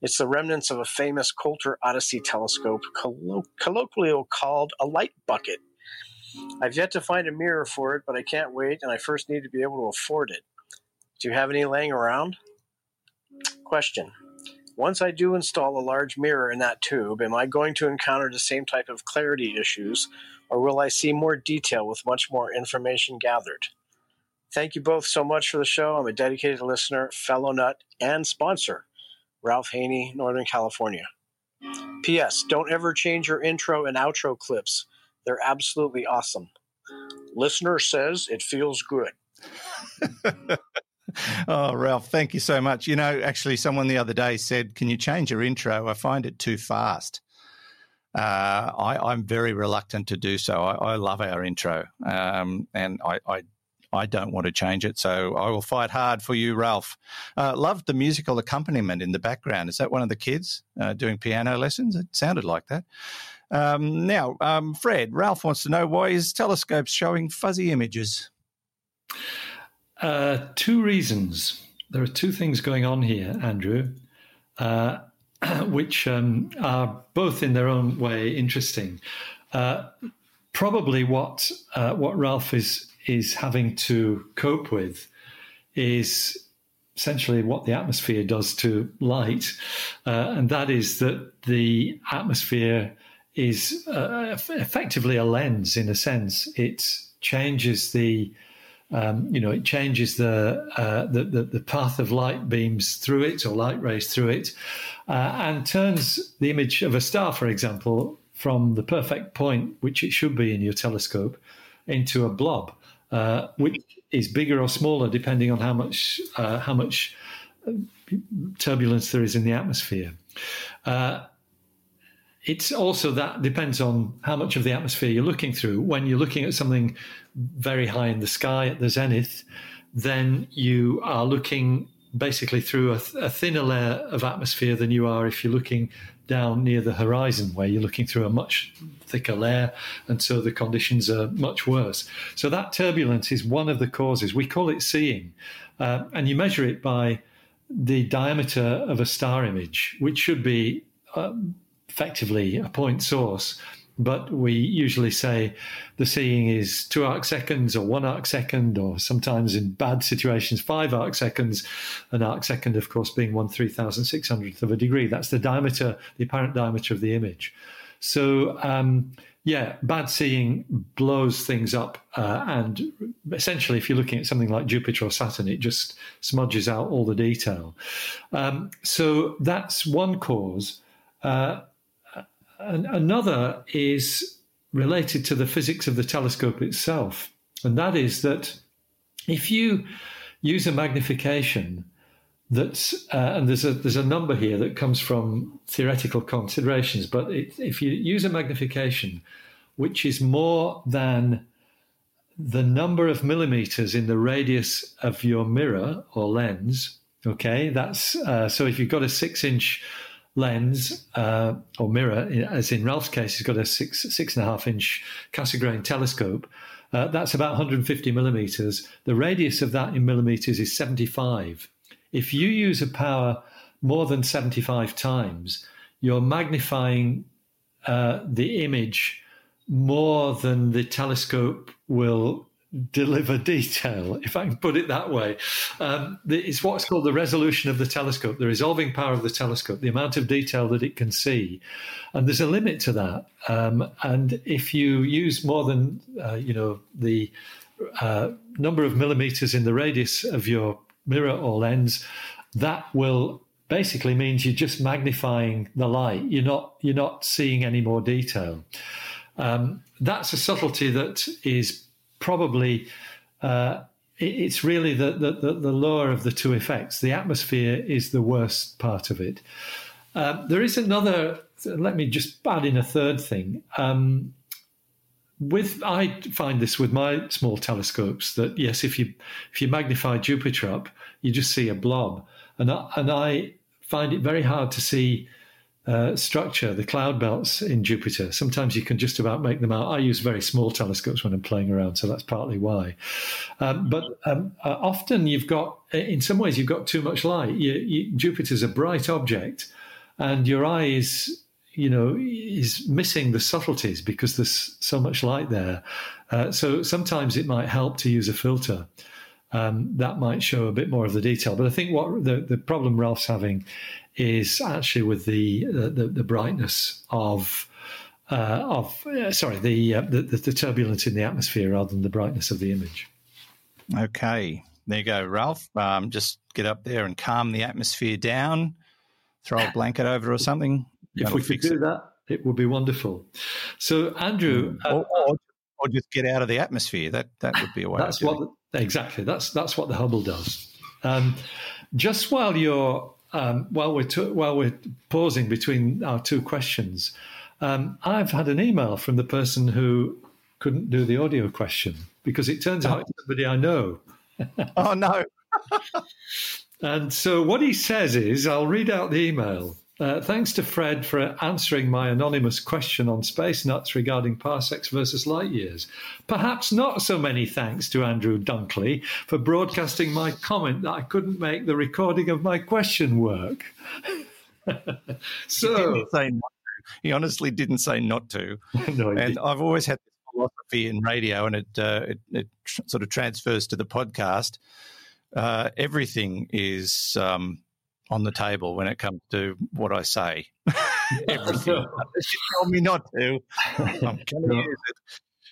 It's 0.00 0.18
the 0.18 0.28
remnants 0.28 0.70
of 0.70 0.78
a 0.78 0.84
famous 0.84 1.32
Coulter 1.32 1.78
Odyssey 1.82 2.20
telescope, 2.20 2.82
collo- 2.94 3.42
colloquially 3.60 4.14
called 4.30 4.72
a 4.80 4.86
light 4.86 5.12
bucket. 5.26 5.58
I've 6.62 6.76
yet 6.76 6.92
to 6.92 7.00
find 7.00 7.26
a 7.26 7.32
mirror 7.32 7.64
for 7.64 7.96
it, 7.96 8.04
but 8.06 8.16
I 8.16 8.22
can't 8.22 8.54
wait, 8.54 8.78
and 8.82 8.92
I 8.92 8.98
first 8.98 9.28
need 9.28 9.42
to 9.42 9.50
be 9.50 9.62
able 9.62 9.78
to 9.78 9.98
afford 9.98 10.30
it. 10.30 10.44
Do 11.20 11.28
you 11.28 11.34
have 11.34 11.50
any 11.50 11.64
laying 11.64 11.92
around? 11.92 12.36
Question. 13.64 14.12
Once 14.76 15.02
I 15.02 15.10
do 15.10 15.34
install 15.34 15.76
a 15.76 15.82
large 15.84 16.16
mirror 16.16 16.50
in 16.50 16.60
that 16.60 16.80
tube, 16.80 17.20
am 17.20 17.34
I 17.34 17.46
going 17.46 17.74
to 17.74 17.88
encounter 17.88 18.30
the 18.30 18.38
same 18.38 18.64
type 18.64 18.88
of 18.88 19.04
clarity 19.04 19.56
issues, 19.60 20.08
or 20.48 20.60
will 20.60 20.78
I 20.78 20.88
see 20.88 21.12
more 21.12 21.36
detail 21.36 21.86
with 21.86 22.06
much 22.06 22.28
more 22.30 22.52
information 22.54 23.18
gathered? 23.18 23.66
Thank 24.52 24.74
you 24.74 24.80
both 24.80 25.06
so 25.06 25.22
much 25.22 25.50
for 25.50 25.58
the 25.58 25.64
show. 25.64 25.96
I'm 25.96 26.06
a 26.06 26.12
dedicated 26.12 26.60
listener, 26.60 27.10
fellow 27.12 27.52
nut, 27.52 27.76
and 28.00 28.26
sponsor. 28.26 28.86
Ralph 29.42 29.70
Haney, 29.72 30.12
Northern 30.16 30.44
California. 30.44 31.06
P.S. 32.02 32.44
Don't 32.48 32.70
ever 32.70 32.92
change 32.92 33.28
your 33.28 33.42
intro 33.42 33.86
and 33.86 33.96
outro 33.96 34.38
clips. 34.38 34.86
They're 35.24 35.38
absolutely 35.44 36.06
awesome. 36.06 36.48
Listener 37.34 37.78
says 37.78 38.26
it 38.30 38.42
feels 38.42 38.82
good. 38.82 39.10
oh, 41.48 41.74
Ralph, 41.74 42.10
thank 42.10 42.34
you 42.34 42.40
so 42.40 42.60
much. 42.60 42.86
You 42.86 42.96
know, 42.96 43.20
actually, 43.22 43.56
someone 43.56 43.86
the 43.86 43.98
other 43.98 44.14
day 44.14 44.36
said, 44.36 44.74
Can 44.74 44.88
you 44.88 44.96
change 44.96 45.30
your 45.30 45.42
intro? 45.42 45.86
I 45.86 45.94
find 45.94 46.26
it 46.26 46.38
too 46.38 46.58
fast. 46.58 47.20
Uh, 48.18 48.72
I, 48.76 49.12
am 49.12 49.24
very 49.24 49.52
reluctant 49.52 50.08
to 50.08 50.16
do 50.16 50.36
so. 50.36 50.60
I, 50.60 50.94
I 50.94 50.96
love 50.96 51.20
our 51.20 51.44
intro, 51.44 51.84
um, 52.04 52.66
and 52.74 52.98
I, 53.04 53.20
I 53.24 53.42
I 53.92 54.06
don't 54.06 54.32
want 54.32 54.46
to 54.46 54.52
change 54.52 54.84
it. 54.84 54.98
So 54.98 55.36
I 55.36 55.50
will 55.50 55.62
fight 55.62 55.90
hard 55.90 56.22
for 56.22 56.34
you, 56.34 56.54
Ralph. 56.54 56.96
Uh, 57.36 57.56
loved 57.56 57.86
the 57.86 57.94
musical 57.94 58.38
accompaniment 58.38 59.02
in 59.02 59.12
the 59.12 59.18
background. 59.18 59.68
Is 59.68 59.78
that 59.78 59.90
one 59.90 60.02
of 60.02 60.08
the 60.08 60.16
kids 60.16 60.62
uh, 60.80 60.92
doing 60.92 61.18
piano 61.18 61.56
lessons? 61.56 61.96
It 61.96 62.06
sounded 62.12 62.44
like 62.44 62.66
that. 62.68 62.84
Um, 63.50 64.06
now, 64.06 64.36
um, 64.40 64.74
Fred, 64.74 65.12
Ralph 65.12 65.44
wants 65.44 65.64
to 65.64 65.68
know 65.68 65.86
why 65.86 66.10
his 66.10 66.32
telescope's 66.32 66.92
showing 66.92 67.28
fuzzy 67.28 67.72
images. 67.72 68.30
Uh, 70.00 70.46
two 70.54 70.82
reasons. 70.82 71.66
There 71.90 72.02
are 72.02 72.06
two 72.06 72.30
things 72.30 72.60
going 72.60 72.84
on 72.84 73.02
here, 73.02 73.36
Andrew, 73.42 73.88
uh, 74.58 74.98
which 75.66 76.06
um, 76.06 76.50
are 76.60 77.02
both 77.14 77.42
in 77.42 77.52
their 77.52 77.66
own 77.66 77.98
way 77.98 78.30
interesting. 78.30 79.00
Uh, 79.52 79.88
probably 80.52 81.02
what 81.02 81.50
uh, 81.74 81.94
what 81.94 82.16
Ralph 82.16 82.54
is 82.54 82.89
is 83.06 83.34
having 83.34 83.76
to 83.76 84.24
cope 84.34 84.70
with 84.72 85.08
is 85.74 86.38
essentially 86.96 87.42
what 87.42 87.64
the 87.64 87.72
atmosphere 87.72 88.24
does 88.24 88.54
to 88.54 88.90
light, 89.00 89.52
uh, 90.06 90.34
and 90.36 90.48
that 90.50 90.68
is 90.68 90.98
that 90.98 91.32
the 91.42 91.98
atmosphere 92.12 92.94
is 93.34 93.86
uh, 93.88 94.36
effectively 94.50 95.16
a 95.16 95.24
lens 95.24 95.76
in 95.76 95.88
a 95.88 95.94
sense. 95.94 96.48
It 96.58 96.98
changes 97.20 97.92
the 97.92 98.32
um, 98.92 99.28
you 99.30 99.40
know, 99.40 99.52
it 99.52 99.64
changes 99.64 100.16
the, 100.16 100.68
uh, 100.76 101.06
the, 101.06 101.22
the, 101.22 101.42
the 101.44 101.60
path 101.60 102.00
of 102.00 102.10
light 102.10 102.48
beams 102.48 102.96
through 102.96 103.22
it 103.22 103.46
or 103.46 103.54
light 103.54 103.80
rays 103.80 104.12
through 104.12 104.30
it, 104.30 104.52
uh, 105.08 105.12
and 105.12 105.64
turns 105.64 106.34
the 106.40 106.50
image 106.50 106.82
of 106.82 106.96
a 106.96 107.00
star, 107.00 107.32
for 107.32 107.46
example, 107.46 108.18
from 108.32 108.74
the 108.74 108.82
perfect 108.82 109.34
point, 109.34 109.76
which 109.80 110.02
it 110.02 110.12
should 110.12 110.34
be 110.34 110.52
in 110.52 110.60
your 110.60 110.72
telescope, 110.72 111.36
into 111.86 112.26
a 112.26 112.28
blob 112.28 112.72
uh, 113.12 113.48
which 113.56 113.82
is 114.12 114.28
bigger 114.28 114.60
or 114.60 114.68
smaller 114.68 115.08
depending 115.08 115.50
on 115.50 115.58
how 115.58 115.72
much 115.72 116.20
uh, 116.36 116.58
how 116.58 116.74
much 116.74 117.16
uh, 117.66 117.72
turbulence 118.58 119.10
there 119.12 119.22
is 119.22 119.34
in 119.34 119.44
the 119.44 119.52
atmosphere. 119.52 120.12
Uh, 120.84 121.26
it's 122.44 122.72
also 122.72 123.10
that 123.12 123.42
depends 123.42 123.80
on 123.80 124.18
how 124.22 124.34
much 124.34 124.56
of 124.56 124.64
the 124.64 124.72
atmosphere 124.72 125.10
you're 125.10 125.24
looking 125.24 125.52
through. 125.52 125.80
When 125.82 126.06
you're 126.06 126.18
looking 126.18 126.44
at 126.44 126.54
something 126.54 126.96
very 127.34 127.86
high 127.86 128.08
in 128.08 128.20
the 128.20 128.26
sky 128.26 128.68
at 128.68 128.80
the 128.80 128.88
zenith, 128.88 129.44
then 129.92 130.46
you 130.50 131.00
are 131.02 131.24
looking 131.24 131.88
basically 132.16 132.60
through 132.60 132.92
a, 132.92 133.00
a, 133.18 133.30
thinner 133.30 133.62
layer 133.62 134.06
of 134.10 134.24
atmosphere 134.24 134.74
than 134.74 134.90
you 134.90 135.06
are 135.06 135.26
if 135.26 135.44
you're 135.44 135.52
looking 135.52 135.88
down 136.26 136.62
near 136.64 136.80
the 136.80 136.92
horizon, 136.92 137.50
where 137.54 137.66
you're 137.66 137.82
looking 137.82 138.06
through 138.06 138.24
a 138.24 138.30
much 138.30 138.72
thicker 139.06 139.34
layer, 139.34 139.72
and 140.08 140.22
so 140.22 140.40
the 140.40 140.52
conditions 140.52 141.10
are 141.10 141.28
much 141.32 141.66
worse. 141.66 142.08
So 142.36 142.48
that 142.50 142.72
turbulence 142.72 143.32
is 143.32 143.44
one 143.44 143.68
of 143.68 143.78
the 143.78 143.88
causes. 143.88 144.34
We 144.34 144.46
call 144.46 144.70
it 144.70 144.82
seeing, 144.82 145.32
uh, 145.78 146.04
and 146.12 146.28
you 146.28 146.36
measure 146.36 146.64
it 146.64 146.82
by 146.82 147.20
the 147.68 148.04
diameter 148.04 148.84
of 148.88 149.00
a 149.00 149.06
star 149.06 149.44
image, 149.44 149.96
which 150.00 150.18
should 150.18 150.42
be 150.42 150.84
uh, 151.14 151.32
effectively 151.88 152.56
a 152.56 152.68
point 152.68 153.02
source 153.02 153.60
but 154.02 154.32
we 154.32 154.52
usually 154.52 155.10
say 155.10 155.54
the 155.96 156.06
seeing 156.06 156.48
is 156.48 156.84
two 156.88 157.04
arc 157.04 157.24
seconds 157.24 157.76
or 157.76 157.86
one 157.86 158.04
arc 158.04 158.26
second, 158.26 158.78
or 158.78 158.98
sometimes 158.98 159.54
in 159.54 159.72
bad 159.72 160.02
situations, 160.02 160.60
five 160.60 160.94
arc 160.94 161.14
seconds. 161.14 161.66
An 162.10 162.22
arc 162.22 162.44
second, 162.44 162.76
of 162.76 162.88
course, 162.88 163.10
being 163.10 163.32
one 163.32 163.48
three 163.48 163.68
thousand 163.68 164.04
six 164.04 164.28
hundredth 164.28 164.62
of 164.62 164.72
a 164.72 164.76
degree. 164.76 165.06
That's 165.06 165.30
the 165.30 165.38
diameter, 165.38 165.96
the 166.16 166.24
apparent 166.24 166.54
diameter 166.54 166.94
of 166.94 167.00
the 167.00 167.14
image. 167.14 167.54
So, 168.00 168.58
um, 168.62 169.12
yeah, 169.44 169.76
bad 169.82 170.08
seeing 170.08 170.64
blows 170.96 171.46
things 171.46 171.74
up. 171.74 171.98
Uh, 172.16 172.44
and 172.46 172.92
essentially, 173.32 173.78
if 173.78 173.88
you're 173.88 173.98
looking 173.98 174.18
at 174.18 174.26
something 174.26 174.48
like 174.48 174.66
Jupiter 174.66 175.04
or 175.04 175.10
Saturn, 175.10 175.48
it 175.48 175.60
just 175.60 175.94
smudges 176.20 176.68
out 176.68 176.88
all 176.88 177.04
the 177.04 177.14
detail. 177.14 177.76
Um, 178.32 178.70
so, 178.82 179.36
that's 179.40 179.86
one 179.86 180.18
cause. 180.18 180.80
Uh, 181.22 181.60
another 182.60 183.64
is 183.72 184.38
related 184.72 185.24
to 185.26 185.34
the 185.34 185.46
physics 185.46 185.88
of 185.88 185.96
the 185.96 186.04
telescope 186.04 186.62
itself. 186.62 187.32
And 187.64 187.76
that 187.78 187.96
is 187.96 188.22
that 188.22 188.58
if 189.26 189.50
you 189.50 189.84
use 190.42 190.66
a 190.66 190.72
magnification 190.72 191.84
that's 192.50 193.08
uh, 193.12 193.34
and 193.36 193.48
there's 193.48 193.64
a 193.64 193.72
there's 193.72 193.96
a 193.96 194.04
number 194.04 194.34
here 194.34 194.58
that 194.58 194.76
comes 194.76 194.98
from 194.98 195.60
theoretical 195.66 196.20
considerations, 196.20 197.06
but 197.06 197.30
it, 197.30 197.58
if 197.58 197.80
you 197.80 197.90
use 197.90 198.24
a 198.24 198.28
magnification 198.28 199.22
which 199.76 200.04
is 200.04 200.20
more 200.20 200.82
than 200.84 201.46
the 202.38 202.62
number 202.62 203.06
of 203.06 203.22
millimeters 203.22 203.94
in 203.94 204.06
the 204.06 204.18
radius 204.18 204.94
of 205.02 205.22
your 205.22 205.44
mirror 205.44 206.02
or 206.14 206.26
lens, 206.26 206.98
okay, 207.24 207.68
that's 207.68 208.16
uh, 208.16 208.48
so 208.48 208.66
if 208.66 208.78
you've 208.78 208.88
got 208.88 209.02
a 209.02 209.08
six 209.08 209.44
inch 209.44 209.82
lens 210.36 211.06
uh, 211.14 211.54
or 211.78 211.88
mirror, 211.88 212.28
as 212.50 212.72
in 212.72 212.84
Ralph's 212.84 213.08
case, 213.08 213.36
he's 213.36 213.46
got 213.46 213.56
a 213.56 213.66
six 213.66 214.02
six 214.14 214.36
and 214.36 214.46
a 214.46 214.48
half 214.48 214.66
inch 214.66 215.04
Cassegrain 215.32 215.82
telescope. 215.82 216.48
Uh, 216.92 217.06
that's 217.08 217.34
about 217.34 217.50
150 217.52 218.10
millimeters. 218.10 218.88
The 219.04 219.14
radius 219.14 219.62
of 219.62 219.72
that 219.72 219.94
in 219.94 220.04
millimeters 220.04 220.58
is 220.58 220.76
75. 220.76 221.68
If 222.12 222.34
you 222.34 222.48
use 222.48 222.82
a 222.82 222.88
power 222.88 223.42
more 223.80 224.06
than 224.06 224.24
75 224.24 224.96
times, 224.96 225.64
you're 226.00 226.20
magnifying 226.20 227.24
uh, 227.86 228.20
the 228.26 228.64
image 228.64 229.22
more 229.68 230.34
than 230.34 230.72
the 230.72 230.82
telescope 230.82 231.70
will 231.86 232.48
deliver 232.92 233.38
detail, 233.38 234.14
if 234.22 234.36
I 234.36 234.46
can 234.46 234.56
put 234.56 234.76
it 234.76 234.88
that 234.88 235.10
way. 235.10 235.36
Um, 235.78 236.18
it's 236.28 236.62
what's 236.62 236.84
called 236.84 237.04
the 237.04 237.12
resolution 237.12 237.70
of 237.70 237.78
the 237.78 237.86
telescope, 237.86 238.38
the 238.38 238.46
resolving 238.46 238.92
power 238.92 239.12
of 239.12 239.22
the 239.22 239.30
telescope, 239.30 239.80
the 239.80 239.88
amount 239.88 240.16
of 240.16 240.26
detail 240.26 240.68
that 240.68 240.82
it 240.82 240.96
can 240.96 241.10
see. 241.12 241.60
And 242.12 242.26
there's 242.26 242.40
a 242.40 242.46
limit 242.46 242.80
to 242.80 242.92
that. 242.92 243.26
Um, 243.48 243.90
and 244.02 244.40
if 244.44 244.74
you 244.74 245.02
use 245.02 245.44
more 245.44 245.64
than, 245.64 246.00
uh, 246.22 246.34
you 246.34 246.54
know, 246.54 246.80
the 246.94 247.30
uh, 248.00 248.30
number 248.58 248.84
of 248.84 248.96
millimeters 248.96 249.54
in 249.54 249.64
the 249.64 249.74
radius 249.74 250.24
of 250.24 250.46
your 250.46 250.78
mirror 251.06 251.36
or 251.36 251.58
lens, 251.58 252.04
that 252.54 252.84
will 252.94 253.42
basically 253.68 254.14
means 254.14 254.44
you're 254.44 254.54
just 254.54 254.80
magnifying 254.80 255.68
the 255.76 255.88
light. 255.88 256.24
You're 256.24 256.44
not 256.44 256.74
you're 256.80 256.94
not 256.94 257.24
seeing 257.24 257.64
any 257.64 257.80
more 257.80 258.00
detail. 258.00 258.64
Um, 259.38 259.82
that's 260.00 260.32
a 260.32 260.36
subtlety 260.36 260.90
that 260.90 261.26
is 261.44 261.84
probably 262.20 262.86
uh, 263.42 263.82
it's 264.18 264.62
really 264.62 264.94
the, 264.94 265.12
the, 265.12 265.54
the, 265.54 265.72
law 265.72 266.06
of 266.06 266.22
the 266.24 266.30
two 266.30 266.52
effects. 266.52 267.00
The 267.00 267.12
atmosphere 267.12 267.82
is 267.86 268.12
the 268.12 268.20
worst 268.20 268.78
part 268.78 269.10
of 269.10 269.20
it. 269.20 269.40
Um, 270.14 270.46
there 270.48 270.62
is 270.62 270.76
another. 270.76 271.40
Let 271.64 271.96
me 271.96 272.06
just 272.06 272.46
add 272.46 272.64
in 272.64 272.76
a 272.76 272.82
third 272.82 273.20
thing. 273.20 273.62
Um, 273.78 274.34
with 275.38 275.82
I 275.82 276.20
find 276.32 276.60
this 276.60 276.78
with 276.78 276.92
my 276.92 277.28
small 277.28 277.56
telescopes 277.56 278.34
that 278.34 278.58
yes, 278.58 278.84
if 278.84 278.98
you 278.98 279.14
if 279.52 279.62
you 279.62 279.68
magnify 279.68 280.18
Jupiter 280.18 280.70
up, 280.70 280.88
you 281.22 281.32
just 281.32 281.52
see 281.52 281.68
a 281.68 281.74
blob, 281.74 282.26
and 282.58 282.70
I, 282.70 282.90
and 282.96 283.10
I 283.10 283.54
find 283.80 284.12
it 284.12 284.20
very 284.20 284.42
hard 284.42 284.70
to 284.72 284.80
see 284.82 285.28
uh, 285.90 286.14
structure, 286.14 286.72
the 286.72 286.84
cloud 286.84 287.18
belts 287.18 287.62
in 287.62 287.82
Jupiter. 287.82 288.30
Sometimes 288.30 288.76
you 288.76 288.82
can 288.82 288.96
just 288.96 289.18
about 289.18 289.42
make 289.42 289.60
them 289.60 289.72
out. 289.72 289.90
I 289.90 289.98
use 289.98 290.20
very 290.20 290.40
small 290.40 290.70
telescopes 290.70 291.24
when 291.24 291.32
I'm 291.32 291.42
playing 291.42 291.72
around, 291.72 291.96
so 291.96 292.06
that's 292.06 292.22
partly 292.22 292.58
why. 292.58 292.94
Um, 293.58 293.90
but 293.90 294.04
um, 294.24 294.52
uh, 294.64 294.76
often 294.80 295.26
you've 295.26 295.48
got, 295.48 295.80
in 295.92 296.20
some 296.20 296.38
ways, 296.38 296.56
you've 296.56 296.68
got 296.68 296.86
too 296.86 297.02
much 297.02 297.24
light. 297.24 297.54
You, 297.54 297.72
you, 297.72 298.12
Jupiter's 298.12 298.62
a 298.62 298.68
bright 298.68 299.08
object, 299.08 299.66
and 300.16 300.46
your 300.46 300.64
eye 300.64 300.84
is, 300.84 301.42
you 301.72 301.90
know, 301.90 302.16
is 302.16 302.88
missing 302.88 303.32
the 303.32 303.40
subtleties 303.40 304.00
because 304.00 304.36
there's 304.36 304.76
so 304.78 305.00
much 305.00 305.24
light 305.24 305.50
there. 305.50 305.82
Uh, 306.30 306.52
so 306.52 306.84
sometimes 306.84 307.36
it 307.36 307.46
might 307.46 307.68
help 307.68 307.96
to 307.96 308.10
use 308.10 308.28
a 308.28 308.32
filter. 308.32 308.86
Um, 309.52 309.96
that 309.96 310.20
might 310.20 310.44
show 310.44 310.68
a 310.68 310.72
bit 310.72 310.90
more 310.90 311.04
of 311.04 311.12
the 311.12 311.20
detail. 311.20 311.56
But 311.56 311.66
I 311.66 311.70
think 311.70 311.92
what 311.92 312.22
the, 312.22 312.46
the 312.48 312.56
problem 312.56 313.00
Ralph's 313.00 313.26
having 313.26 313.64
is 314.16 314.60
actually 314.60 315.02
with 315.02 315.24
the 315.24 315.66
uh, 315.68 315.88
the, 315.88 316.10
the, 316.12 316.24
brightness 316.24 317.04
of 317.10 317.68
uh, 318.30 318.62
of 318.66 319.06
uh, 319.06 319.30
sorry 319.32 319.58
the, 319.58 319.94
uh, 319.94 320.00
the, 320.02 320.22
the 320.22 320.52
turbulence 320.52 321.06
in 321.06 321.14
the 321.14 321.22
atmosphere 321.22 321.72
rather 321.72 321.90
than 321.90 322.02
the 322.02 322.08
brightness 322.08 322.50
of 322.50 322.58
the 322.58 322.72
image. 322.72 323.08
Okay, 323.96 324.64
there 324.86 324.98
you 324.98 325.04
go, 325.04 325.24
Ralph. 325.24 325.68
Um, 325.76 326.10
just 326.10 326.38
get 326.54 326.66
up 326.66 326.84
there 326.84 327.04
and 327.04 327.16
calm 327.16 327.52
the 327.52 327.62
atmosphere 327.62 328.16
down. 328.16 328.74
Throw 329.44 329.58
a 329.58 329.70
blanket 329.72 330.06
over 330.06 330.32
or 330.32 330.38
something. 330.38 330.86
If 331.16 331.32
we 331.32 331.42
could 331.42 331.60
do 331.60 331.74
it. 331.74 331.80
that, 331.80 332.12
it 332.28 332.46
would 332.46 332.56
be 332.56 332.66
wonderful. 332.66 333.26
So, 333.78 334.14
Andrew, 334.16 334.76
mm. 334.76 334.92
or, 334.92 335.06
or, 335.26 335.36
or, 335.78 335.88
just 335.88 336.10
get 336.12 336.26
out 336.26 336.42
of 336.42 336.48
the 336.48 336.58
atmosphere. 336.58 337.10
That 337.10 337.28
that 337.40 337.60
would 337.60 337.72
be 337.74 337.82
a 337.82 337.90
way. 337.90 338.00
That's 338.00 338.22
what 338.22 338.48
exactly. 338.74 339.24
That's 339.24 339.50
that's 339.50 339.76
what 339.76 339.88
the 339.88 339.94
Hubble 339.94 340.22
does. 340.22 340.76
Um, 341.02 341.34
just 341.96 342.30
while 342.30 342.56
you're 342.56 343.12
um, 343.32 343.66
while 343.70 343.94
we're 343.94 344.02
to, 344.04 344.32
while 344.32 344.56
we're 344.56 344.78
pausing 345.08 345.48
between 345.48 346.02
our 346.02 346.20
two 346.20 346.42
questions, 346.42 347.12
um, 347.60 347.98
I've 348.02 348.30
had 348.30 348.48
an 348.48 348.60
email 348.60 348.96
from 348.96 349.16
the 349.16 349.24
person 349.24 349.68
who 349.68 350.18
couldn't 350.58 350.90
do 350.90 351.04
the 351.04 351.16
audio 351.16 351.48
question 351.48 351.96
because 352.22 352.48
it 352.48 352.62
turns 352.62 352.84
out 352.86 353.00
it's 353.02 353.10
somebody 353.20 353.46
I 353.46 353.56
know. 353.56 354.00
oh 354.76 354.94
no! 354.94 355.24
and 356.82 357.12
so 357.12 357.42
what 357.42 357.62
he 357.62 357.72
says 357.72 358.16
is, 358.16 358.46
I'll 358.46 358.66
read 358.66 358.90
out 358.90 359.10
the 359.10 359.28
email. 359.28 359.76
Uh, 360.00 360.18
thanks 360.18 360.54
to 360.54 360.62
Fred 360.62 361.04
for 361.04 361.36
answering 361.42 361.90
my 361.90 362.08
anonymous 362.08 362.58
question 362.58 363.06
on 363.06 363.22
space 363.22 363.66
nuts 363.66 363.94
regarding 363.94 364.34
parsecs 364.34 364.88
versus 364.88 365.26
light 365.26 365.50
years. 365.50 365.88
Perhaps 366.26 366.72
not 366.72 367.02
so 367.02 367.18
many 367.18 367.44
thanks 367.44 367.90
to 367.90 368.02
Andrew 368.02 368.38
Dunkley 368.38 369.04
for 369.26 369.36
broadcasting 369.36 370.10
my 370.10 370.30
comment 370.30 370.82
that 370.82 370.92
I 370.92 371.02
couldn't 371.02 371.38
make 371.38 371.66
the 371.66 371.76
recording 371.76 372.30
of 372.30 372.42
my 372.42 372.58
question 372.58 373.20
work. 373.20 373.62
so 375.46 375.94
he, 375.94 376.04
say 376.10 376.30
he 377.02 377.12
honestly 377.12 377.50
didn't 377.50 377.78
say 377.78 378.00
not 378.00 378.30
to. 378.30 378.56
no, 378.94 379.10
and 379.10 379.18
didn't. 379.18 379.38
I've 379.38 379.60
always 379.60 379.84
had 379.84 379.98
this 379.98 380.14
philosophy 380.32 380.88
in 380.88 381.00
radio, 381.00 381.44
and 381.44 381.56
it 381.56 381.78
uh, 381.78 382.06
it, 382.08 382.20
it 382.32 382.48
tr- 382.64 382.82
sort 382.86 383.02
of 383.02 383.10
transfers 383.10 383.66
to 383.66 383.76
the 383.76 383.84
podcast. 383.84 384.56
Uh, 385.36 385.68
everything 385.76 386.48
is. 386.54 387.18
Um, 387.20 387.58
on 388.10 388.24
the 388.24 388.32
table 388.32 388.74
when 388.74 388.86
it 388.86 388.98
comes 388.98 389.20
to 389.30 389.56
what 389.72 389.92
I 389.92 390.02
say. 390.02 390.46
Everything. 391.28 391.74
you 391.74 392.40
told 392.56 392.70
me 392.70 392.80
not 392.80 393.06
to. 393.12 393.38
I'm 393.78 394.00
going 394.00 394.48
to 394.48 394.54
use 394.56 394.78
it. 394.88 394.96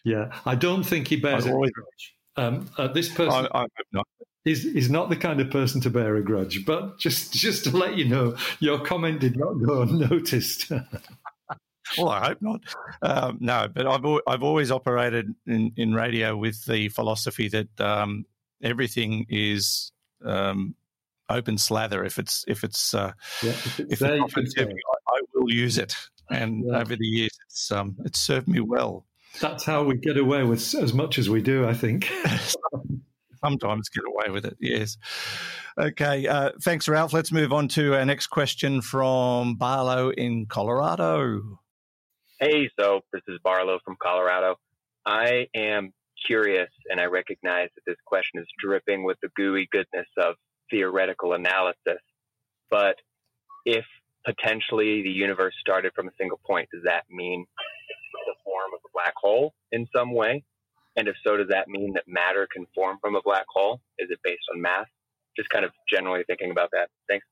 Yeah, 0.05 0.33
I 0.45 0.55
don't 0.55 0.85
think 0.85 1.09
he 1.09 1.17
bears 1.17 1.47
a 1.47 1.51
grudge. 1.51 2.15
Um, 2.37 2.71
uh, 2.79 2.89
this 2.89 3.09
person. 3.09 3.49
I, 3.53 3.59
I 3.59 3.61
hope 3.61 3.87
not. 3.93 4.07
He's, 4.45 4.63
he's 4.63 4.89
not 4.89 5.11
the 5.11 5.17
kind 5.17 5.41
of 5.41 5.51
person 5.51 5.81
to 5.83 5.91
bear 5.91 6.17
a 6.17 6.23
grudge, 6.23 6.65
but 6.65 6.99
just 6.99 7.33
just 7.33 7.65
to 7.65 7.77
let 7.77 7.97
you 7.97 8.07
know, 8.07 8.37
your 8.61 8.79
comment 8.79 9.21
did 9.21 9.37
not 9.37 9.55
go 9.55 9.83
unnoticed. 9.83 10.71
well, 11.99 12.09
I 12.09 12.29
hope 12.29 12.39
not. 12.41 12.61
Um, 13.03 13.39
no, 13.41 13.69
but 13.73 13.87
I've 13.87 14.05
I've 14.27 14.43
always 14.43 14.71
operated 14.71 15.35
in, 15.47 15.73
in 15.77 15.95
radio 15.95 16.37
with 16.37 16.65
the 16.65 16.89
philosophy 16.89 17.49
that 17.49 17.81
um, 17.81 18.25
everything 18.63 19.27
is 19.29 19.93
um, 20.25 20.75
open 21.29 21.59
slather 21.59 22.05
if 22.05 22.18
it's 22.18 22.45
if 22.49 22.64
it's 22.64 22.95
uh, 22.95 23.12
yeah, 23.43 23.51
if 23.51 23.81
it's, 23.81 24.03
if 24.03 24.37
it's 24.37 24.55
I, 24.59 24.64
I, 24.64 25.20
will 25.35 25.53
use 25.53 25.79
it. 25.79 25.95
And 26.31 26.64
yeah. 26.66 26.81
over 26.81 26.95
the 26.95 27.07
years, 27.07 27.39
it's 27.47 27.70
um, 27.72 27.97
it's 28.05 28.18
served 28.18 28.49
me 28.49 28.61
well. 28.61 29.07
That's 29.41 29.64
how 29.64 29.85
we 29.85 29.97
get 29.97 30.16
away 30.16 30.43
with 30.43 30.74
as 30.74 30.93
much 30.93 31.18
as 31.18 31.31
we 31.31 31.43
do, 31.43 31.66
I 31.66 31.74
think. 31.74 32.11
Sometimes 33.45 33.89
get 33.89 34.05
away 34.05 34.33
with 34.33 34.45
it, 34.45 34.57
yes. 34.61 34.99
Okay, 35.79 36.26
uh, 36.26 36.51
thanks, 36.62 36.89
Ralph. 36.89 37.12
Let's 37.12 37.31
move 37.31 37.53
on 37.53 37.68
to 37.68 37.95
our 37.95 38.05
next 38.05 38.26
question 38.29 38.83
from 38.83 39.55
Barlow 39.55 40.11
in 40.11 40.47
Colorado. 40.47 41.61
Hey, 42.41 42.68
so 42.79 43.01
this 43.12 43.22
is 43.29 43.39
Barlow 43.45 43.79
from 43.85 43.97
Colorado. 44.03 44.57
I 45.07 45.47
am 45.55 45.93
curious, 46.26 46.70
and 46.91 47.01
I 47.01 47.05
recognize 47.05 47.68
that 47.76 47.83
this 47.87 47.97
question 48.05 48.41
is 48.41 48.47
dripping 48.59 49.05
with 49.05 49.18
the 49.22 49.29
gooey 49.37 49.68
goodness 49.70 50.09
of 50.16 50.35
theoretical 50.71 51.33
analysis. 51.35 52.03
But 52.71 52.97
if 53.64 53.85
potentially 54.25 55.03
the 55.03 55.11
universe 55.11 55.55
started 55.61 55.93
from 55.95 56.09
a 56.09 56.12
single 56.19 56.41
point, 56.47 56.69
does 56.73 56.83
that 56.85 57.05
mean 57.11 57.47
the 58.27 58.35
form 58.45 58.73
of 58.75 58.81
a 58.85 58.91
black 58.93 59.14
hole 59.16 59.55
in 59.73 59.87
some 59.95 60.12
way? 60.12 60.45
And 60.97 61.07
if 61.09 61.14
so, 61.25 61.37
does 61.37 61.49
that 61.49 61.69
mean 61.69 61.93
that 61.95 62.05
matter 62.07 62.49
can 62.53 62.66
form 62.75 62.99
from 63.01 63.14
a 63.14 63.23
black 63.23 63.47
hole? 63.49 63.81
Is 63.99 64.11
it 64.11 64.19
based 64.25 64.43
on 64.53 64.61
mass? 64.61 64.87
Just 65.37 65.49
kind 65.51 65.64
of 65.64 65.71
generally 65.89 66.25
thinking 66.27 66.51
about 66.51 66.71
that. 66.73 66.89
Thanks. 67.09 67.25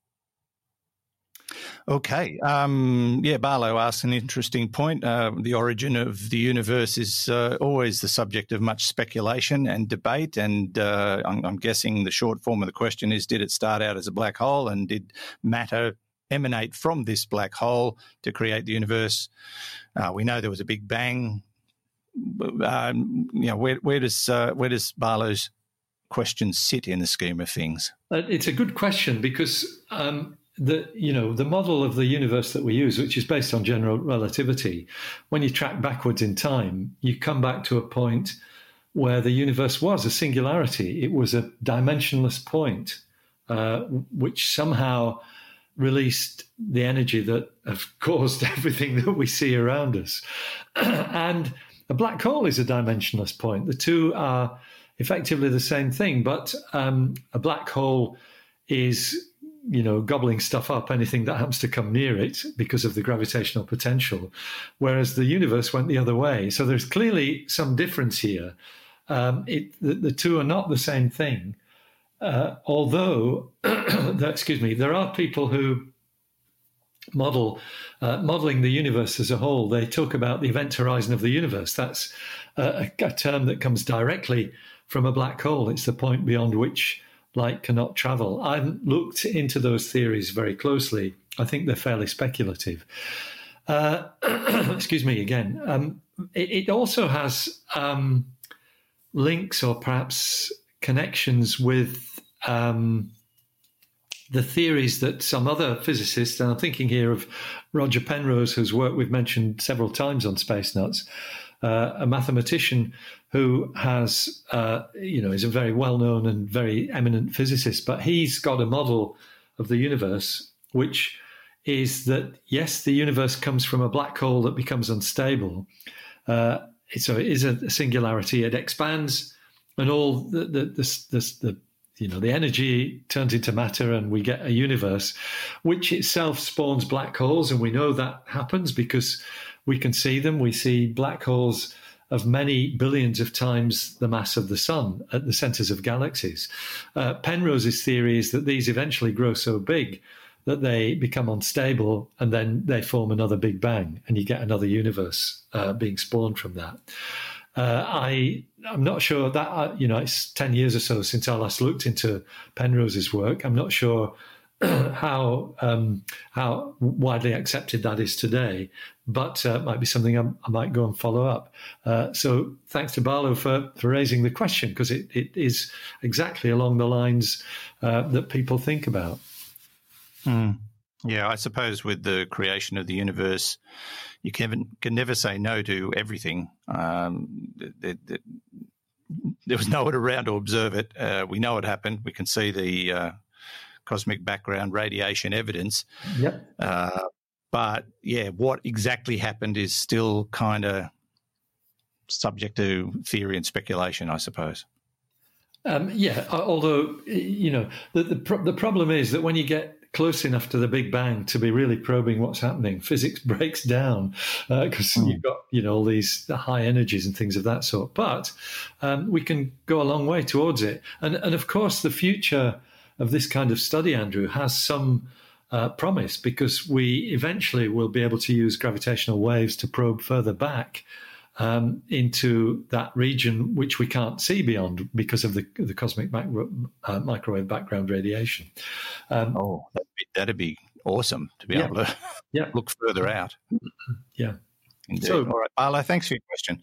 Okay. 1.88 2.38
Um, 2.40 3.20
yeah, 3.24 3.36
Barlow 3.36 3.78
asks 3.78 4.04
an 4.04 4.12
interesting 4.12 4.68
point. 4.68 5.04
Uh, 5.04 5.32
the 5.40 5.54
origin 5.54 5.96
of 5.96 6.30
the 6.30 6.38
universe 6.38 6.98
is 6.98 7.28
uh, 7.28 7.56
always 7.60 8.00
the 8.00 8.08
subject 8.08 8.52
of 8.52 8.60
much 8.60 8.86
speculation 8.86 9.66
and 9.66 9.88
debate. 9.88 10.36
And 10.36 10.78
uh, 10.78 11.22
I'm, 11.24 11.44
I'm, 11.44 11.56
guessing 11.56 12.04
the 12.04 12.10
short 12.10 12.40
form 12.40 12.62
of 12.62 12.66
the 12.66 12.72
question 12.72 13.12
is 13.12 13.26
Did 13.26 13.40
it 13.40 13.50
start 13.50 13.82
out 13.82 13.96
as 13.96 14.06
a 14.06 14.12
black 14.12 14.36
hole? 14.36 14.68
And 14.68 14.88
did 14.88 15.12
matter 15.42 15.96
emanate 16.30 16.74
from 16.74 17.04
this 17.04 17.24
black 17.24 17.54
hole 17.54 17.98
to 18.22 18.32
create 18.32 18.66
the 18.66 18.72
universe? 18.72 19.28
Uh, 19.94 20.12
we 20.12 20.24
know 20.24 20.40
there 20.40 20.50
was 20.50 20.60
a 20.60 20.64
big 20.64 20.86
bang. 20.86 21.42
Um, 22.64 23.28
you 23.32 23.48
know, 23.48 23.56
where, 23.56 23.76
where 23.76 24.00
does 24.00 24.28
uh, 24.28 24.52
where 24.52 24.70
does 24.70 24.92
Barlow's 24.92 25.50
question 26.08 26.52
sit 26.52 26.88
in 26.88 26.98
the 26.98 27.06
scheme 27.06 27.40
of 27.40 27.50
things? 27.50 27.92
Uh, 28.10 28.22
it's 28.28 28.46
a 28.46 28.52
good 28.52 28.74
question 28.74 29.20
because 29.20 29.82
um, 29.90 30.36
the 30.58 30.88
you 30.94 31.12
know 31.12 31.32
the 31.32 31.44
model 31.44 31.84
of 31.84 31.94
the 31.94 32.06
universe 32.06 32.52
that 32.52 32.64
we 32.64 32.74
use, 32.74 32.98
which 32.98 33.16
is 33.16 33.24
based 33.24 33.52
on 33.52 33.64
general 33.64 33.98
relativity, 33.98 34.86
when 35.28 35.42
you 35.42 35.50
track 35.50 35.80
backwards 35.80 36.22
in 36.22 36.34
time, 36.34 36.96
you 37.00 37.18
come 37.18 37.40
back 37.40 37.64
to 37.64 37.78
a 37.78 37.82
point 37.82 38.36
where 38.92 39.20
the 39.20 39.30
universe 39.30 39.82
was 39.82 40.06
a 40.06 40.10
singularity. 40.10 41.04
It 41.04 41.12
was 41.12 41.34
a 41.34 41.50
dimensionless 41.62 42.42
point, 42.44 43.00
uh, 43.48 43.80
which 44.10 44.54
somehow 44.54 45.20
released 45.76 46.44
the 46.58 46.82
energy 46.82 47.20
that 47.20 47.50
have 47.66 47.86
caused 48.00 48.42
everything 48.42 48.96
that 48.96 49.12
we 49.12 49.26
see 49.26 49.54
around 49.54 49.96
us. 49.96 50.22
and 50.76 51.52
a 51.88 51.94
black 51.94 52.20
hole 52.22 52.46
is 52.46 52.58
a 52.58 52.64
dimensionless 52.64 53.36
point. 53.36 53.66
The 53.66 53.74
two 53.74 54.14
are 54.14 54.58
effectively 54.98 55.50
the 55.50 55.60
same 55.60 55.92
thing, 55.92 56.22
but 56.22 56.54
um, 56.72 57.14
a 57.34 57.38
black 57.38 57.68
hole 57.68 58.16
is 58.68 59.30
you 59.68 59.82
know, 59.82 60.00
gobbling 60.00 60.40
stuff 60.40 60.70
up, 60.70 60.90
anything 60.90 61.24
that 61.24 61.36
happens 61.36 61.58
to 61.58 61.68
come 61.68 61.92
near 61.92 62.16
it 62.18 62.44
because 62.56 62.84
of 62.84 62.94
the 62.94 63.02
gravitational 63.02 63.64
potential, 63.64 64.32
whereas 64.78 65.14
the 65.14 65.24
universe 65.24 65.72
went 65.72 65.88
the 65.88 65.98
other 65.98 66.14
way. 66.14 66.50
So 66.50 66.64
there's 66.64 66.84
clearly 66.84 67.46
some 67.48 67.76
difference 67.76 68.18
here. 68.18 68.54
Um, 69.08 69.44
it, 69.46 69.72
the, 69.80 69.94
the, 69.94 70.12
two 70.12 70.38
are 70.40 70.44
not 70.44 70.68
the 70.68 70.78
same 70.78 71.10
thing. 71.10 71.56
Uh, 72.20 72.56
although, 72.66 73.50
excuse 73.64 74.60
me, 74.60 74.74
there 74.74 74.94
are 74.94 75.14
people 75.14 75.48
who 75.48 75.86
model 77.14 77.60
uh, 78.00 78.18
modeling 78.18 78.62
the 78.62 78.70
universe 78.70 79.20
as 79.20 79.30
a 79.30 79.36
whole. 79.36 79.68
They 79.68 79.86
talk 79.86 80.14
about 80.14 80.40
the 80.40 80.48
event 80.48 80.74
horizon 80.74 81.14
of 81.14 81.20
the 81.20 81.28
universe. 81.28 81.74
That's 81.74 82.12
a, 82.56 82.90
a 82.98 83.12
term 83.12 83.46
that 83.46 83.60
comes 83.60 83.84
directly 83.84 84.52
from 84.86 85.06
a 85.06 85.12
black 85.12 85.40
hole. 85.40 85.68
It's 85.68 85.84
the 85.84 85.92
point 85.92 86.26
beyond 86.26 86.54
which 86.54 87.02
light 87.36 87.62
cannot 87.62 87.96
travel. 87.96 88.40
I 88.42 88.56
haven't 88.56 88.84
looked 88.86 89.24
into 89.24 89.58
those 89.58 89.90
theories 89.90 90.30
very 90.30 90.54
closely. 90.54 91.14
I 91.38 91.44
think 91.44 91.66
they're 91.66 91.76
fairly 91.76 92.06
speculative. 92.06 92.84
Uh, 93.68 94.08
excuse 94.74 95.04
me 95.04 95.20
again. 95.20 95.60
Um, 95.66 96.00
it, 96.34 96.50
it, 96.50 96.70
also 96.70 97.08
has 97.08 97.60
um, 97.74 98.26
links 99.12 99.62
or 99.62 99.74
perhaps 99.74 100.52
connections 100.80 101.58
with 101.58 102.20
um, 102.46 103.10
the 104.30 104.42
theories 104.42 105.00
that 105.00 105.22
some 105.22 105.46
other 105.46 105.76
physicists, 105.76 106.40
and 106.40 106.50
I'm 106.50 106.58
thinking 106.58 106.88
here 106.88 107.10
of 107.10 107.26
Roger 107.72 108.00
Penrose, 108.00 108.54
whose 108.54 108.72
work 108.72 108.96
we've 108.96 109.10
mentioned 109.10 109.60
several 109.60 109.90
times 109.90 110.24
on 110.24 110.36
Space 110.36 110.74
Nuts, 110.74 111.06
uh, 111.62 111.94
a 111.96 112.06
mathematician 112.06 112.92
who 113.30 113.72
has, 113.76 114.42
uh, 114.52 114.82
you 114.94 115.20
know, 115.20 115.32
is 115.32 115.44
a 115.44 115.48
very 115.48 115.72
well 115.72 115.98
known 115.98 116.26
and 116.26 116.48
very 116.48 116.90
eminent 116.92 117.34
physicist, 117.34 117.86
but 117.86 118.02
he's 118.02 118.38
got 118.38 118.60
a 118.60 118.66
model 118.66 119.16
of 119.58 119.68
the 119.68 119.76
universe 119.76 120.50
which 120.72 121.18
is 121.64 122.04
that, 122.04 122.34
yes, 122.46 122.84
the 122.84 122.92
universe 122.92 123.34
comes 123.34 123.64
from 123.64 123.80
a 123.80 123.88
black 123.88 124.16
hole 124.18 124.42
that 124.42 124.54
becomes 124.54 124.90
unstable. 124.90 125.66
Uh, 126.28 126.58
so 126.96 127.16
it 127.16 127.26
is 127.26 127.44
a 127.44 127.68
singularity, 127.68 128.44
it 128.44 128.54
expands, 128.54 129.34
and 129.78 129.90
all 129.90 130.20
the, 130.20 130.44
the, 130.44 130.64
the, 130.66 131.04
the, 131.10 131.36
the 131.42 131.56
you 131.98 132.08
know 132.08 132.20
the 132.20 132.30
energy 132.30 133.02
turns 133.08 133.32
into 133.32 133.52
matter 133.52 133.92
and 133.92 134.10
we 134.10 134.20
get 134.20 134.44
a 134.44 134.52
universe 134.52 135.14
which 135.62 135.92
itself 135.92 136.38
spawns 136.38 136.84
black 136.84 137.16
holes 137.16 137.50
and 137.50 137.58
we 137.58 137.70
know 137.70 137.92
that 137.92 138.22
happens 138.26 138.70
because 138.70 139.22
we 139.66 139.78
can 139.78 139.92
see 139.92 140.18
them. 140.18 140.38
We 140.38 140.52
see 140.52 140.86
black 140.86 141.24
holes 141.24 141.74
of 142.10 142.24
many 142.24 142.68
billions 142.68 143.18
of 143.18 143.32
times 143.32 143.96
the 143.98 144.08
mass 144.08 144.36
of 144.36 144.48
the 144.48 144.56
sun 144.56 145.02
at 145.12 145.26
the 145.26 145.32
centers 145.32 145.70
of 145.70 145.82
galaxies. 145.82 146.48
Uh, 146.94 147.14
Penrose's 147.14 147.82
theory 147.82 148.18
is 148.18 148.30
that 148.30 148.46
these 148.46 148.68
eventually 148.68 149.12
grow 149.12 149.34
so 149.34 149.58
big 149.58 150.00
that 150.44 150.62
they 150.62 150.94
become 150.94 151.28
unstable 151.28 152.08
and 152.20 152.32
then 152.32 152.62
they 152.64 152.80
form 152.80 153.10
another 153.10 153.36
big 153.36 153.60
bang 153.60 154.00
and 154.06 154.16
you 154.16 154.24
get 154.24 154.40
another 154.40 154.66
universe 154.66 155.42
uh, 155.52 155.72
being 155.72 155.96
spawned 155.96 156.38
from 156.38 156.54
that. 156.54 156.78
Uh, 157.56 157.84
I 157.86 158.44
I'm 158.68 158.84
not 158.84 159.02
sure 159.02 159.30
that 159.30 159.48
uh, 159.48 159.74
you 159.78 159.88
know 159.88 159.96
it's 159.96 160.30
ten 160.32 160.54
years 160.54 160.76
or 160.76 160.80
so 160.80 161.02
since 161.02 161.26
I 161.26 161.34
last 161.34 161.60
looked 161.60 161.86
into 161.86 162.22
Penrose's 162.54 163.12
work. 163.12 163.44
I'm 163.44 163.54
not 163.54 163.72
sure 163.72 164.14
how 164.62 165.54
um, 165.60 166.02
how 166.30 166.74
widely 166.80 167.32
accepted 167.32 167.82
that 167.82 168.00
is 168.00 168.16
today, 168.16 168.70
but 169.06 169.44
uh, 169.44 169.58
might 169.60 169.80
be 169.80 169.86
something 169.86 170.16
I'm, 170.16 170.38
i 170.44 170.50
might 170.50 170.72
go 170.72 170.84
and 170.86 170.98
follow 170.98 171.26
up. 171.26 171.52
Uh, 171.84 172.12
so 172.14 172.56
thanks 172.68 172.92
to 172.92 173.02
Barlow 173.02 173.34
for, 173.34 173.70
for 173.76 173.88
raising 173.88 174.22
the 174.22 174.30
question 174.30 174.70
because 174.70 174.90
it, 174.90 175.08
it 175.12 175.36
is 175.36 175.70
exactly 176.02 176.48
along 176.50 176.78
the 176.78 176.88
lines 176.88 177.42
uh, 177.82 178.02
that 178.08 178.30
people 178.30 178.56
think 178.56 178.86
about. 178.86 179.18
Mm. 180.24 180.58
Yeah, 181.04 181.28
I 181.28 181.34
suppose 181.34 181.84
with 181.84 182.02
the 182.02 182.26
creation 182.30 182.78
of 182.78 182.86
the 182.86 182.94
universe, 182.94 183.58
you 184.22 184.32
can 184.32 184.68
can 184.80 184.94
never 184.94 185.14
say 185.14 185.36
no 185.36 185.60
to 185.62 185.92
everything. 185.96 186.48
Um, 186.66 187.52
there 189.46 189.58
was 189.58 189.68
no 189.68 189.84
one 189.84 189.94
around 189.94 190.24
to 190.24 190.36
observe 190.36 190.74
it. 190.74 190.92
Uh, 190.98 191.26
we 191.28 191.38
know 191.38 191.58
it 191.58 191.64
happened. 191.64 192.00
We 192.04 192.12
can 192.12 192.26
see 192.26 192.50
the 192.50 192.92
uh, 192.92 193.10
cosmic 193.86 194.24
background 194.24 194.72
radiation 194.72 195.32
evidence. 195.32 195.84
Yep. 196.18 196.46
Uh, 196.58 197.00
but 197.50 197.86
yeah, 198.02 198.28
what 198.28 198.60
exactly 198.64 199.16
happened 199.16 199.56
is 199.56 199.74
still 199.74 200.28
kind 200.30 200.64
of 200.64 200.90
subject 202.08 202.56
to 202.56 202.92
theory 203.04 203.36
and 203.36 203.46
speculation, 203.46 204.10
I 204.10 204.18
suppose. 204.18 204.66
Um, 205.64 205.90
yeah, 205.92 206.26
although 206.30 206.96
you 207.06 207.50
know 207.50 207.68
the 207.92 208.04
the, 208.04 208.16
pro- 208.16 208.44
the 208.44 208.52
problem 208.52 208.90
is 208.90 209.10
that 209.10 209.22
when 209.22 209.34
you 209.34 209.42
get 209.42 209.76
close 209.92 210.24
enough 210.24 210.50
to 210.50 210.58
the 210.58 210.68
Big 210.68 210.92
Bang 210.92 211.24
to 211.24 211.38
be 211.38 211.50
really 211.50 211.76
probing 211.76 212.20
what's 212.20 212.38
happening, 212.38 212.80
physics 212.80 213.18
breaks 213.24 213.64
down 213.64 214.14
because 214.48 214.96
uh, 214.96 215.00
mm. 215.00 215.08
you've 215.08 215.22
got 215.22 215.38
you 215.50 215.62
know 215.62 215.74
all 215.74 215.84
these 215.84 216.28
high 216.28 216.62
energies 216.62 217.06
and 217.06 217.16
things 217.16 217.34
of 217.34 217.44
that 217.44 217.64
sort. 217.64 217.94
But 217.94 218.32
um, 218.82 219.10
we 219.10 219.20
can 219.22 219.52
go 219.66 219.82
a 219.82 219.84
long 219.84 220.06
way 220.06 220.22
towards 220.22 220.62
it, 220.62 220.82
and 221.00 221.16
and 221.16 221.34
of 221.34 221.48
course 221.48 221.82
the 221.82 221.90
future 221.90 222.60
of 222.98 223.10
this 223.10 223.26
kind 223.26 223.50
of 223.50 223.60
study, 223.60 223.94
Andrew, 223.94 224.26
has 224.26 224.56
some 224.56 225.08
uh, 225.50 225.68
promise 225.70 226.16
because 226.16 226.68
we 226.68 227.10
eventually 227.12 227.68
will 227.68 227.88
be 227.88 228.02
able 228.02 228.18
to 228.18 228.34
use 228.34 228.56
gravitational 228.56 229.20
waves 229.20 229.56
to 229.56 229.68
probe 229.68 230.00
further 230.00 230.32
back 230.32 230.84
um, 231.38 231.82
into 231.88 232.64
that 232.70 232.90
region 232.96 233.54
which 233.54 233.78
we 233.78 233.86
can't 233.86 234.20
see 234.20 234.40
beyond 234.42 234.88
because 234.94 235.22
of 235.22 235.34
the, 235.34 235.46
the 235.56 235.74
cosmic 235.74 236.10
macro, 236.10 236.48
uh, 236.84 236.98
microwave 237.00 237.46
background 237.46 237.90
radiation. 237.90 238.46
Um, 239.10 239.36
oh, 239.36 239.66
that'd 239.74 239.88
be, 239.96 240.04
that'd 240.14 240.36
be, 240.36 240.58
awesome 240.86 241.28
to 241.40 241.48
be 241.48 241.56
yeah. 241.56 241.64
able 241.64 241.74
to 241.74 241.96
yeah. 242.32 242.48
look 242.54 242.70
further 242.70 243.08
out. 243.08 243.34
Yeah. 244.14 244.34
Indeed. 244.88 245.04
So, 245.04 245.26
all 245.26 245.40
right, 245.40 245.50
Barlow, 245.56 245.82
thanks 245.82 246.06
for 246.06 246.14
your 246.14 246.20
question. 246.28 246.62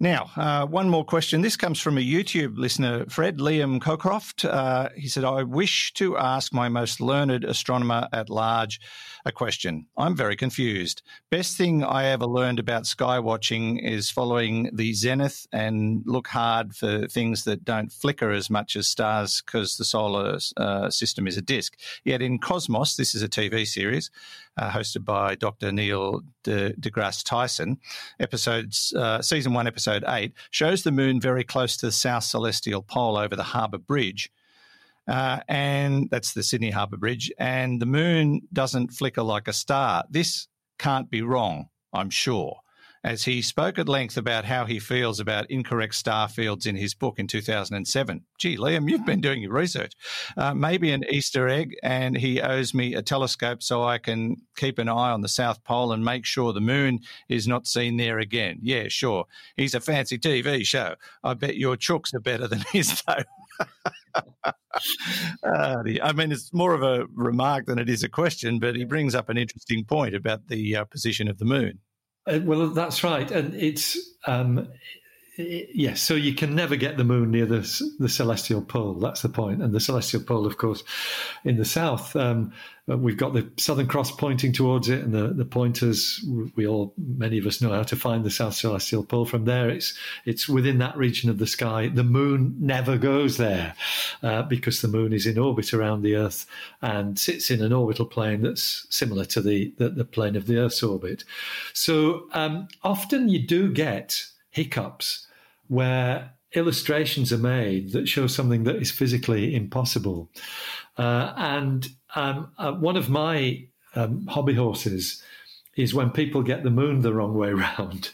Now, 0.00 0.28
uh, 0.36 0.66
one 0.66 0.88
more 0.88 1.04
question. 1.04 1.40
This 1.40 1.56
comes 1.56 1.80
from 1.80 1.98
a 1.98 2.00
YouTube 2.00 2.58
listener, 2.58 3.06
Fred 3.06 3.38
Liam 3.38 3.78
Cocroft. 3.78 4.44
Uh, 4.44 4.88
he 4.96 5.06
said, 5.06 5.22
I 5.22 5.44
wish 5.44 5.92
to 5.94 6.18
ask 6.18 6.52
my 6.52 6.68
most 6.68 7.00
learned 7.00 7.44
astronomer 7.44 8.08
at 8.12 8.28
large 8.28 8.80
a 9.24 9.30
question. 9.30 9.86
I'm 9.96 10.16
very 10.16 10.34
confused. 10.34 11.02
Best 11.30 11.56
thing 11.56 11.84
I 11.84 12.06
ever 12.06 12.26
learned 12.26 12.58
about 12.58 12.86
sky 12.86 13.20
watching 13.20 13.78
is 13.78 14.10
following 14.10 14.68
the 14.74 14.92
zenith 14.94 15.46
and 15.52 16.02
look 16.06 16.26
hard 16.26 16.74
for 16.74 17.06
things 17.06 17.44
that 17.44 17.64
don't 17.64 17.92
flicker 17.92 18.32
as 18.32 18.50
much 18.50 18.74
as 18.74 18.88
stars 18.88 19.42
because 19.46 19.76
the 19.76 19.84
solar 19.84 20.38
uh, 20.56 20.90
system 20.90 21.28
is 21.28 21.36
a 21.36 21.42
disk. 21.42 21.78
Yet 22.04 22.20
in 22.20 22.40
Cosmos, 22.40 22.96
this 22.96 23.14
is 23.14 23.22
a 23.22 23.28
TV 23.28 23.64
series 23.64 24.10
uh, 24.56 24.70
hosted 24.70 25.04
by 25.04 25.34
Dr. 25.34 25.72
Neil 25.72 26.20
De- 26.42 26.72
deGrasse 26.74 27.24
Tyson, 27.24 27.78
episodes 28.20 28.92
uh, 28.96 29.20
season 29.22 29.52
one, 29.52 29.66
episode 29.66 30.04
eight 30.08 30.32
shows 30.50 30.82
the 30.82 30.92
moon 30.92 31.20
very 31.20 31.44
close 31.44 31.76
to 31.78 31.86
the 31.86 31.92
south 31.92 32.24
celestial 32.24 32.82
pole 32.82 33.16
over 33.16 33.36
the 33.36 33.42
Harbour 33.42 33.78
Bridge 33.78 34.30
uh, 35.06 35.40
and 35.48 36.08
that's 36.10 36.32
the 36.32 36.42
Sydney 36.42 36.70
Harbour 36.70 36.96
Bridge, 36.96 37.30
and 37.38 37.80
the 37.80 37.86
moon 37.86 38.42
doesn't 38.52 38.88
flicker 38.88 39.22
like 39.22 39.48
a 39.48 39.52
star. 39.52 40.04
This 40.10 40.48
can't 40.78 41.10
be 41.10 41.22
wrong, 41.22 41.68
I'm 41.92 42.10
sure. 42.10 42.60
As 43.04 43.22
he 43.22 43.42
spoke 43.42 43.78
at 43.78 43.88
length 43.88 44.16
about 44.16 44.46
how 44.46 44.64
he 44.64 44.78
feels 44.78 45.20
about 45.20 45.50
incorrect 45.50 45.94
star 45.94 46.26
fields 46.26 46.64
in 46.64 46.74
his 46.74 46.94
book 46.94 47.18
in 47.18 47.26
2007. 47.26 48.24
Gee, 48.38 48.56
Liam, 48.56 48.90
you've 48.90 49.04
been 49.04 49.20
doing 49.20 49.42
your 49.42 49.52
research. 49.52 49.92
Uh, 50.38 50.54
maybe 50.54 50.90
an 50.90 51.04
Easter 51.10 51.46
egg, 51.46 51.76
and 51.82 52.16
he 52.16 52.40
owes 52.40 52.72
me 52.72 52.94
a 52.94 53.02
telescope 53.02 53.62
so 53.62 53.84
I 53.84 53.98
can 53.98 54.38
keep 54.56 54.78
an 54.78 54.88
eye 54.88 55.10
on 55.10 55.20
the 55.20 55.28
South 55.28 55.62
Pole 55.64 55.92
and 55.92 56.02
make 56.02 56.24
sure 56.24 56.52
the 56.52 56.60
moon 56.62 57.00
is 57.28 57.46
not 57.46 57.66
seen 57.66 57.98
there 57.98 58.18
again. 58.18 58.58
Yeah, 58.62 58.88
sure. 58.88 59.26
He's 59.56 59.74
a 59.74 59.80
fancy 59.80 60.18
TV 60.18 60.64
show. 60.64 60.94
I 61.22 61.34
bet 61.34 61.56
your 61.56 61.76
chooks 61.76 62.14
are 62.14 62.20
better 62.20 62.48
than 62.48 62.60
his, 62.72 63.02
though. 63.06 63.22
uh, 65.44 65.82
I 66.02 66.12
mean, 66.14 66.32
it's 66.32 66.52
more 66.54 66.72
of 66.72 66.82
a 66.82 67.06
remark 67.14 67.66
than 67.66 67.78
it 67.78 67.90
is 67.90 68.02
a 68.02 68.08
question, 68.08 68.58
but 68.58 68.76
he 68.76 68.84
brings 68.84 69.14
up 69.14 69.28
an 69.28 69.36
interesting 69.36 69.84
point 69.84 70.14
about 70.14 70.48
the 70.48 70.76
uh, 70.76 70.84
position 70.84 71.28
of 71.28 71.38
the 71.38 71.44
moon. 71.44 71.80
Uh, 72.26 72.40
well, 72.42 72.68
that's 72.68 73.04
right, 73.04 73.30
and 73.30 73.54
it's 73.54 73.98
um, 74.26 74.68
yes. 75.36 76.02
So 76.02 76.14
you 76.14 76.34
can 76.34 76.54
never 76.54 76.76
get 76.76 76.96
the 76.96 77.04
moon 77.04 77.30
near 77.30 77.46
the 77.46 77.60
the 77.98 78.08
celestial 78.08 78.62
pole. 78.62 78.94
That's 78.94 79.22
the 79.22 79.28
point. 79.28 79.62
And 79.62 79.74
the 79.74 79.80
celestial 79.80 80.22
pole, 80.22 80.46
of 80.46 80.58
course, 80.58 80.84
in 81.44 81.56
the 81.56 81.64
south, 81.64 82.14
um, 82.14 82.52
uh, 82.90 82.98
we've 82.98 83.16
got 83.16 83.32
the 83.32 83.50
Southern 83.56 83.86
Cross 83.86 84.12
pointing 84.12 84.52
towards 84.52 84.88
it, 84.88 85.02
and 85.02 85.12
the, 85.12 85.28
the 85.28 85.44
pointers. 85.44 86.24
We 86.54 86.66
all, 86.66 86.92
many 86.98 87.38
of 87.38 87.46
us, 87.46 87.60
know 87.60 87.72
how 87.72 87.82
to 87.84 87.96
find 87.96 88.24
the 88.24 88.30
south 88.30 88.54
celestial 88.54 89.04
pole. 89.04 89.24
From 89.24 89.44
there, 89.44 89.68
it's 89.70 89.98
it's 90.24 90.48
within 90.48 90.78
that 90.78 90.96
region 90.96 91.30
of 91.30 91.38
the 91.38 91.46
sky. 91.46 91.88
The 91.88 92.04
moon 92.04 92.54
never 92.60 92.98
goes 92.98 93.36
there 93.36 93.74
uh, 94.22 94.42
because 94.42 94.82
the 94.82 94.88
moon 94.88 95.12
is 95.12 95.26
in 95.26 95.38
orbit 95.38 95.72
around 95.72 96.02
the 96.02 96.16
Earth 96.16 96.46
and 96.82 97.18
sits 97.18 97.50
in 97.50 97.62
an 97.62 97.72
orbital 97.72 98.06
plane 98.06 98.42
that's 98.42 98.86
similar 98.90 99.24
to 99.26 99.40
the 99.40 99.72
the, 99.78 99.88
the 99.88 100.04
plane 100.04 100.36
of 100.36 100.46
the 100.46 100.58
Earth's 100.58 100.82
orbit. 100.82 101.24
So 101.72 102.28
um, 102.32 102.68
often 102.82 103.28
you 103.28 103.40
do 103.40 103.72
get 103.72 104.26
hiccups 104.54 105.26
where 105.68 106.30
illustrations 106.54 107.32
are 107.32 107.38
made 107.38 107.92
that 107.92 108.08
show 108.08 108.26
something 108.26 108.64
that 108.64 108.76
is 108.76 108.90
physically 108.90 109.54
impossible. 109.54 110.30
Uh, 110.96 111.32
and 111.36 111.88
um, 112.14 112.52
uh, 112.58 112.72
one 112.72 112.96
of 112.96 113.10
my 113.10 113.66
um, 113.96 114.26
hobby 114.28 114.54
horses 114.54 115.22
is 115.76 115.92
when 115.92 116.10
people 116.10 116.40
get 116.42 116.62
the 116.62 116.70
moon 116.70 117.00
the 117.00 117.12
wrong 117.12 117.34
way 117.34 117.52
round. 117.52 118.12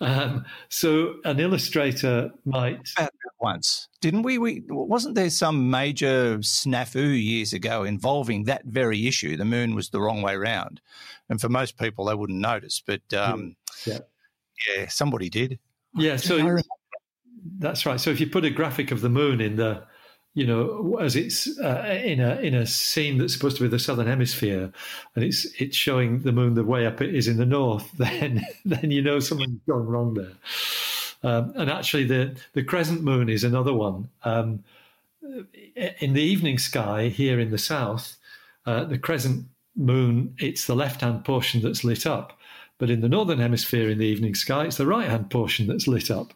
Um, 0.00 0.44
so 0.68 1.14
an 1.24 1.40
illustrator 1.40 2.30
might 2.44 2.86
once, 3.40 3.88
didn't 4.00 4.22
we? 4.22 4.36
We 4.36 4.62
wasn't 4.68 5.14
there 5.14 5.30
some 5.30 5.70
major 5.70 6.38
snafu 6.38 7.22
years 7.22 7.52
ago 7.54 7.84
involving 7.84 8.44
that 8.44 8.66
very 8.66 9.06
issue? 9.06 9.36
The 9.36 9.44
moon 9.46 9.74
was 9.74 9.88
the 9.88 10.00
wrong 10.00 10.20
way 10.20 10.36
round, 10.36 10.82
and 11.30 11.40
for 11.40 11.48
most 11.48 11.78
people 11.78 12.04
they 12.04 12.14
wouldn't 12.14 12.40
notice, 12.40 12.82
but 12.84 13.00
um, 13.14 13.56
yeah. 13.86 14.00
yeah, 14.66 14.88
somebody 14.88 15.30
did. 15.30 15.58
Yeah, 15.94 16.16
so 16.16 16.58
that's 17.58 17.86
right. 17.86 18.00
So 18.00 18.10
if 18.10 18.20
you 18.20 18.28
put 18.28 18.44
a 18.44 18.50
graphic 18.50 18.90
of 18.90 19.00
the 19.00 19.08
moon 19.08 19.40
in 19.40 19.56
the, 19.56 19.82
you 20.34 20.46
know, 20.46 20.98
as 21.00 21.16
it's 21.16 21.58
uh, 21.58 22.00
in 22.04 22.20
a 22.20 22.36
in 22.36 22.54
a 22.54 22.66
scene 22.66 23.18
that's 23.18 23.32
supposed 23.32 23.56
to 23.56 23.62
be 23.62 23.68
the 23.68 23.78
southern 23.78 24.06
hemisphere, 24.06 24.72
and 25.14 25.24
it's 25.24 25.46
it's 25.60 25.76
showing 25.76 26.20
the 26.20 26.32
moon 26.32 26.54
the 26.54 26.64
way 26.64 26.86
up 26.86 27.00
it 27.00 27.14
is 27.14 27.26
in 27.26 27.36
the 27.38 27.46
north, 27.46 27.90
then 27.98 28.44
then 28.64 28.90
you 28.90 29.02
know 29.02 29.18
something's 29.18 29.60
gone 29.68 29.86
wrong 29.86 30.14
there. 30.14 30.32
Um, 31.22 31.52
and 31.56 31.70
actually, 31.70 32.04
the 32.04 32.36
the 32.52 32.62
crescent 32.62 33.02
moon 33.02 33.28
is 33.28 33.42
another 33.44 33.72
one. 33.72 34.08
Um, 34.24 34.62
in 36.00 36.12
the 36.12 36.22
evening 36.22 36.58
sky 36.58 37.08
here 37.08 37.40
in 37.40 37.50
the 37.50 37.58
south, 37.58 38.16
uh, 38.66 38.84
the 38.84 38.98
crescent 38.98 39.46
moon 39.76 40.34
it's 40.38 40.66
the 40.66 40.74
left 40.74 41.00
hand 41.00 41.24
portion 41.24 41.60
that's 41.62 41.84
lit 41.84 42.06
up 42.06 42.37
but 42.78 42.90
in 42.90 43.00
the 43.00 43.08
northern 43.08 43.38
hemisphere, 43.38 43.90
in 43.90 43.98
the 43.98 44.06
evening 44.06 44.34
sky, 44.34 44.64
it's 44.64 44.76
the 44.76 44.86
right 44.86 45.08
hand 45.08 45.30
portion 45.30 45.66
that's 45.66 45.88
lit 45.88 46.10
up. 46.10 46.32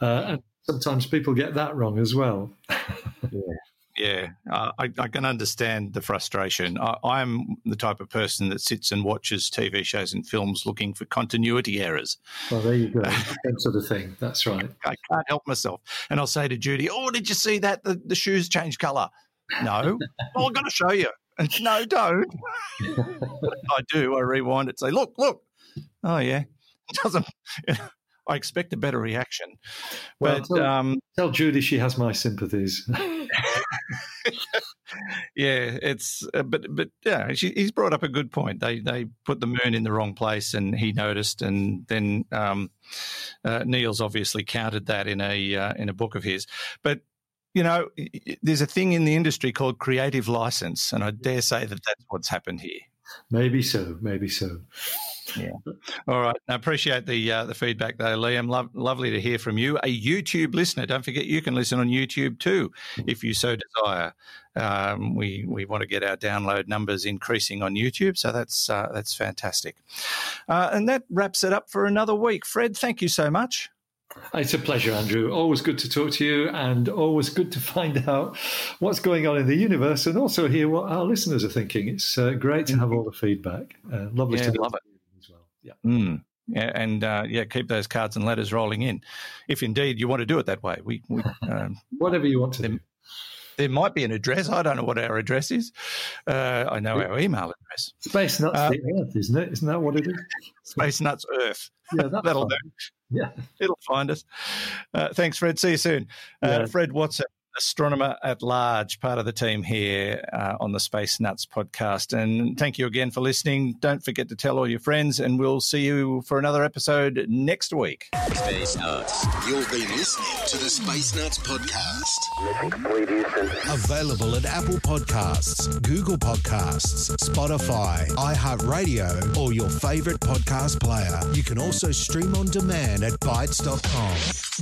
Uh, 0.00 0.24
and 0.26 0.42
sometimes 0.62 1.06
people 1.06 1.34
get 1.34 1.54
that 1.54 1.74
wrong 1.74 1.98
as 1.98 2.14
well. 2.14 2.50
yeah. 2.70 3.40
Yeah, 3.96 4.28
uh, 4.52 4.72
I, 4.78 4.90
I, 4.98 5.08
can 5.08 5.24
understand 5.24 5.94
the 5.94 6.02
frustration. 6.02 6.76
I, 6.78 7.22
am 7.22 7.56
the 7.64 7.76
type 7.76 8.00
of 8.00 8.10
person 8.10 8.50
that 8.50 8.60
sits 8.60 8.92
and 8.92 9.02
watches 9.02 9.50
TV 9.50 9.84
shows 9.84 10.12
and 10.12 10.26
films 10.26 10.66
looking 10.66 10.92
for 10.92 11.06
continuity 11.06 11.80
errors. 11.80 12.18
Well, 12.50 12.60
there 12.60 12.74
you 12.74 12.88
go. 12.88 13.00
that 13.00 13.54
sort 13.56 13.74
of 13.74 13.86
thing. 13.86 14.14
That's 14.20 14.46
right. 14.46 14.68
I 14.84 14.94
can't 15.10 15.24
help 15.28 15.46
myself. 15.46 15.80
And 16.10 16.20
I'll 16.20 16.26
say 16.26 16.46
to 16.46 16.58
Judy, 16.58 16.90
Oh, 16.90 17.10
did 17.10 17.26
you 17.26 17.34
see 17.34 17.58
that? 17.60 17.84
The, 17.84 18.00
the 18.04 18.14
shoes 18.14 18.50
changed 18.50 18.80
colour. 18.80 19.08
No. 19.62 19.98
well, 20.34 20.46
I'm 20.46 20.52
going 20.52 20.66
to 20.66 20.70
show 20.70 20.92
you. 20.92 21.08
And 21.38 21.50
no, 21.62 21.86
don't. 21.86 22.26
I 22.82 23.80
do. 23.90 24.16
I 24.16 24.20
rewind 24.20 24.68
it, 24.68 24.78
say, 24.78 24.90
Look, 24.90 25.14
look, 25.16 25.42
oh 26.06 26.18
yeah, 26.18 26.44
it 26.88 26.98
doesn't. 27.02 27.26
I 28.28 28.34
expect 28.34 28.72
a 28.72 28.76
better 28.76 28.98
reaction. 28.98 29.46
Well, 30.18 30.40
but, 30.40 30.56
tell, 30.56 30.66
um, 30.66 30.98
tell 31.16 31.30
Judy 31.30 31.60
she 31.60 31.78
has 31.78 31.96
my 31.96 32.10
sympathies. 32.10 32.90
yeah, 35.36 35.78
it's 35.80 36.26
uh, 36.34 36.42
but 36.42 36.66
but 36.74 36.88
yeah, 37.04 37.32
she, 37.34 37.52
he's 37.52 37.70
brought 37.70 37.92
up 37.92 38.02
a 38.02 38.08
good 38.08 38.32
point. 38.32 38.58
They 38.60 38.80
they 38.80 39.06
put 39.24 39.38
the 39.40 39.46
moon 39.46 39.74
in 39.74 39.84
the 39.84 39.92
wrong 39.92 40.14
place, 40.14 40.54
and 40.54 40.76
he 40.76 40.92
noticed, 40.92 41.40
and 41.40 41.86
then 41.86 42.24
um, 42.32 42.70
uh, 43.44 43.62
Neil's 43.64 44.00
obviously 44.00 44.42
counted 44.42 44.86
that 44.86 45.06
in 45.06 45.20
a 45.20 45.54
uh, 45.54 45.74
in 45.74 45.88
a 45.88 45.94
book 45.94 46.16
of 46.16 46.24
his. 46.24 46.48
But 46.82 47.02
you 47.54 47.62
know, 47.62 47.90
there's 48.42 48.60
a 48.60 48.66
thing 48.66 48.92
in 48.92 49.04
the 49.04 49.14
industry 49.14 49.52
called 49.52 49.78
creative 49.78 50.26
license, 50.26 50.92
and 50.92 51.04
I 51.04 51.12
dare 51.12 51.42
say 51.42 51.60
that 51.60 51.80
that's 51.86 52.04
what's 52.08 52.28
happened 52.28 52.60
here. 52.60 52.80
Maybe 53.30 53.62
so. 53.62 53.96
Maybe 54.00 54.28
so. 54.28 54.60
Yeah. 55.36 55.50
All 56.08 56.20
right. 56.20 56.36
I 56.48 56.54
appreciate 56.54 57.06
the 57.06 57.32
uh, 57.32 57.44
the 57.44 57.54
feedback, 57.54 57.98
though, 57.98 58.16
Liam. 58.16 58.48
Lo- 58.48 58.70
lovely 58.74 59.10
to 59.10 59.20
hear 59.20 59.38
from 59.38 59.58
you, 59.58 59.76
a 59.78 60.00
YouTube 60.00 60.54
listener. 60.54 60.86
Don't 60.86 61.04
forget, 61.04 61.26
you 61.26 61.42
can 61.42 61.54
listen 61.54 61.80
on 61.80 61.88
YouTube 61.88 62.38
too, 62.38 62.70
if 63.06 63.24
you 63.24 63.34
so 63.34 63.56
desire. 63.56 64.14
Um, 64.54 65.14
we 65.14 65.44
we 65.46 65.64
want 65.64 65.82
to 65.82 65.86
get 65.86 66.02
our 66.02 66.16
download 66.16 66.68
numbers 66.68 67.04
increasing 67.04 67.62
on 67.62 67.74
YouTube, 67.74 68.16
so 68.16 68.32
that's 68.32 68.70
uh, 68.70 68.88
that's 68.94 69.14
fantastic. 69.14 69.76
Uh, 70.48 70.70
and 70.72 70.88
that 70.88 71.02
wraps 71.10 71.44
it 71.44 71.52
up 71.52 71.68
for 71.68 71.86
another 71.86 72.14
week. 72.14 72.46
Fred, 72.46 72.76
thank 72.76 73.02
you 73.02 73.08
so 73.08 73.30
much. 73.30 73.70
It's 74.34 74.54
a 74.54 74.58
pleasure, 74.58 74.92
Andrew. 74.92 75.32
Always 75.32 75.60
good 75.60 75.78
to 75.78 75.88
talk 75.88 76.12
to 76.12 76.24
you, 76.24 76.48
and 76.50 76.88
always 76.88 77.28
good 77.28 77.52
to 77.52 77.60
find 77.74 78.08
out 78.08 78.36
what's 78.78 79.00
going 79.00 79.26
on 79.26 79.36
in 79.36 79.46
the 79.46 79.56
universe, 79.56 80.06
and 80.06 80.16
also 80.16 80.48
hear 80.48 80.68
what 80.68 80.90
our 80.90 81.04
listeners 81.04 81.44
are 81.44 81.48
thinking. 81.48 81.88
It's 81.88 82.16
uh, 82.18 82.32
great 82.32 82.66
to 82.68 82.78
have 82.78 82.92
all 82.92 83.04
the 83.04 83.12
feedback. 83.12 83.76
Uh, 83.92 84.08
lovely 84.12 84.38
yeah, 84.38 84.50
to 84.50 84.60
love 84.60 84.74
it 84.74 84.82
as 85.18 85.28
well. 85.30 85.46
Yeah. 85.62 85.72
Mm. 85.84 86.22
Yeah, 86.48 86.70
and 86.74 87.02
uh, 87.02 87.24
yeah, 87.28 87.44
keep 87.44 87.66
those 87.66 87.88
cards 87.88 88.14
and 88.14 88.24
letters 88.24 88.52
rolling 88.52 88.82
in, 88.82 89.00
if 89.48 89.64
indeed 89.64 89.98
you 89.98 90.06
want 90.06 90.20
to 90.20 90.26
do 90.26 90.38
it 90.38 90.46
that 90.46 90.62
way. 90.62 90.78
We, 90.84 91.02
we 91.08 91.22
um, 91.50 91.76
whatever 91.98 92.26
you 92.26 92.40
want 92.40 92.54
to. 92.54 92.62
There, 92.62 92.78
there, 93.56 93.68
might 93.68 93.94
be 93.94 94.04
an 94.04 94.12
address. 94.12 94.48
I 94.48 94.62
don't 94.62 94.76
know 94.76 94.84
what 94.84 94.98
our 94.98 95.16
address 95.16 95.50
is. 95.50 95.72
Uh, 96.26 96.66
I 96.70 96.80
know 96.80 97.00
our 97.00 97.18
email 97.18 97.52
address. 97.52 97.92
Space 98.00 98.40
nuts 98.40 98.58
the 98.58 99.00
Earth, 99.00 99.16
isn't 99.16 99.36
it? 99.36 99.52
Isn't 99.52 99.68
that 99.68 99.80
what 99.80 99.96
it 99.96 100.06
is? 100.06 100.16
Space 100.64 101.00
nuts 101.00 101.24
Earth. 101.40 101.70
Yeah, 101.94 102.08
that'll 102.22 102.46
do. 102.46 102.56
Yeah, 103.10 103.30
it'll 103.60 103.78
find 103.86 104.10
us. 104.10 104.24
Uh, 104.92 105.08
thanks, 105.12 105.38
Fred. 105.38 105.58
See 105.58 105.72
you 105.72 105.76
soon. 105.76 106.08
Uh, 106.42 106.58
yeah. 106.60 106.66
Fred 106.66 106.92
Watson, 106.92 107.26
astronomer 107.56 108.16
at 108.22 108.42
large, 108.42 109.00
part 109.00 109.18
of 109.18 109.24
the 109.24 109.32
team 109.32 109.62
here 109.62 110.22
uh, 110.32 110.56
on 110.60 110.72
the 110.72 110.80
Space 110.80 111.20
Nuts 111.20 111.46
podcast. 111.46 112.16
And 112.16 112.58
thank 112.58 112.78
you 112.78 112.86
again 112.86 113.10
for 113.10 113.20
listening. 113.20 113.76
Don't 113.80 114.04
forget 114.04 114.28
to 114.28 114.36
tell 114.36 114.58
all 114.58 114.68
your 114.68 114.80
friends, 114.80 115.20
and 115.20 115.38
we'll 115.38 115.60
see 115.60 115.84
you 115.84 116.22
for 116.22 116.38
another 116.38 116.62
episode 116.64 117.26
next 117.28 117.72
week. 117.72 118.08
Space 118.32 118.76
Nuts. 118.76 119.24
You've 119.48 119.70
been 119.70 119.88
listening 119.96 120.46
to 120.48 120.58
the 120.58 120.70
Space 120.70 121.14
Nuts 121.14 121.38
podcast. 121.38 122.44
Mission 122.44 122.70
complete, 122.70 123.08
Available 123.70 124.36
at 124.36 124.44
Apple 124.44 124.76
Podcasts, 124.76 125.80
Google 125.82 126.16
Podcasts, 126.16 127.10
Spotify, 127.16 128.06
iHeartRadio, 128.10 129.36
or 129.36 129.52
your 129.52 129.68
favorite 129.68 130.20
podcast 130.20 130.80
player. 130.80 131.20
You 131.32 131.42
can 131.42 131.58
also 131.58 131.90
stream 131.90 132.34
on 132.34 132.46
demand 132.46 133.02
at 133.02 133.12
Bitesz.com. 133.20 134.12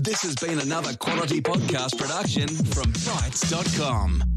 This 0.03 0.23
has 0.23 0.35
been 0.37 0.59
another 0.59 0.95
quality 0.97 1.41
podcast 1.41 1.99
production 1.99 2.49
from 2.49 2.84
Bitesz.com. 2.87 4.34